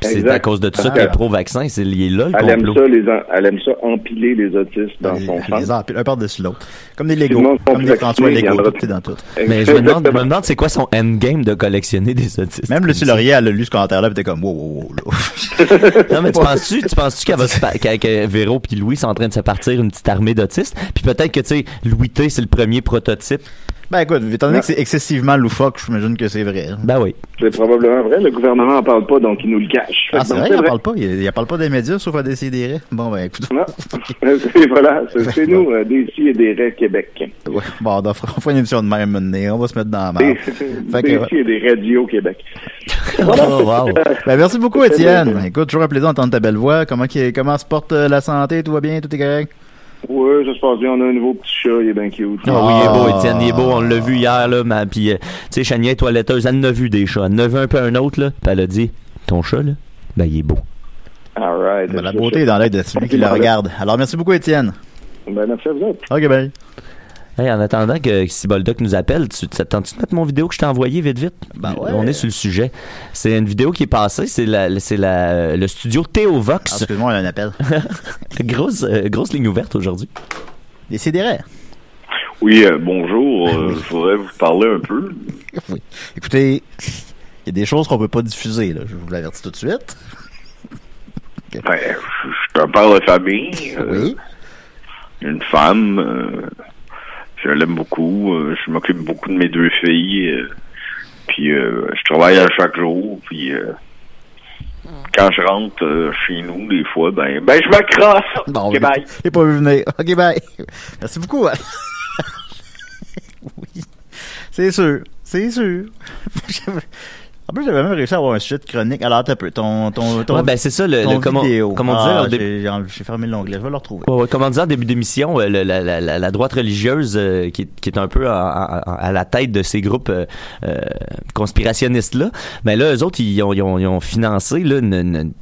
C'est 0.00 0.28
à 0.28 0.38
cause 0.38 0.60
de 0.60 0.68
tout 0.68 0.80
ça 0.80 0.88
Ah. 0.92 0.94
qu'elle 0.96 1.06
est 1.06 1.10
pro-vaccin. 1.10 1.68
C'est 1.68 1.84
lié 1.84 2.08
là, 2.10 2.28
le 2.28 2.32
Elle 2.38 2.50
aime, 2.50 2.74
ça, 2.74 2.86
les 2.86 3.02
en- 3.08 3.20
elle 3.34 3.46
aime 3.46 3.58
ça 3.64 3.72
empiler 3.82 4.34
les 4.34 4.56
autistes 4.56 4.96
dans 5.00 5.12
Les, 5.14 5.26
son 5.26 5.34
les 5.56 5.64
centre. 5.64 5.72
empile 5.80 5.96
un 5.96 6.04
par-dessus 6.04 6.42
l'autre. 6.42 6.58
Comme 6.96 7.08
des 7.08 7.16
Legos. 7.16 7.58
Comme 7.66 7.84
des 7.84 7.96
François 7.96 8.30
Lego, 8.30 8.70
tout 8.70 8.84
est 8.84 8.88
dans 8.88 9.00
tout. 9.00 9.16
Mais 9.48 9.64
je 9.64 9.72
me 9.72 9.80
demande, 9.80 10.06
je 10.06 10.12
me 10.16 10.22
demande 10.24 10.44
c'est 10.44 10.56
quoi 10.56 10.68
son 10.68 10.86
endgame 10.94 11.44
de 11.44 11.54
collectionner 11.54 12.14
des 12.14 12.38
autistes? 12.40 12.68
Même 12.70 12.86
Lucie 12.86 13.04
Laurier, 13.04 13.30
elle 13.30 13.48
a 13.48 13.50
lu 13.50 13.64
ce 13.64 13.70
commentaire-là, 13.70 14.08
pis 14.08 14.14
t'es 14.14 14.24
comme, 14.24 14.42
wow, 14.44 14.52
wow, 14.52 14.82
wow, 14.82 14.94
là. 14.94 15.64
Non, 16.14 16.22
mais 16.22 16.32
tu 16.32 16.40
penses-tu, 16.40 16.82
tu 16.82 16.94
penses-tu 16.94 17.24
qu'elle 17.26 17.36
va 17.38 17.48
se 17.48 17.58
que 17.98 18.26
Véro 18.26 18.60
puis 18.60 18.76
Louis 18.76 18.96
sont 18.96 19.08
en 19.08 19.14
train 19.14 19.28
de 19.28 19.32
se 19.32 19.40
partir 19.40 19.80
une 19.80 19.90
petite 19.90 20.08
armée 20.08 20.34
d'autistes? 20.34 20.76
Puis 20.94 21.02
peut-être 21.04 21.32
que, 21.32 21.40
tu 21.40 21.46
sais, 21.48 21.64
Louis 21.84 22.08
T, 22.10 22.28
c'est 22.28 22.42
le 22.42 22.46
premier 22.48 22.80
prototype. 22.82 23.40
Ben 23.90 24.00
écoute, 24.00 24.22
étant 24.30 24.48
donné 24.48 24.58
que 24.60 24.66
c'est 24.66 24.78
excessivement 24.78 25.36
loufoque, 25.38 25.80
j'imagine 25.84 26.14
que 26.14 26.28
c'est 26.28 26.42
vrai. 26.42 26.66
Ben 26.84 27.00
oui. 27.00 27.14
C'est 27.40 27.50
probablement 27.50 28.02
vrai. 28.02 28.20
Le 28.20 28.30
gouvernement 28.30 28.66
n'en 28.74 28.82
parle 28.82 29.06
pas, 29.06 29.18
donc 29.18 29.38
il 29.42 29.50
nous 29.50 29.60
le 29.60 29.66
cache. 29.68 30.10
Ah, 30.12 30.22
c'est 30.24 30.34
vrai, 30.34 30.50
il 30.52 30.56
en 30.58 30.62
parle 30.62 30.80
pas. 30.80 30.92
Il, 30.96 31.22
il 31.22 31.26
en 31.28 31.32
parle 31.32 31.46
pas 31.46 31.56
des 31.56 31.70
médias, 31.70 31.98
sauf 31.98 32.14
à 32.16 32.22
décider. 32.22 32.76
Bon, 32.92 33.10
ben 33.10 33.24
écoute. 33.24 33.48
Non. 33.50 33.64
Voilà, 34.68 35.04
c'est 35.12 35.30
c'est 35.30 35.46
nous, 35.46 35.70
euh, 35.70 35.84
des 35.84 36.06
si 36.14 36.28
et 36.28 36.34
des 36.34 36.52
raies 36.52 36.74
Québec. 36.78 37.08
Ouais, 37.48 37.62
bon, 37.80 38.02
on 38.04 38.12
fera 38.14 38.52
une 38.52 38.58
émission 38.58 38.82
de 38.82 38.88
même 38.88 39.10
maintenant. 39.10 39.54
On 39.54 39.58
va 39.58 39.68
se 39.68 39.78
mettre 39.78 39.90
dans 39.90 40.12
la 40.12 40.34
que- 41.02 41.26
si 41.28 41.36
et 41.36 41.44
des 41.44 41.68
radios 41.68 42.06
Québec. 42.06 42.44
Oh, 43.20 43.62
wow. 43.64 43.92
Ben, 44.26 44.36
merci 44.36 44.58
beaucoup, 44.58 44.84
Étienne. 44.84 45.40
Écoute, 45.46 45.68
toujours 45.68 45.82
un 45.82 45.88
plaisir 45.88 46.08
d'entendre 46.08 46.30
ta 46.30 46.40
belle 46.40 46.56
voix. 46.56 46.84
Comment, 46.84 47.06
comment 47.34 47.56
se 47.56 47.64
porte 47.64 47.92
euh, 47.92 48.08
la 48.08 48.20
santé? 48.20 48.62
Tout 48.62 48.72
va 48.72 48.80
bien? 48.80 49.00
Tout 49.00 49.12
est 49.14 49.18
correct? 49.18 49.52
Ouais, 50.08 50.44
ça 50.46 50.54
se 50.54 50.60
passe 50.60 50.78
bien. 50.78 50.90
On 50.90 51.00
a 51.00 51.04
un 51.06 51.12
nouveau 51.12 51.34
petit 51.34 51.52
chat, 51.62 51.80
il 51.82 51.88
est 51.88 51.92
bien 51.92 52.08
cute. 52.10 52.40
Ah 52.46 52.64
oui, 52.66 52.72
il 52.80 52.84
est 52.84 52.92
beau, 52.92 53.10
Ah. 53.12 53.16
Étienne, 53.18 53.36
il 53.40 53.48
est 53.48 53.52
beau. 53.52 53.62
On 53.72 53.80
l'a 53.80 53.98
vu 53.98 54.16
hier, 54.16 54.46
là. 54.48 54.62
ma- 54.64 54.86
Puis, 54.86 55.10
euh, 55.10 55.16
tu 55.20 55.28
sais, 55.50 55.64
Chania 55.64 55.90
est 55.92 55.96
toiletteuse. 55.96 56.46
Elle 56.46 56.56
en 56.56 56.64
a 56.64 56.70
vu 56.70 56.88
des 56.88 57.04
chats. 57.06 57.26
Elle 57.26 57.34
en 57.34 57.38
a 57.38 57.48
vu 57.48 57.58
un 57.58 57.66
peu 57.66 57.78
un 57.78 57.94
autre, 57.96 58.20
là. 58.20 58.30
Puis 58.30 58.52
elle 58.52 58.60
a 58.60 58.66
dit, 58.66 58.90
ton 59.26 59.42
chat, 59.42 59.62
là, 59.62 59.72
ben, 60.16 60.24
il 60.24 60.38
est 60.38 60.42
beau. 60.42 60.58
All 61.34 61.56
right. 61.60 61.90
Ben, 61.92 62.02
la 62.02 62.12
beauté 62.12 62.40
est 62.40 62.46
dans 62.46 62.58
l'œil 62.58 62.70
de 62.70 62.82
celui 62.82 63.08
qui 63.08 63.16
la 63.16 63.30
regarde. 63.32 63.70
Alors, 63.80 63.98
merci 63.98 64.16
beaucoup, 64.16 64.32
Étienne. 64.32 64.72
Ben, 65.26 65.46
merci 65.46 65.68
à 65.68 65.72
vous 65.72 65.80
autres. 65.84 66.04
OK, 66.10 66.28
bye. 66.28 66.50
Hey, 67.38 67.48
en 67.52 67.60
attendant 67.60 68.00
que 68.00 68.26
si 68.26 68.48
Boldoc 68.48 68.80
nous 68.80 68.96
appelle, 68.96 69.28
tu 69.28 69.46
t'attends-tu 69.46 69.94
de 69.94 70.00
mettre 70.00 70.12
mon 70.14 70.24
vidéo 70.24 70.48
que 70.48 70.54
je 70.54 70.58
t'ai 70.58 70.66
envoyée 70.66 71.00
vite 71.00 71.20
vite? 71.20 71.34
Ben 71.54 71.72
ouais. 71.74 71.92
On 71.94 72.04
est 72.04 72.12
sur 72.12 72.26
le 72.26 72.32
sujet. 72.32 72.72
C'est 73.12 73.38
une 73.38 73.44
vidéo 73.44 73.70
qui 73.70 73.84
est 73.84 73.86
passée, 73.86 74.26
c'est 74.26 74.44
la, 74.44 74.80
c'est 74.80 74.96
la, 74.96 75.56
le 75.56 75.68
studio 75.68 76.02
Ah, 76.04 76.10
Théovox. 76.12 76.72
Excuse-moi, 76.72 77.12
il 77.12 77.14
y 77.14 77.18
a 77.18 77.20
un 77.20 77.24
appel. 77.24 77.52
grosse, 78.40 78.82
euh, 78.82 79.08
grosse 79.08 79.32
ligne 79.32 79.46
ouverte 79.46 79.76
aujourd'hui. 79.76 80.08
Décidérez. 80.90 81.38
Oui, 82.40 82.64
euh, 82.64 82.76
bonjour. 82.80 83.48
euh, 83.54 83.74
je 83.74 83.88
voudrais 83.88 84.16
vous 84.16 84.28
parler 84.38 84.68
un 84.74 84.80
peu. 84.80 85.12
Oui. 85.68 85.80
Écoutez, 86.16 86.62
il 86.80 87.46
y 87.46 87.48
a 87.50 87.52
des 87.52 87.66
choses 87.66 87.86
qu'on 87.88 87.98
peut 87.98 88.08
pas 88.08 88.22
diffuser, 88.22 88.72
là. 88.72 88.82
Je 88.86 88.94
vous 88.96 89.08
l'avertis 89.10 89.42
tout 89.42 89.50
de 89.50 89.56
suite. 89.56 89.96
Ben, 91.52 91.62
je 91.74 92.30
suis 92.30 92.62
un 92.62 92.68
père 92.68 92.90
de 92.94 93.00
famille. 93.04 93.76
euh, 93.78 94.02
Oui. 94.02 94.16
Une 95.22 95.42
femme. 95.42 96.48
Je 97.48 97.52
l'aime 97.54 97.74
beaucoup. 97.74 98.34
euh, 98.34 98.54
je 98.64 98.70
m'occupe 98.70 98.98
beaucoup 98.98 99.28
de 99.28 99.34
mes 99.36 99.48
deux 99.48 99.70
filles. 99.80 100.28
euh, 100.30 100.48
puis 101.28 101.50
euh, 101.50 101.88
je 101.96 102.02
travaille 102.04 102.38
à 102.38 102.46
chaque 102.56 102.76
jour. 102.76 103.20
Puis 103.26 103.52
euh, 103.52 103.72
quand 105.16 105.30
je 105.32 105.42
rentre 105.42 105.84
euh, 105.84 106.12
chez 106.26 106.40
nous, 106.42 106.66
des 106.68 106.84
fois, 106.84 107.10
ben, 107.10 107.40
ben 107.44 107.60
je 107.62 107.68
me 107.68 107.82
crosse. 107.98 108.44
Bon, 108.48 108.68
Ok, 108.68 108.74
j'ai- 108.74 108.80
bye. 108.80 109.04
j'ai 109.24 109.30
pas 109.30 109.44
vu 109.44 109.58
venir. 109.58 109.84
OK, 109.98 110.14
bye. 110.16 110.40
Merci 111.00 111.18
beaucoup. 111.20 111.46
hein. 111.46 111.52
oui. 113.42 113.82
C'est 114.50 114.70
sûr. 114.70 115.00
C'est 115.22 115.50
sûr. 115.50 115.84
en 117.50 117.54
plus, 117.54 117.64
j'avais 117.64 117.82
même 117.82 117.92
réussi 117.92 118.12
à 118.12 118.18
avoir 118.18 118.34
un 118.34 118.38
sujet 118.38 118.58
de 118.58 118.64
chronique. 118.64 119.00
Alors, 119.02 119.24
t'as 119.24 119.34
peu. 119.34 119.50
Ton, 119.50 119.90
ton, 119.90 120.22
ton, 120.24 120.36
Ouais, 120.36 120.42
ben, 120.42 120.56
c'est 120.58 120.68
ça, 120.70 120.86
le- 120.86 121.02
ton 121.04 121.14
le- 121.14 121.18
comment- 121.20 121.40
vidéo. 121.42 121.72
comment 121.72 121.92
on 121.94 122.26
disait, 122.26 122.66
Ah, 122.68 122.80
j'ai- 122.86 123.04
fermé 123.04 123.26
l'onglet. 123.26 123.56
Je 123.56 123.62
vais 123.62 123.70
le 123.70 123.76
retrouver. 123.76 124.04
Ouais, 124.06 124.22
ouais, 124.22 124.28
comme 124.28 124.42
on 124.42 124.48
disait 124.50 124.60
en 124.62 124.66
début 124.66 124.84
d'émission, 124.84 125.40
euh, 125.40 125.48
la, 125.48 125.64
la- 125.64 126.00
la- 126.00 126.18
la 126.18 126.30
droite 126.30 126.52
religieuse 126.52 127.16
euh, 127.16 127.48
qui, 127.50 127.62
est- 127.62 127.80
qui 127.80 127.88
est 127.88 127.98
un 127.98 128.06
peu 128.08 128.28
à, 128.28 128.46
à- 128.48 128.92
à 129.06 129.12
la 129.12 129.24
tête 129.24 129.50
de 129.50 129.62
ces 129.62 129.80
groupes 129.80 130.10
euh, 130.10 130.26
euh, 130.66 130.76
conspirationnistes-là, 131.34 132.30
mais 132.64 132.76
là, 132.76 132.94
eux 132.94 133.02
autres, 133.02 133.20
ils 133.20 133.42
ont, 133.42 133.52
ils 133.52 133.62
ont- 133.62 133.78
ils 133.78 133.86
ont 133.86 134.00
financé 134.00 134.60
là, 134.60 134.78
une, 134.78 134.94
une- 134.94 135.32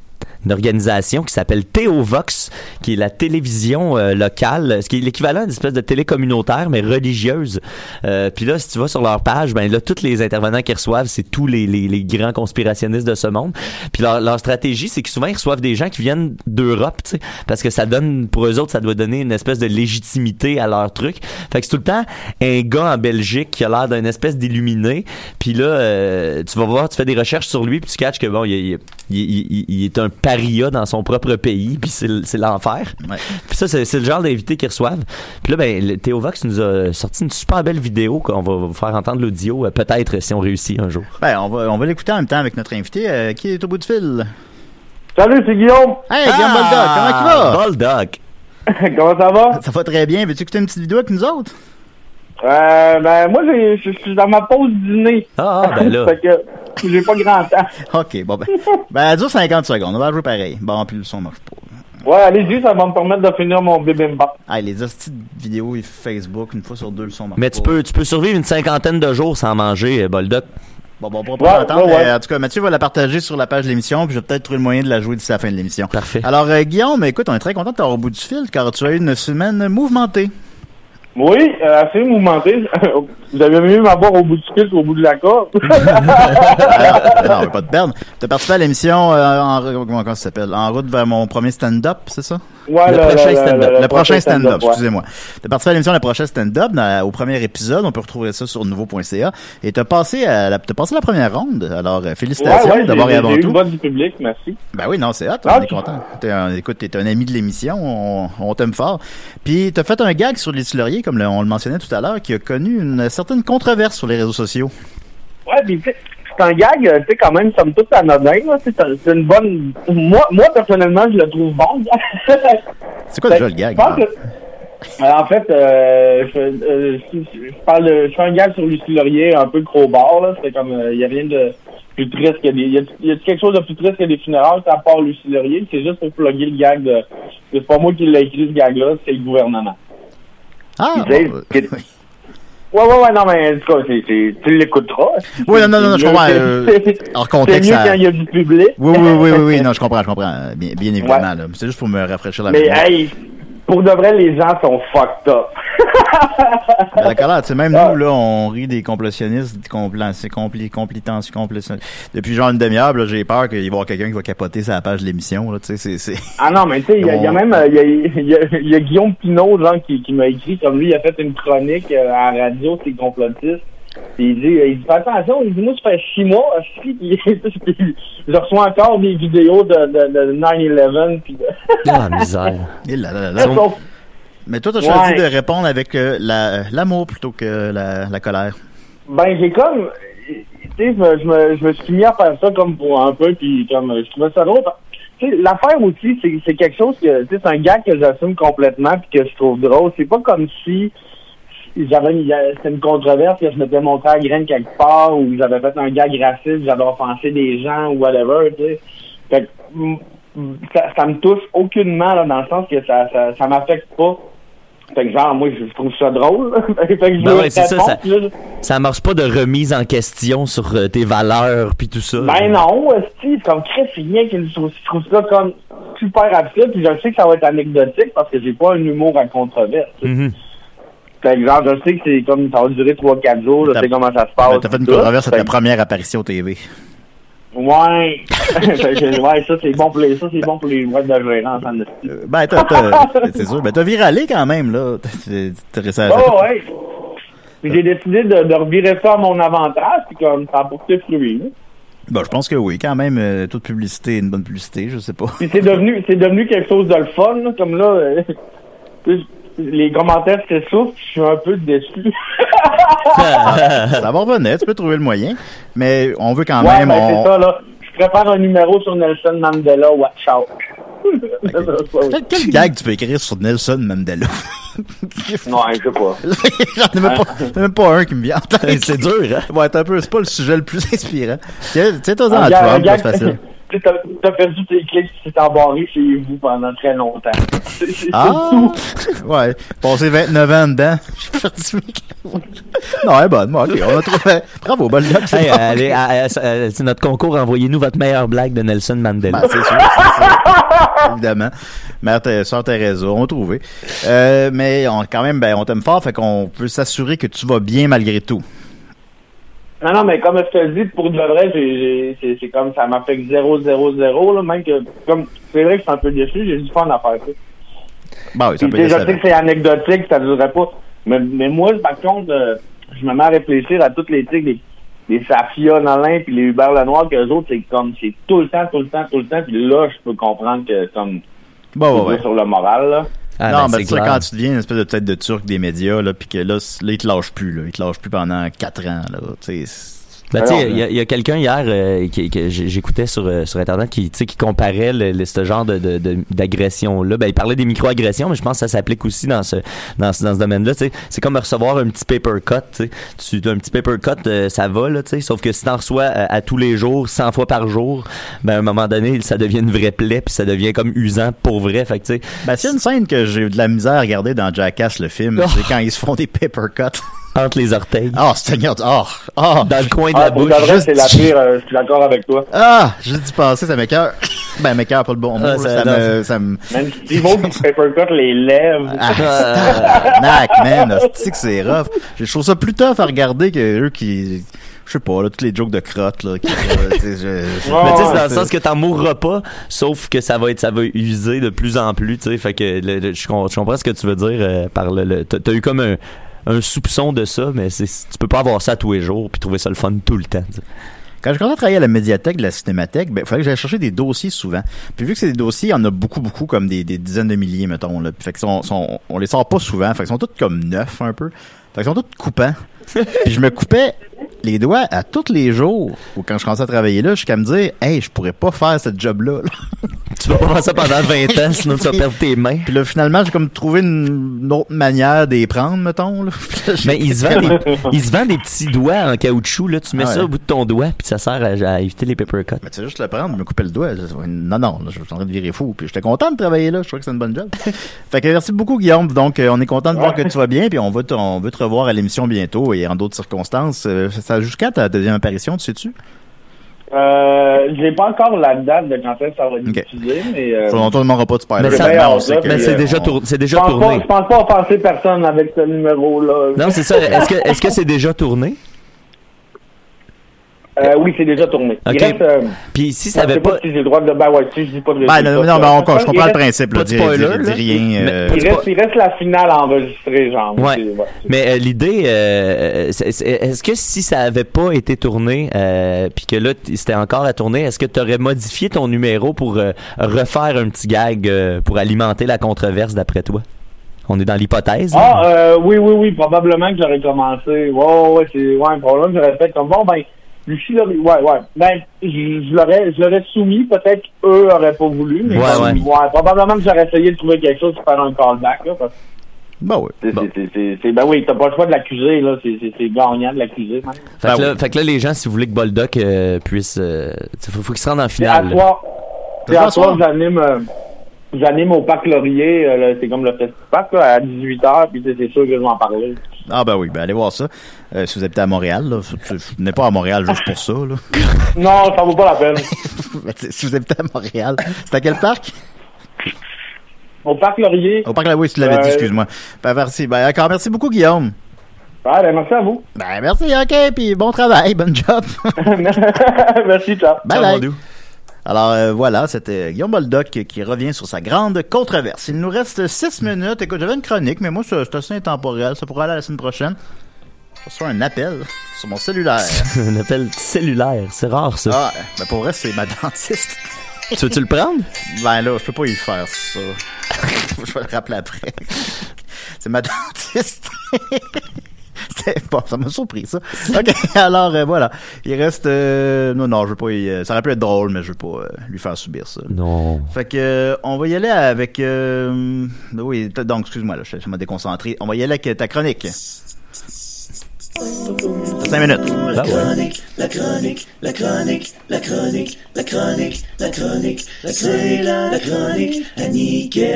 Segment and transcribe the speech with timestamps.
[0.45, 2.49] une organisation qui s'appelle Théovox,
[2.81, 6.69] qui est la télévision euh, locale, ce qui est l'équivalent d'une espèce de télé communautaire,
[6.69, 7.59] mais religieuse.
[8.05, 10.75] Euh, Puis là, si tu vas sur leur page, ben là, tous les intervenants qu'ils
[10.75, 13.51] reçoivent, c'est tous les, les- grands conspirationnistes de ce monde.
[13.91, 17.11] Puis leur, leur stratégie, c'est que souvent, ils reçoivent des gens qui viennent d'Europe, tu
[17.11, 20.59] sais, parce que ça donne, pour eux autres, ça doit donner une espèce de légitimité
[20.59, 21.17] à leur truc.
[21.51, 22.03] Fait que c'est tout le temps
[22.41, 25.03] un gars en Belgique qui a l'air d'un espèce d'illuminé.
[25.39, 28.19] Puis là, euh, tu vas voir, tu fais des recherches sur lui, puis tu catches
[28.19, 28.77] que bon, il- il-
[29.09, 32.93] il- il est un paria dans son propre pays, puis c'est l'enfer.
[33.47, 35.03] Puis ça, c'est le genre d'invité qu'ils reçoivent.
[35.43, 38.73] Puis là, ben, le Théovox nous a sorti une super belle vidéo qu'on va vous
[38.73, 41.03] faire entendre l'audio, euh, peut-être si on réussit un jour.
[41.21, 43.63] Ben, on va, on va l'écouter en même temps avec notre invité euh, qui est
[43.63, 44.25] au bout du fil.
[45.17, 45.95] Salut, c'est Guillaume.
[46.11, 47.57] Hey, Guillaume Boldoc, comment tu vas?
[47.57, 48.19] Boldoc.
[48.97, 49.61] Comment ça va?
[49.61, 50.25] Ça va très bien.
[50.25, 51.53] Veux-tu écouter une petite vidéo avec nous autres?
[52.43, 55.27] Euh, ben, moi, j'ai- je suis dans ma pause dîner.
[55.37, 56.05] Ah, ben là.
[56.09, 57.99] fait que j'ai pas grand temps.
[57.99, 58.45] OK, bon ben.
[58.91, 59.95] Ben, elle dure 50 secondes.
[59.95, 60.57] On va jouer pareil.
[60.61, 62.09] Bon, puis le son marche pas.
[62.09, 64.37] Ouais, allez-y, ça va me permettre de finir mon bibimbap.
[64.47, 67.49] Ah, les hosties de vidéos et Facebook, une fois sur deux, le son marche Mais
[67.49, 67.71] tu pas.
[67.71, 70.45] peux, tu peux survivre une cinquantaine de jours sans manger, euh, Boldoc.
[71.01, 72.05] Bon, bon, on pourra pas Ouais, l'entendre, ouais, ouais.
[72.05, 74.19] mais en tout cas, Mathieu va la partager sur la page de l'émission, puis je
[74.19, 75.87] vais peut-être trouver le moyen de la jouer d'ici la fin de l'émission.
[75.87, 76.21] Parfait.
[76.23, 78.71] Alors, euh, Guillaume, écoute, on est très content de t'avoir au bout du fil, car
[78.71, 80.29] tu as eu une semaine mouvementée.
[81.17, 82.63] Oui, euh, assez mouvementé.
[83.33, 85.49] Vous avez mieux m'avoir au bout du fil qu'au bout de la corde.
[85.67, 87.93] Alors, non, pas te perdre.
[88.19, 90.53] T'as participé à l'émission euh, en, ça s'appelle?
[90.53, 92.37] En route vers mon premier stand-up, c'est ça?
[92.67, 93.71] Ouais, le, le- prochain stand-up.
[93.75, 94.67] le- Le, prochain stand-up, ouais.
[94.69, 95.03] excusez-moi.
[95.41, 96.71] T'as participé à l'émission Le prochain stand-up
[97.05, 97.85] au premier épisode.
[97.85, 99.31] On peut retrouver ça sur nouveau.ca.
[99.63, 101.63] Et t'as passé à la, t'as passé la première ronde.
[101.63, 103.47] Alors, euh, Ouais, félicitations ouais, d'abord j'ai- et avant eu tout.
[103.47, 104.55] une du public, merci.
[104.73, 106.03] Ben oui, non, c'est hot, on Ah, est content.
[106.19, 108.99] T'es un, écoute, t'es un ami de l'émission, on, on t'aime fort.
[109.43, 112.21] Puis t'as fait un gag sur les Laurier, comme on le mentionnait tout à l'heure,
[112.21, 114.69] qui a connu une certaine controverse sur les réseaux sociaux.
[115.47, 115.95] Ouais, sais,
[116.37, 118.31] c'est un gag, euh, tu sais, quand même, somme toute anodin.
[118.63, 119.73] C'est un- c'est une bonne...
[119.89, 121.83] Moi, moi, personnellement, je le trouve bon.
[123.09, 123.75] C'est quoi déjà le gag?
[123.77, 124.01] Que-
[125.01, 128.63] Euh, en fait, euh, je, euh, je, je parle de, je fais un gag sur
[128.63, 130.35] Lucie Laurier, un peu crowbar, là.
[130.43, 131.51] C'est comme, il y a rien de
[131.95, 134.19] plus triste que des, y a, y a quelque chose de plus triste que des
[134.19, 135.65] funérailles, à part Lucie Laurier.
[135.71, 137.01] C'est juste pour plugger le gag de,
[137.51, 139.75] c'est pas moi qui l'ai écrit, ce gag-là, c'est le gouvernement.
[140.77, 140.93] Ah,
[142.73, 145.07] Ouais, ouais, ouais, non, mais en tout cas, c'est- c'est- tu l'écouteras.
[145.47, 146.27] Oui, non, non, non, je comprends.
[146.27, 146.65] c'est- euh,
[147.29, 148.67] contexte, C'est mieux quand il y a du public.
[148.77, 150.33] Oui, oui, oui, oui, oui, non, je comprends, je comprends.
[150.55, 151.35] Bien, bien évidemment, là.
[151.53, 152.77] C'est juste pour me rafraîchir la Mais mémoire.
[152.85, 153.09] hey,
[153.65, 155.47] pour de vrai, les gens sont fucked up.
[156.95, 159.59] Ben, D'accord, tu sais, même nous, là, on rit des complotionnistes,
[160.13, 162.09] c'est compli, complitants, complotionnistes.
[162.13, 164.61] Depuis genre une demi-heure, là, j'ai peur qu'il va y avoir quelqu'un qui va capoter
[164.63, 166.15] sa page de l'émission, là, tu sais, c'est.
[166.39, 167.79] Ah non, mais tu sais, il y, a- il y a On- même il y
[167.79, 170.79] a, il y a- il y a Guillaume Pinot, genre, qui, qui m'a écrit, comme
[170.79, 173.61] lui, il a fait une chronique euh, à la radio, c'est complotiste.
[174.15, 176.45] Puis il dit, il dit, fais attention, il dit, moi, ça fait six mois,
[176.85, 181.45] je reçois encore des vidéos de, de, de 9-11, puis de...
[181.89, 182.53] Ah, misère.
[182.89, 183.53] Et là, là, là, là.
[184.47, 185.17] Mais toi, t'as choisi Ouais.
[185.29, 188.55] de répondre avec euh, la, l'amour plutôt que la, la colère.
[189.09, 189.89] Ben, j'ai comme,
[190.27, 190.45] tu
[190.77, 193.67] sais, je me, je, me, suis mis à faire ça comme pour un peu, puis
[193.69, 194.63] comme, je trouvais ça drôle.
[195.19, 198.35] Tu sais, l'affaire aussi, c'est quelque chose que, tu sais, c'est un gars que j'assume
[198.35, 199.91] complètement, puis que je trouve drôle.
[199.97, 200.91] C'est pas comme si
[201.75, 205.59] j'avais une- c'était une controverse que je m'étais monté à graine quelque part, ou j'avais
[205.59, 208.79] fait un gag raciste, j'avais offensé des gens, ou whatever, tu sais.
[209.29, 209.47] Fait que,
[210.73, 214.17] ça, ça me touche aucunement, là, dans le sens que ça, ça, ça m'affecte pas.
[214.95, 216.53] Fait que genre, moi, je trouve ça drôle.
[216.87, 218.29] fait que je Ben veux ouais, c'est ça, répondre,
[218.61, 222.19] ça, là, amorce pas de remise en question sur euh, tes valeurs puis tout ça.
[222.21, 222.87] Ben non,
[223.21, 225.51] c'est comme Chris, c'est rien que je trouve, trouve ça comme
[225.99, 228.77] super absurde, puis je sais que ça va être anecdotique parce que j'ai pas un
[228.77, 229.89] humour à controverse.
[230.01, 230.31] Mhm.
[231.21, 234.11] Par exemple, je sais que c'est comme ça va durer 3-4 jours, je sais comment
[234.15, 234.51] ça se passe.
[234.53, 236.55] Ben, T'as fait une controverse à ta Fait- première apparition TV.
[237.57, 238.21] Ouais.
[238.57, 241.79] Que, ouais, ça c'est bon pour les, ça c'est bon pour les de gérants en
[241.81, 242.09] esti.
[242.27, 243.61] Ben, t'as, t'as- c'est sûr.
[243.61, 244.97] Ben, t'as viralé quand même, là.
[245.01, 246.63] T'as- t'as- Oh, ouais.
[247.61, 250.99] Puis j'ai décidé de, de revirer ça à mon avantage, puis comme ça a porté
[250.99, 251.39] fruit.
[251.39, 251.45] là.
[252.09, 254.99] Ben, je pense que oui, quand même, euh, toute publicité est une bonne publicité, je
[254.99, 255.25] sais pas.
[255.37, 257.85] Puis c'est devenu, c'est devenu quelque chose de le fun, là, comme là.
[257.85, 258.21] euh,
[259.57, 262.11] les commentaires s'essoufflent, je suis un peu déçu.
[263.15, 265.35] ça va revenir, tu peux trouver le moyen.
[265.75, 266.89] Mais on veut quand ouais, même.
[266.89, 267.59] ben, on- c'est ça, là.
[267.81, 270.45] Je prépare un numéro sur Nelson Mandela, watch out.
[272.11, 274.27] Quel, quel gag tu peux écrire sur Nelson Mandela?
[275.47, 276.15] Non, je sais pas.
[276.77, 277.23] J'en ai même pas,
[277.87, 278.85] même un qui me vient en tête.
[278.85, 279.41] C'est dur, hein?
[279.51, 281.37] Ouais, c'est un peu, c'est pas le sujet le plus inspirant.
[281.71, 283.39] Tiens, tiens-toi à gars- un Trump, c'est facile.
[283.69, 283.91] Tu sais, T'as
[284.21, 287.31] t'as perdu tes clics, tu t'es embarré chez vous pendant très longtemps.
[287.65, 288.49] C'est c'est Ah!
[288.49, 288.73] tout.
[289.25, 290.95] Ouais, passé 29 ans dedans.
[291.33, 292.03] J'ai perdu mes clics.
[293.05, 293.51] Non, elle est bonne.
[293.51, 294.39] Bon, ok, on a trouvé.
[294.61, 295.55] Bravo, bonne c'est Hey, bon.
[295.59, 299.41] allez, à- à- à- c'est notre concours, envoyez-nous votre meilleure blague de Nelson Mandela.
[299.41, 299.77] Ben, c'est sûr,
[300.17, 301.11] c'est ça.
[301.11, 301.49] Évidemment.
[302.01, 303.61] Mère Sœur Thérèse, on a trouvé.
[304.05, 307.45] Euh, mais on, quand même, ben, on t'aime fort, fait qu'on peut s'assurer que tu
[307.45, 308.41] vas bien malgré tout.
[309.83, 313.29] Non, non, mais comme je te dis, pour de vrai, j'ai- c'est comme ça m'affecte
[313.29, 316.45] 0, 0, 0, là, même que, comme, c'est vrai que je suis un peu déçu,
[316.45, 317.31] j'ai du fun à faire ça.
[318.33, 320.71] Bah oui, ça peut je sais que c'est anecdotique, ça ne durerait pas.
[321.05, 322.55] Mais, mais moi, par contre, euh,
[322.99, 324.59] je me mets à réfléchir à toutes les, sais, les,
[325.09, 328.65] les Safia Nolin puis les Hubert Lenoir, qu'eux autres, c'est comme, c'est tout le temps,
[328.71, 331.21] tout le temps, tout le temps, puis là, je peux comprendre que, comme,
[331.75, 332.21] Bon, c'est ouais, ouais.
[332.21, 333.05] sur le moral, là.
[333.39, 334.05] Ah, non, ben, mais ça, clair.
[334.05, 336.55] quand tu deviens une espèce de tête de turc des médias, là, puis que là,
[336.81, 337.63] là, ils te lâchent plus, là.
[337.65, 339.19] Ils te lâchent plus pendant quatre ans, là.
[339.41, 339.96] Tu sais,
[340.33, 343.05] Ben, tu sais, Alors, il y a, y a quelqu'un hier euh, qui, que j'écoutais
[343.07, 345.97] sur, euh, sur Internet qui, tu sais, qui comparait le, le- ce genre de, de,
[345.99, 347.15] de- d'agression-là.
[347.17, 349.55] Ben, il parlait des micro-agressions, mais je pense que ça s'applique aussi dans ce,
[349.97, 350.73] dans ce, dans ce domaine-là.
[350.75, 350.91] tu sais.
[351.09, 352.55] C'est comme recevoir un petit paper cut.
[352.73, 353.39] Tu sais.
[353.41, 355.21] Tu un petit paper cut, euh, ça va, là, tu sais.
[355.21, 358.03] sauf que si t'en reçois euh, à tous les jours, 100 fois par jour,
[358.43, 361.31] ben, à un moment donné, ça devient une vraie plaie, puis ça devient comme usant
[361.41, 361.85] pour vrai.
[361.85, 364.01] Fait que, tu sais, Ben, c'est une scène que j'ai eu de la misère à
[364.01, 365.41] regarder dans Jackass, le film.
[365.43, 365.47] Oh.
[365.55, 366.99] C'est quand ils se font des paper cuts.
[367.37, 370.51] Entre les orteils, Ah, Seigneur, ah, ah, dans le coin de Ah, la bouche.
[370.67, 372.45] juste- c'est la pire, euh, je suis d'accord avec toi.
[372.53, 374.11] ah, juste d'y penser, ça m'écoeure.
[374.59, 377.21] Ben, m'écoeure, pas le bon mot, Ah, là, ça- ça, me, ça me, Même Steve
[377.51, 378.91] qui papercut les lèvres.
[378.99, 379.13] ah,
[379.53, 381.87] tabarnak, man, hostie que c'est rough.
[382.19, 384.43] Je trouve ça plus tough à regarder que eux qui,
[384.87, 387.71] je sais pas, là, toutes les jokes de crotte, là, qui, euh, tu sais, je-
[387.71, 390.21] Ouais, Mais tu sais, c'est dans le c'est- sens que t'en mourras pas, sauf que
[390.21, 392.37] ça va être, ça va user de plus en plus, tu sais.
[392.39, 394.89] Fait que le- le- je, com- je comprends ce que tu veux dire euh, par
[394.89, 395.03] le.
[395.03, 395.97] le- t'as eu comme un,
[396.47, 399.39] un soupçon de ça, mais c'est, tu peux pas avoir ça tous les jours puis
[399.39, 400.43] trouver ça le fun tout le temps.
[401.21, 403.45] Quand je commençais à travailler à la médiathèque de la cinémathèque, ben, il fallait que
[403.45, 404.61] j'aille chercher des dossiers souvent.
[404.95, 406.97] Puis vu que c'est des dossiers, il y en a beaucoup, beaucoup, comme des, des
[406.97, 408.11] dizaines de milliers, mettons, là.
[408.19, 409.91] Fait que sont, sont- on les sort pas souvent.
[409.93, 411.29] Fait qu'ils sont tous comme neufs, un peu.
[411.73, 412.53] Fait qu'ils sont tous coupants.
[412.93, 413.93] Puis je me coupais
[414.43, 415.97] les doigts à tous les jours.
[416.15, 418.79] Ou quand je commençais à travailler là, jusqu'à me dire, hey, je pourrais pas faire
[418.79, 419.41] ce job-là.
[420.19, 422.57] Tu vas pas faire ça pendant 20 ans, sinon tu vas perdre tes mains.
[422.65, 426.31] Puis là, finalement, j'ai comme trouvé une, une autre manière d'y prendre, mettons, là.
[426.85, 427.59] Mais il se vend des,
[427.91, 429.79] il se vend des petits doigts en caoutchouc, là.
[429.79, 432.05] Tu mets Ah ça au bout de ton doigt, puis ça sert à, à éviter
[432.05, 432.55] les paper cuts.
[432.61, 433.89] Ben, tu sais juste le prendre, me couper le doigt.
[434.27, 435.73] Non, non, là, je suis en train de virer fou.
[435.77, 436.81] Puis j'étais content de travailler là.
[436.81, 437.49] Je trouvais que c'est une bonne job.
[438.09, 439.07] fait que merci beaucoup, Guillaume.
[439.07, 440.69] Donc, euh, on est content de voir que tu vas bien.
[440.69, 443.85] Puis on va te, on veut te revoir à l'émission bientôt et en d'autres circonstances.
[443.85, 445.93] Euh, ça jusqu'à ta deuxième apparition, tu sais-tu?
[446.93, 449.73] Euh, j'ai pas encore la date de quand est-ce que ça va être Ok.
[449.91, 451.69] diffusé, mais, euh, On demandera pas de spoiler.
[451.69, 451.89] Mais ça-
[452.45, 453.99] mais c'est euh, déjà, tour- c'est je déjà pense pas, tourné.
[454.01, 456.53] je pense pas offenser personne avec ce numéro-là.
[456.57, 456.97] Non, c'est ça.
[456.97, 458.55] Est-ce que, est-ce que c'est déjà tourné?
[460.79, 461.79] Euh, oui, c'est déjà tourné.
[461.87, 461.93] Ok.
[461.95, 462.41] Il reste, euh,
[462.73, 463.57] Puis si je ça sais avait pas pas.
[463.63, 465.59] si j'ai le droit de, ben ouais, si je dis pas de Ben, non, non,
[465.59, 466.73] mais on- je comprends reste- le principe.
[466.73, 467.53] Là, pas de dis, spoiler, dis- dis là.
[467.55, 468.01] rien.
[468.05, 470.55] Mais- euh, Il reste, il reste la finale enregistrée, genre.
[470.59, 470.75] Ouais.
[471.27, 476.35] Mais euh, l'idée, euh, est-ce que si ça avait pas été tourné, euh, puis que
[476.35, 480.57] là c'était encore à tourner, est-ce que tu aurais modifié ton numéro pour euh, refaire
[480.57, 483.41] un petit gag euh, pour alimenter la controverse d'après toi?
[484.09, 484.93] On est dans l'hypothèse.
[484.95, 487.71] Ah, euh, oui, oui, oui, probablement que j'aurais commencé.
[487.71, 490.01] Ouais, ouais, c'est, ouais, probablement que j'aurais fait comme, bon, ben,
[490.47, 491.39] Lucie, ouais, ouais.
[491.57, 495.87] Ben, je, je l'aurais, je l'aurais soumis, peut-être qu'eux auraient pas voulu, mais Ouais, comme,
[495.87, 496.09] ouais.
[496.13, 498.97] probablement que j'aurais essayé de trouver quelque chose pour faire un callback, là, parce que
[499.61, 499.89] Ben oui.
[500.01, 500.27] c'est, Bon.
[500.33, 502.89] c'est, c'est, c'est- ben oui, t'as pas le choix de l'accuser, là, c'est, c'est, c'est
[502.89, 503.81] gagnant de l'accuser.
[503.81, 504.57] Fait, que Ben là, oui.
[504.59, 506.77] fait que là, les gens, si vous voulez que Boldoc euh, puisse...
[506.81, 507.11] euh,
[507.51, 508.55] faut, faut qu'il se rende en C'est à finale.
[509.47, 509.97] C'est c'est à à soir, soir?
[509.99, 510.59] j'anime, euh,
[511.33, 515.43] j'anime au Parc Laurier, euh, c'est comme le festival, là, à 18h, puis c'est sûr
[515.43, 516.15] que je vais en parler.
[516.49, 517.47] Ah ben oui, ben allez voir ça.
[517.95, 520.73] Euh, si vous habitez à Montréal, là, vous venez pas à Montréal juste pour ça.
[520.73, 520.95] Là.
[521.57, 522.55] Non, ça vaut pas la peine.
[523.25, 524.55] Ben, si vous habitez à Montréal,
[524.85, 525.51] c'est à quel parc?
[527.27, 528.03] au Parc Laurier.
[528.05, 529.25] Au Parc Laurier, tu l'avais dit, excuse-moi.
[529.61, 530.07] Ben, merci.
[530.07, 531.31] Ben, d'accord, merci beaucoup, Guillaume.
[532.05, 532.83] Ah, ben, merci à vous.
[532.95, 535.25] Ben, merci, OK, puis bon travail, bon job.
[536.65, 537.15] merci, ciao.
[537.25, 537.71] Bye bye.
[538.47, 542.29] Alors euh, voilà, c'était Guillaume Boldoc qui, revient sur sa grande controverse.
[542.29, 543.61] Il nous reste six minutes.
[543.61, 545.75] Écoute, j'avais une chronique, mais moi, c'est assez intemporel.
[545.75, 546.75] Ça pourrait aller la semaine prochaine.
[547.59, 548.45] Je reçois un appel
[548.79, 549.43] sur mon cellulaire.
[549.77, 551.71] Un appel cellulaire, c'est rare ça.
[551.73, 553.57] Ah, ben pour vrai, c'est ma dentiste.
[554.11, 554.81] Tu veux-tu le prendre?
[555.21, 556.59] Ben là, je peux pas y faire ça.
[557.65, 558.53] je vais le rappeler après.
[559.59, 560.69] C'est ma dentiste.
[562.51, 563.39] Bon, ça m'a surpris ça.
[563.77, 564.91] Ok, alors euh, voilà.
[565.25, 566.91] Il reste euh, non non, je veux pas.
[566.91, 569.27] y- euh, ça aurait pu être drôle, mais je veux pas euh, lui faire subir
[569.27, 569.41] ça.
[569.49, 570.01] Non.
[570.13, 571.79] Fait que euh, on va y aller avec.
[571.79, 574.97] euh, oui, donc excuse-moi là, je, je m'ai déconcentré.
[574.99, 576.07] On va y aller avec ta chronique.
[578.69, 578.99] Cinq minutes.
[579.07, 579.35] Ah ouais.
[579.35, 580.27] La chronique, la
[581.13, 586.87] chronique, la chronique, la chronique, la chronique, c'est la chronique à Niquette.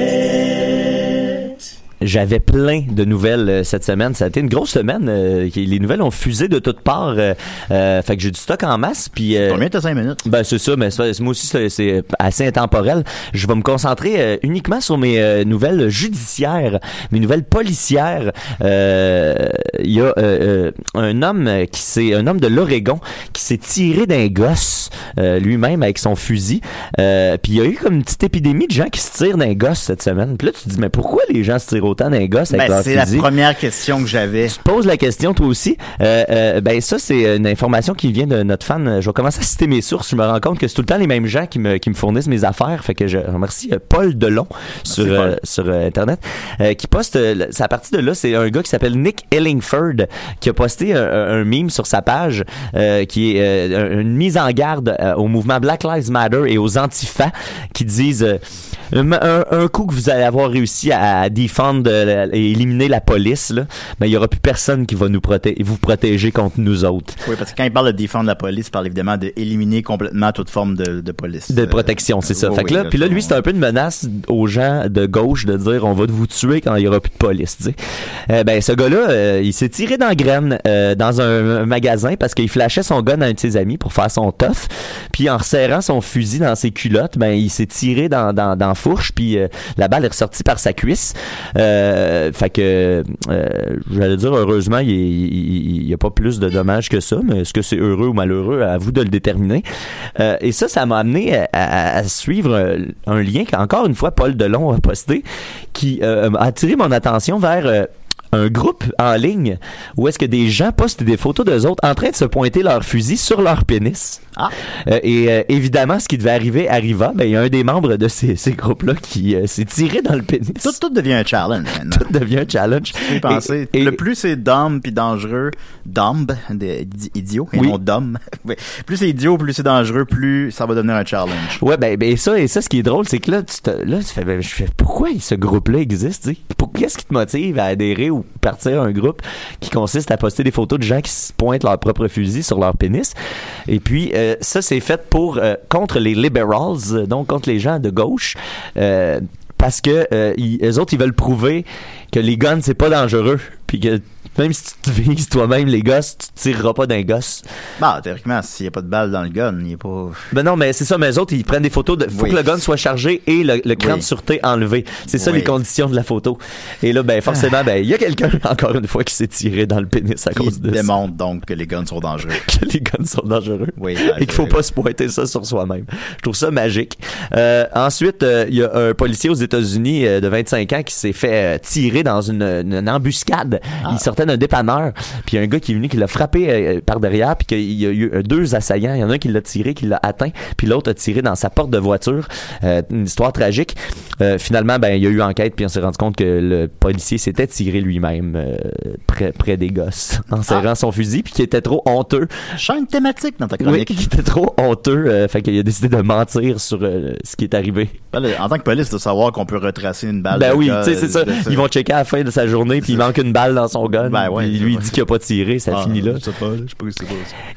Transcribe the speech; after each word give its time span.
J'avais 2.02 2.39
plein 2.39 2.82
de 2.89 3.06
nouvelles 3.06 3.49
euh, 3.49 3.64
cette 3.64 3.84
semaine. 3.84 4.14
Ça 4.14 4.26
a 4.26 4.28
été 4.30 4.39
une 4.39 4.49
grosse 4.49 4.72
semaine. 4.72 5.08
euh, 5.08 5.49
qui- 5.49 5.66
les 5.66 5.80
nouvelles 5.80 6.02
ont 6.02 6.12
fusé 6.12 6.47
de 6.47 6.60
toutes 6.60 6.82
parts. 6.82 7.16
euh, 7.18 7.34
euh, 7.72 8.02
fait 8.02 8.16
que 8.18 8.24
j'ai 8.24 8.32
du 8.32 8.39
stock 8.39 8.64
en 8.64 8.78
masse. 8.78 9.10
Puis 9.10 9.38
euh, 9.38 9.49
Combien 9.52 9.70
t'as 9.70 9.82
cinq 9.82 9.95
minutes? 9.95 10.20
Ben 10.26 10.43
c'est 10.43 10.58
ça, 10.58 10.76
mais 10.76 10.89
c'est- 10.91 11.20
moi 11.20 11.32
aussi 11.32 11.47
c'est- 11.47 11.70
c'est 11.70 12.04
assez 12.20 12.45
intemporel. 12.47 13.04
Je 13.34 13.47
vais 13.47 13.56
me 13.56 13.62
concentrer 13.62 14.16
euh, 14.20 14.38
uniquement 14.43 14.82
sur 14.82 14.97
mes 14.97 15.20
euh, 15.22 15.43
nouvelles 15.43 15.89
judiciaires, 15.89 16.80
mes 17.12 17.20
nouvelles 17.20 17.43
policières. 17.43 18.32
Euh, 18.64 19.36
Il 19.84 19.91
y 19.91 20.02
a 20.02 20.06
euh, 20.06 20.14
euh, 20.18 20.72
un 20.95 21.22
homme 21.24 21.49
qui 21.72 21.82
s'est 21.82 22.14
un 22.14 22.28
homme 22.28 22.39
de 22.39 22.47
l'Oregon 22.47 22.99
qui 23.34 23.41
s'est 23.41 23.58
tiré 23.58 24.06
d'un 24.06 24.28
gosse 24.28 24.89
euh, 25.20 25.39
lui-même 25.39 25.82
avec 25.84 25.97
son 25.97 26.16
fusil. 26.16 26.62
Euh, 26.99 27.38
puis 27.41 27.54
il 27.54 27.58
y 27.58 27.62
a 27.62 27.66
eu 27.66 27.74
comme 27.76 27.95
une 27.95 28.04
petite 28.04 28.24
épidémie 28.24 28.68
de 28.68 28.74
gens 28.74 28.89
qui 28.89 28.99
se 29.02 29.12
tirent 29.18 29.38
d'un 29.38 29.54
gosse 29.54 29.80
cette 29.80 30.02
semaine. 30.04 30.38
Puis 30.38 30.47
là 30.47 30.54
tu 30.54 30.64
te 30.66 30.70
dis 30.70 30.80
mais 30.80 30.89
pourquoi 30.89 31.22
les 31.30 31.43
gens 31.43 31.58
se 31.60 31.68
tirent 31.68 31.86
autant 31.91 32.09
d'un 32.09 32.25
gosse 32.25 32.53
avec 32.53 32.67
Ben, 32.69 32.81
c'est 32.83 32.95
la 32.95 33.05
première 33.19 33.57
question 33.57 34.01
que 34.01 34.07
j'avais. 34.07 34.47
Tu 34.47 34.55
te 34.57 34.63
poses 34.63 34.85
la 34.85 34.97
question 34.97 35.33
toi 35.33 35.45
aussi. 35.45 35.77
Euh, 36.01 36.23
euh, 36.29 36.61
ben 36.61 36.81
ça 36.81 36.97
c'est 36.99 37.35
une 37.37 37.47
information 37.47 37.93
qui 37.93 38.11
vient 38.11 38.27
de 38.27 38.43
notre 38.43 38.65
fan. 38.65 38.99
Je 39.01 39.09
vais 39.09 39.13
commencer 39.13 39.39
à 39.39 39.43
citer 39.43 39.67
mes 39.67 39.81
sources. 39.81 40.09
Je 40.11 40.15
me 40.15 40.25
rends 40.25 40.39
compte 40.39 40.59
que 40.59 40.67
c'est 40.67 40.73
tout 40.75 40.81
le 40.81 40.87
temps 40.87 40.97
les 40.97 41.07
mêmes 41.07 41.25
gens 41.27 41.45
qui 41.45 41.59
me, 41.59 41.77
qui 41.77 41.89
me 41.89 41.95
fournissent 41.95 42.27
mes 42.27 42.43
affaires. 42.43 42.83
Fait 42.83 42.95
que 42.95 43.07
je 43.07 43.17
remercie 43.17 43.69
euh, 43.71 43.77
Paul 43.87 44.17
Delon 44.17 44.47
sur 44.83 45.05
euh, 45.05 45.35
sur 45.43 45.69
internet 45.69 46.19
qui 46.77 46.87
poste. 46.87 47.17
à 47.59 47.67
partir 47.67 47.99
de 47.99 48.05
là 48.05 48.13
c'est 48.13 48.35
un 48.35 48.49
gars 48.49 48.63
qui 48.63 48.69
s'appelle 48.69 48.97
Nick 48.99 49.25
Ellingford 49.31 50.05
qui 50.39 50.49
a 50.49 50.53
posté 50.53 50.93
un, 50.93 51.01
un- 51.03 51.43
meme 51.43 51.69
sur 51.69 51.85
sa 51.87 52.01
page 52.01 52.43
qui 53.09 53.35
est 53.37 53.67
une 53.71 54.13
mise 54.15 54.37
en 54.37 54.49
garde 54.51 54.95
au 55.17 55.27
mouvement 55.27 55.59
Black 55.59 55.83
Lives 55.83 56.09
Matter 56.11 56.43
et 56.47 56.57
aux 56.57 56.77
antifas 56.77 57.31
qui 57.73 57.83
disent 57.85 58.25
un, 58.93 59.11
un- 59.13 59.45
un 59.51 59.67
coup 59.67 59.85
que 59.85 59.93
vous 59.93 60.09
allez 60.09 60.23
avoir 60.23 60.49
réussi 60.49 60.91
à, 60.91 61.21
à 61.21 61.29
défendre 61.29 61.80
euh, 61.88 62.27
et 62.32 62.51
éliminer 62.51 62.88
la 62.88 63.01
police, 63.01 63.51
là, 63.51 63.65
ben, 63.99 64.07
il 64.07 64.11
y 64.11 64.17
aura 64.17 64.27
plus 64.27 64.39
personne 64.39 64.86
qui 64.86 64.95
va 64.95 65.09
nous 65.09 65.21
protéger, 65.21 65.61
vous 65.63 65.77
protéger 65.77 66.32
contre 66.32 66.59
nous 66.59 66.86
autres. 66.86 67.13
Oui, 67.27 67.36
parce 67.38 67.51
que 67.51 67.57
quand 67.57 67.63
il 67.63 67.71
parle 67.71 67.88
de 67.88 67.91
défendre 67.97 68.25
la 68.25 68.36
police, 68.36 68.67
il 68.67 68.71
parle 68.71 68.88
évidemment 68.88 69.17
d'éliminer 69.17 69.82
complètement 69.82 70.32
toute 70.32 70.49
forme 70.49 70.75
de, 70.75 71.01
de 71.01 71.11
police. 71.11 71.51
De 71.51 71.65
protection, 71.65 72.21
c'est 72.21 72.34
ça. 72.34 72.51
fait 72.51 72.63
que 72.63 72.69
oui, 72.69 72.73
là, 72.75 72.84
là, 72.84 72.89
puis 72.89 72.99
là, 72.99 73.07
lui, 73.07 73.21
c'est 73.21 73.34
un 73.34 73.41
peu 73.41 73.51
une 73.51 73.59
menace 73.59 74.07
aux 74.27 74.47
gens 74.47 74.86
de 74.89 75.05
gauche 75.05 75.45
de 75.45 75.57
dire 75.57 75.86
on 75.86 75.93
va 75.93 76.05
vous 76.07 76.27
tuer 76.27 76.61
quand 76.61 76.75
il 76.75 76.84
y 76.84 76.88
aura 76.88 76.99
plus 76.99 77.11
de 77.11 77.17
police. 77.17 77.57
tu 77.57 77.63
sais. 77.65 77.75
Euh, 78.29 78.43
ben, 78.43 78.61
ce 78.61 78.71
gars-là, 78.71 79.09
euh, 79.09 79.41
il 79.43 79.53
s'est 79.53 79.69
tiré 79.69 79.97
dans 79.97 80.07
la 80.07 80.15
graine 80.15 80.57
euh, 80.67 80.95
dans 80.95 81.21
un, 81.21 81.61
un 81.61 81.65
magasin 81.65 82.15
parce 82.15 82.34
qu'il 82.34 82.49
flashait 82.49 82.84
son 82.84 83.01
gun 83.01 83.21
à 83.21 83.25
un 83.25 83.34
de 83.34 83.39
ses 83.39 83.57
amis 83.57 83.77
pour 83.77 83.93
faire 83.93 84.11
son 84.11 84.32
tough. 84.32 84.67
Puis 85.11 85.29
en 85.29 85.38
resserrant 85.38 85.82
son 85.82 86.01
fusil 86.01 86.39
dans 86.39 86.55
ses 86.55 86.71
culottes, 86.71 87.17
ben 87.17 87.32
il 87.32 87.49
s'est 87.49 87.65
tiré 87.65 88.09
dans 88.09 88.34
dans, 88.34 88.75
fourche. 88.75 89.11
Puis 89.11 89.38
la 89.77 89.88
balle 89.88 90.05
est 90.05 90.09
ressortie 90.09 90.43
par 90.43 90.59
sa 90.59 90.73
cuisse. 90.73 91.13
Euh, 91.57 91.70
fait 92.34 92.49
que 92.49 93.03
euh, 93.30 93.47
j'allais 93.91 94.17
dire 94.17 94.34
heureusement, 94.34 94.80
il 94.80 95.84
n'y 95.86 95.93
a 95.93 95.97
pas 95.97 96.09
plus 96.09 96.39
de 96.39 96.49
dommages 96.49 96.89
que 96.89 96.99
ça. 96.99 97.17
Mais 97.24 97.41
est-ce 97.41 97.53
que 97.53 97.61
c'est 97.61 97.78
heureux 97.78 98.07
ou 98.07 98.13
malheureux? 98.13 98.61
À 98.61 98.78
vous 98.78 98.91
de 98.91 99.01
le 99.01 99.09
déterminer 99.09 99.63
Euh, 100.19 100.38
Et 100.41 100.51
ça, 100.51 100.67
ça 100.67 100.86
m'a 100.86 100.99
amené 100.99 101.36
à, 101.53 101.97
à- 101.97 102.03
suivre 102.03 102.53
euh, 102.53 102.78
un 103.07 103.22
lien 103.22 103.43
qu'encore 103.49 103.86
une 103.86 103.95
fois 103.95 104.11
Paul 104.11 104.36
Delon 104.36 104.72
a 104.72 104.80
posté, 104.80 105.24
qui 105.74 105.99
euh, 106.03 106.30
a 106.36 106.45
attiré 106.45 106.76
mon 106.76 106.91
attention 106.91 107.38
vers 107.39 107.65
euh, 107.65 107.86
un 108.32 108.47
groupe 108.49 108.84
en 108.99 109.13
ligne 109.15 109.57
où 109.97 110.07
est-ce 110.07 110.17
que 110.19 110.25
des 110.25 110.49
gens 110.49 110.71
postent 110.71 111.03
des 111.03 111.17
photos 111.17 111.45
d'eux 111.45 111.65
autres 111.65 111.86
en 111.88 111.93
train 111.95 112.09
de 112.11 112.15
se 112.15 112.25
pointer 112.25 112.63
leur 112.63 112.84
fusil 112.84 113.17
sur 113.17 113.41
leur 113.41 113.65
pénis. 113.65 114.21
Euh, 114.88 114.99
et 115.03 115.29
euh, 115.29 115.43
évidemment, 115.49 115.99
ce 115.99 116.07
qui 116.07 116.17
devait 116.17 116.32
arriver 116.32 116.69
arriva. 116.69 117.11
Ben, 117.13 117.25
il 117.25 117.32
y 117.32 117.36
a 117.36 117.41
un 117.41 117.49
des 117.49 117.63
membres 117.63 117.97
de 117.97 118.07
ces, 118.07 118.36
ces 118.38 118.53
groupes-là 118.53 118.93
qui 118.95 119.36
euh, 119.36 119.45
s'est 119.45 119.65
tiré 119.65 120.01
dans 120.01 120.15
le 120.15 120.21
pénis. 120.23 120.53
Tout, 120.63 120.71
tout 120.79 120.89
devient 120.89 121.13
un 121.13 121.23
challenge 121.25 121.65
maintenant. 121.77 121.97
Tout 122.05 122.13
devient 122.17 122.39
un 122.39 122.45
challenge. 122.47 122.93
Penser. 123.21 123.67
Et- 123.73 123.84
le 123.84 123.91
plus 123.91 124.15
c'est 124.15 124.38
dumb 124.38 124.79
puis 124.82 124.91
dangereux, 124.93 125.51
dumb, 125.86 126.32
de- 126.49 126.84
di- 126.84 127.11
idiot, 127.15 127.47
et 127.53 127.59
Oui. 127.59 127.67
non 127.69 127.77
dumb. 127.77 128.17
Ouais. 128.45 128.57
plus 128.88 128.97
c'est 128.97 129.09
idiot, 129.09 129.38
plus 129.38 129.53
c'est 129.53 129.61
dangereux, 129.63 130.05
plus 130.05 130.49
ça 130.51 130.65
va 130.65 130.73
devenir 130.73 130.95
un 130.95 131.05
challenge. 131.05 131.59
Ouais, 131.61 131.77
ben, 131.77 131.95
ben 131.97 132.15
ça, 132.17 132.39
et 132.39 132.47
ça, 132.47 132.61
ce 132.61 132.69
qui 132.69 132.79
est 132.79 132.84
drôle, 132.84 133.07
c'est 133.07 133.19
que 133.19 133.29
là, 133.29 133.43
tu, 133.43 133.61
te, 133.61 133.69
là, 133.69 133.97
tu 133.99 134.05
fais, 134.05 134.23
ben, 134.23 134.41
je 134.41 134.47
fais, 134.49 134.67
pourquoi 134.77 135.09
ce 135.19 135.36
groupe-là 135.36 135.79
existe, 135.79 136.23
tu 136.23 136.29
sais? 136.32 136.38
Pour- 136.57 136.71
Qu'est-ce 136.71 136.97
qui 136.97 137.05
te 137.05 137.13
motive 137.13 137.59
à 137.59 137.65
adhérer 137.65 138.09
ou 138.09 138.20
partir 138.41 138.82
un 138.82 138.91
groupe 138.91 139.22
qui 139.59 139.69
consiste 139.69 140.11
à 140.11 140.17
poster 140.17 140.43
des 140.43 140.51
photos 140.51 140.80
de 140.80 140.84
gens 140.84 141.01
qui 141.01 141.11
pointent 141.36 141.63
leur 141.63 141.78
propre 141.80 142.07
fusil 142.07 142.43
sur 142.43 142.59
leur 142.59 142.76
pénis? 142.76 143.13
Et 143.67 143.80
puis, 143.80 144.11
euh, 144.13 144.36
ça, 144.41 144.61
c'est 144.61 144.80
fait 144.80 145.01
pour, 145.09 145.38
euh, 145.38 145.55
contre 145.69 145.99
les 145.99 146.15
liberals, 146.15 147.07
donc 147.07 147.28
contre 147.28 147.49
les 147.49 147.59
gens 147.59 147.80
de 147.80 147.89
gauche, 147.89 148.36
euh, 148.78 149.19
parce 149.57 149.80
que, 149.82 150.07
eux 150.65 150.80
autres, 150.80 150.93
ils 150.93 150.99
veulent 150.99 151.13
prouver 151.13 151.65
que 152.11 152.19
les 152.19 152.36
guns, 152.36 152.61
c'est 152.61 152.74
pas 152.74 152.89
dangereux, 152.89 153.39
puis 153.67 153.80
que 153.80 154.01
même 154.38 154.53
si 154.53 154.63
tu 154.82 154.91
te 154.91 155.01
vises 155.01 155.27
toi-même 155.29 155.67
les 155.67 155.82
gosses, 155.82 156.17
tu 156.17 156.27
tireras 156.51 156.73
pas 156.73 156.88
d'un 156.88 157.01
gosse. 157.01 157.41
Bah, 157.79 157.99
théoriquement, 158.03 158.41
s'il 158.41 158.63
n'y 158.65 158.67
a 158.69 158.71
pas 158.71 158.82
de 158.82 158.88
balle 158.88 159.11
dans 159.11 159.23
le 159.23 159.29
gun, 159.29 159.55
il 159.59 159.65
n'y 159.65 159.73
a 159.73 159.77
pas. 159.77 160.09
Ben 160.34 160.43
non, 160.43 160.55
mais 160.55 160.73
c'est 160.73 160.86
ça, 160.86 160.97
mais 160.97 161.11
eux 161.11 161.19
autres, 161.19 161.34
ils 161.34 161.43
prennent 161.43 161.63
des 161.63 161.69
photos 161.69 161.97
de. 161.97 162.09
Faut 162.09 162.23
Oui. 162.23 162.32
que 162.32 162.36
le 162.36 162.43
gun 162.43 162.57
soit 162.57 162.77
chargé 162.77 163.21
et 163.27 163.43
le, 163.43 163.61
le 163.63 163.75
cran 163.75 163.93
Oui. 163.93 163.99
de 163.99 164.03
sûreté 164.03 164.39
enlevé. 164.43 164.86
C'est 165.07 165.17
ça 165.17 165.32
Oui. 165.32 165.39
les 165.39 165.43
conditions 165.43 165.89
de 165.89 165.95
la 165.95 166.03
photo. 166.03 166.38
Et 166.84 166.93
là, 166.93 167.03
ben 167.03 167.21
forcément, 167.21 167.63
ben 167.63 167.84
il 167.84 167.89
y 167.89 167.93
a 167.93 167.97
quelqu'un, 167.97 168.29
encore 168.49 168.75
une 168.75 168.88
fois, 168.88 169.03
qui 169.03 169.13
s'est 169.13 169.27
tiré 169.27 169.65
dans 169.65 169.79
le 169.79 169.88
pénis 169.88 170.25
à 170.27 170.32
Qui 170.32 170.38
cause 170.38 170.59
de 170.61 170.69
ça. 170.73 170.82
démontre 170.82 171.13
donc 171.15 171.45
que 171.45 171.53
les 171.53 171.67
guns 171.67 171.86
sont 171.86 171.99
dangereux. 171.99 172.32
Que 172.61 172.65
les 172.65 172.82
guns 172.82 173.05
sont 173.05 173.23
dangereux. 173.25 173.67
Oui, 173.77 173.97
Et 174.17 174.25
qu'il 174.25 174.32
faut 174.34 174.45
pas 174.47 174.61
se 174.63 174.71
pointer 174.71 175.09
ça 175.09 175.25
sur 175.25 175.45
soi-même. 175.45 175.86
Je 176.17 176.21
trouve 176.21 176.36
ça 176.36 176.51
magique. 176.51 176.97
Euh, 177.36 177.65
ensuite, 177.73 178.23
euh, 178.23 178.45
il 178.49 178.55
y 178.55 178.63
a 178.63 178.73
un 178.75 178.93
policier 178.93 179.29
aux 179.29 179.34
États-Unis 179.36 180.05
euh, 180.05 180.19
de 180.19 180.27
25 180.27 180.73
ans 180.73 180.84
qui 180.84 180.93
s'est 180.93 181.13
fait 181.13 181.55
euh, 181.55 181.57
tirer 181.61 182.03
dans 182.03 182.21
une, 182.21 182.41
une- 182.43 182.73
une 182.75 182.89
embuscade. 182.89 183.59
Il 183.91 183.99
sortait 183.99 184.20
d'un 184.26 184.38
dépanneur, 184.38 184.91
puis 185.26 185.34
il 185.34 185.36
y 185.36 185.39
a 185.39 185.41
un 185.41 185.47
gars 185.47 185.59
qui 185.59 185.72
est 185.72 185.76
venu 185.76 185.88
qui 185.89 185.97
l'a 185.97 186.07
frappé 186.07 186.49
euh, 186.49 186.82
par 186.86 186.99
derrière, 186.99 187.36
puis 187.36 187.45
qu'il 187.47 187.72
y 187.72 187.86
a 187.86 187.89
eu 187.89 188.11
euh, 188.13 188.24
deux 188.24 188.55
assaillants. 188.55 188.93
Il 188.93 188.99
y 189.01 189.03
en 189.03 189.09
a 189.09 189.13
un 189.13 189.17
qui 189.17 189.28
l'a 189.30 189.41
tiré, 189.41 189.74
qui 189.74 189.86
l'a 189.86 189.99
atteint, 190.03 190.30
puis 190.57 190.67
l'autre 190.67 190.89
a 190.91 190.93
tiré 190.93 191.22
dans 191.22 191.36
sa 191.36 191.49
porte 191.49 191.69
de 191.69 191.78
voiture. 191.78 192.28
Euh, 192.63 192.82
une 192.91 193.05
histoire 193.05 193.32
tragique. 193.34 193.76
Euh, 194.22 194.38
finalement, 194.38 194.78
ben 194.80 194.93
il 194.95 195.03
y 195.03 195.07
a 195.07 195.09
eu 195.09 195.22
enquête, 195.22 195.55
puis 195.55 195.65
on 195.65 195.69
s'est 195.69 195.80
rendu 195.80 195.97
compte 195.97 196.15
que 196.15 196.24
le 196.24 196.67
policier 196.67 197.17
s'était 197.17 197.47
tiré 197.47 197.82
lui-même 197.82 198.36
euh, 198.36 198.55
près, 199.07 199.32
près 199.32 199.57
des 199.57 199.69
gosses 199.69 200.19
en 200.32 200.41
serrant 200.43 200.76
son 200.76 200.91
fusil, 200.91 201.24
puis 201.24 201.34
qui 201.34 201.41
était 201.41 201.61
trop 201.61 201.82
honteux. 201.86 202.28
Change 202.57 202.88
thématique 202.88 203.36
dans 203.39 203.47
ta 203.47 203.55
Oui, 203.59 203.65
chronique. 203.65 203.88
qui 203.95 204.03
était 204.05 204.22
trop 204.24 204.53
honteux, 204.57 205.05
euh, 205.07 205.28
fait 205.28 205.41
qu'il 205.41 205.57
a 205.57 205.63
décidé 205.63 205.89
de 205.89 206.01
mentir 206.01 206.59
sur 206.59 206.80
euh, 206.82 207.13
ce 207.24 207.36
qui 207.36 207.45
est 207.45 207.53
arrivé. 207.55 207.89
Ben, 208.13 208.24
En 208.39 208.47
tant 208.49 208.57
que 208.57 208.63
police, 208.63 208.89
de 208.89 208.97
savoir 208.97 209.32
qu'on 209.32 209.45
peut 209.45 209.57
retracer 209.57 210.07
une 210.07 210.22
balle. 210.22 210.39
ben 210.39 210.53
oui, 210.55 210.69
tu 210.84 210.91
sais, 210.91 210.95
c'est 210.95 211.07
ça. 211.09 211.24
Ils 211.49 211.57
vont 211.57 211.67
checker 211.67 211.93
à 211.93 211.97
la 211.99 212.05
fin 212.05 212.22
de 212.22 212.30
sa 212.32 212.45
journée, 212.47 212.82
puis 212.82 212.93
il 212.93 212.97
manque 212.97 213.17
une 213.17 213.34
balle 213.34 213.55
dans 213.55 213.67
son 213.67 213.88
gun. 213.88 214.09
Ben 214.12 214.30
ouais, 214.30 214.47
Puis 214.47 214.59
lui, 214.59 214.74
il 214.74 214.80
dit 214.80 214.91
qu'il 214.91 215.03
a 215.03 215.05
pas 215.05 215.20
tiré, 215.20 215.59
ça 215.59 215.74
Ah, 215.78 215.84
finit 215.84 216.01
là. 216.01 216.14
Je 216.18 216.26
sais 216.26 216.32
pas, 216.32 216.47
là, 216.49 216.55
je 216.66 216.89
sais 216.91 217.05
pas. 217.05 217.14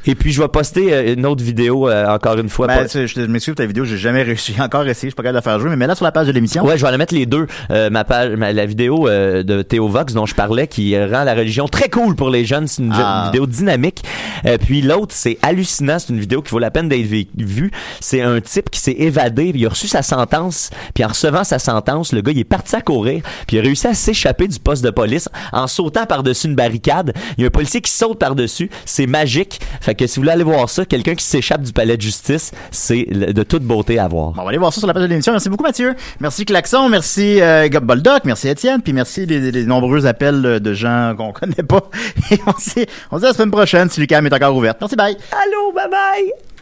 Et 0.07 0.15
puis, 0.15 0.33
je 0.33 0.41
vais 0.43 0.49
poster 0.49 0.93
euh, 0.93 1.15
une 1.15 1.27
autre 1.27 1.43
vidéo, 1.43 1.89
euh, 1.89 2.07
encore 2.09 2.39
une 2.39 2.49
fois. 2.49 2.67
Ben, 2.67 2.87
pas- 2.87 3.07
je 3.07 3.21
m'excuse 3.23 3.55
pour 3.55 3.63
ta 3.63 3.67
vidéo, 3.67 3.85
j'ai 3.85 3.97
jamais 3.99 4.23
réussi. 4.23 4.55
Encore 4.61 4.83
essayé, 4.87 5.09
je 5.09 5.13
suis 5.13 5.15
pas 5.15 5.23
capable 5.23 5.33
de 5.35 5.39
la 5.39 5.43
faire 5.43 5.61
jouer, 5.61 5.71
mais 5.71 5.77
mets-la 5.77 5.95
sur 5.95 6.05
la 6.05 6.13
page 6.13 6.27
de 6.27 6.33
l'émission. 6.33 6.65
Ouais, 6.65 6.77
je 6.77 6.83
vais 6.83 6.89
aller 6.89 6.99
mettre 6.99 7.15
les 7.15 7.27
deux. 7.27 7.47
Euh, 7.71 7.91
ma 7.91 8.05
page, 8.05 8.31
ma- 8.37 8.53
la 8.53 8.67
vidéo 8.67 9.09
euh, 9.09 9.43
de 9.43 9.63
Théo 9.63 9.89
Vox 9.89 10.13
dont 10.15 10.27
je 10.27 10.35
parlais, 10.35 10.67
qui 10.67 10.97
rend 10.99 11.25
la 11.25 11.35
religion 11.35 11.67
très 11.69 11.89
cool 11.89 12.15
pour 12.17 12.31
les 12.31 12.45
jeunes. 12.45 12.67
C'est 12.67 12.83
une 12.83 12.93
Ah. 12.95 13.25
vidéo 13.33 13.47
dynamique. 13.47 14.03
Euh, 14.47 14.57
puis 14.59 14.83
l'autre, 14.83 15.15
c'est 15.15 15.39
hallucinant. 15.43 15.99
C'est 15.99 16.13
une 16.13 16.21
vidéo 16.21 16.43
qui 16.43 16.51
vaut 16.51 16.59
la 16.59 16.71
peine 16.71 16.89
d'être 16.89 17.07
vue. 17.37 17.71
C'est 18.01 18.21
un 18.23 18.41
type 18.41 18.71
qui 18.71 18.81
s'est 18.81 18.97
évadé. 18.99 19.53
Il 19.55 19.67
a 19.67 19.69
reçu 19.69 19.89
sa 19.89 20.03
sentence. 20.03 20.71
Puis 20.95 21.05
en 21.05 21.09
recevant 21.09 21.45
sa 21.45 21.59
sentence, 21.59 22.13
le 22.13 22.21
gars, 22.21 22.33
il 22.33 22.39
est 22.39 22.45
parti 22.45 22.77
à 22.77 22.81
courir. 22.81 23.23
Puis 23.47 23.57
il 23.57 23.61
a 23.61 23.63
réussi 23.63 23.87
à 23.87 23.95
s'échapper 23.95 24.49
du 24.49 24.59
poste 24.59 24.85
de 24.85 24.91
police 24.91 25.29
en 25.53 25.67
sautant 25.67 26.07
par-dessus 26.07 26.44
une 26.45 26.55
barricade. 26.55 27.13
Il 27.37 27.43
y 27.43 27.45
a 27.45 27.49
un 27.49 27.51
policier 27.51 27.81
qui 27.81 27.91
saute 27.91 28.19
par-dessus. 28.19 28.71
C'est 28.85 29.07
magique. 29.07 29.61
Fait 29.81 29.95
que 29.95 30.07
si 30.07 30.17
vous 30.17 30.23
voulez 30.23 30.33
aller 30.33 30.45
voir 30.45 30.69
ça, 30.69 30.85
quelqu'un 30.85 31.15
qui 31.15 31.25
s'échappe 31.25 31.63
du 31.63 31.73
palais 31.73 31.97
de 31.97 32.03
justice, 32.03 32.53
c'est 32.71 33.05
de 33.05 33.43
toute 33.43 33.63
beauté 33.63 33.99
à 33.99 34.09
voir. 34.09 34.33
Bon, 34.33 34.43
on 34.43 34.45
va 34.45 34.51
aller 34.51 34.59
voir 34.59 34.73
ça 34.73 34.81
sur 34.81 34.87
la 34.87 34.95
page 34.95 35.03
de 35.03 35.09
l'émission. 35.09 35.33
Merci 35.33 35.49
beaucoup, 35.49 35.65
Mathieu. 35.65 35.95
Merci, 36.21 36.45
Klaxon. 36.45 36.89
Merci, 36.89 37.41
euh, 37.41 37.69
Gob 37.69 37.85
Boldoc. 37.85 38.25
Merci, 38.25 38.49
Étienne. 38.49 38.83
Puis 38.83 38.93
merci 38.93 39.27
les, 39.27 39.51
les 39.51 39.65
nombreux 39.65 40.07
appels 40.07 40.61
de 40.61 40.75
gens 40.75 41.15
qu'on 41.17 41.33
connaît 41.33 41.55
pas. 41.67 41.91
Et 42.31 42.39
on 42.47 42.59
se 42.59 42.81
dit, 42.81 42.87
on 43.11 43.17
se 43.17 43.21
dit 43.21 43.27
à 43.27 43.29
la 43.29 43.35
semaine 43.35 43.51
prochaine 43.51 43.91
si 43.91 44.01
Lucam 44.01 44.27
est 44.27 44.33
encore 44.33 44.57
ouverte. 44.57 44.79
Merci, 44.81 44.97
bye. 44.97 45.17
Allô, 45.33 45.73
bye 45.73 45.89
bye! 45.91 46.54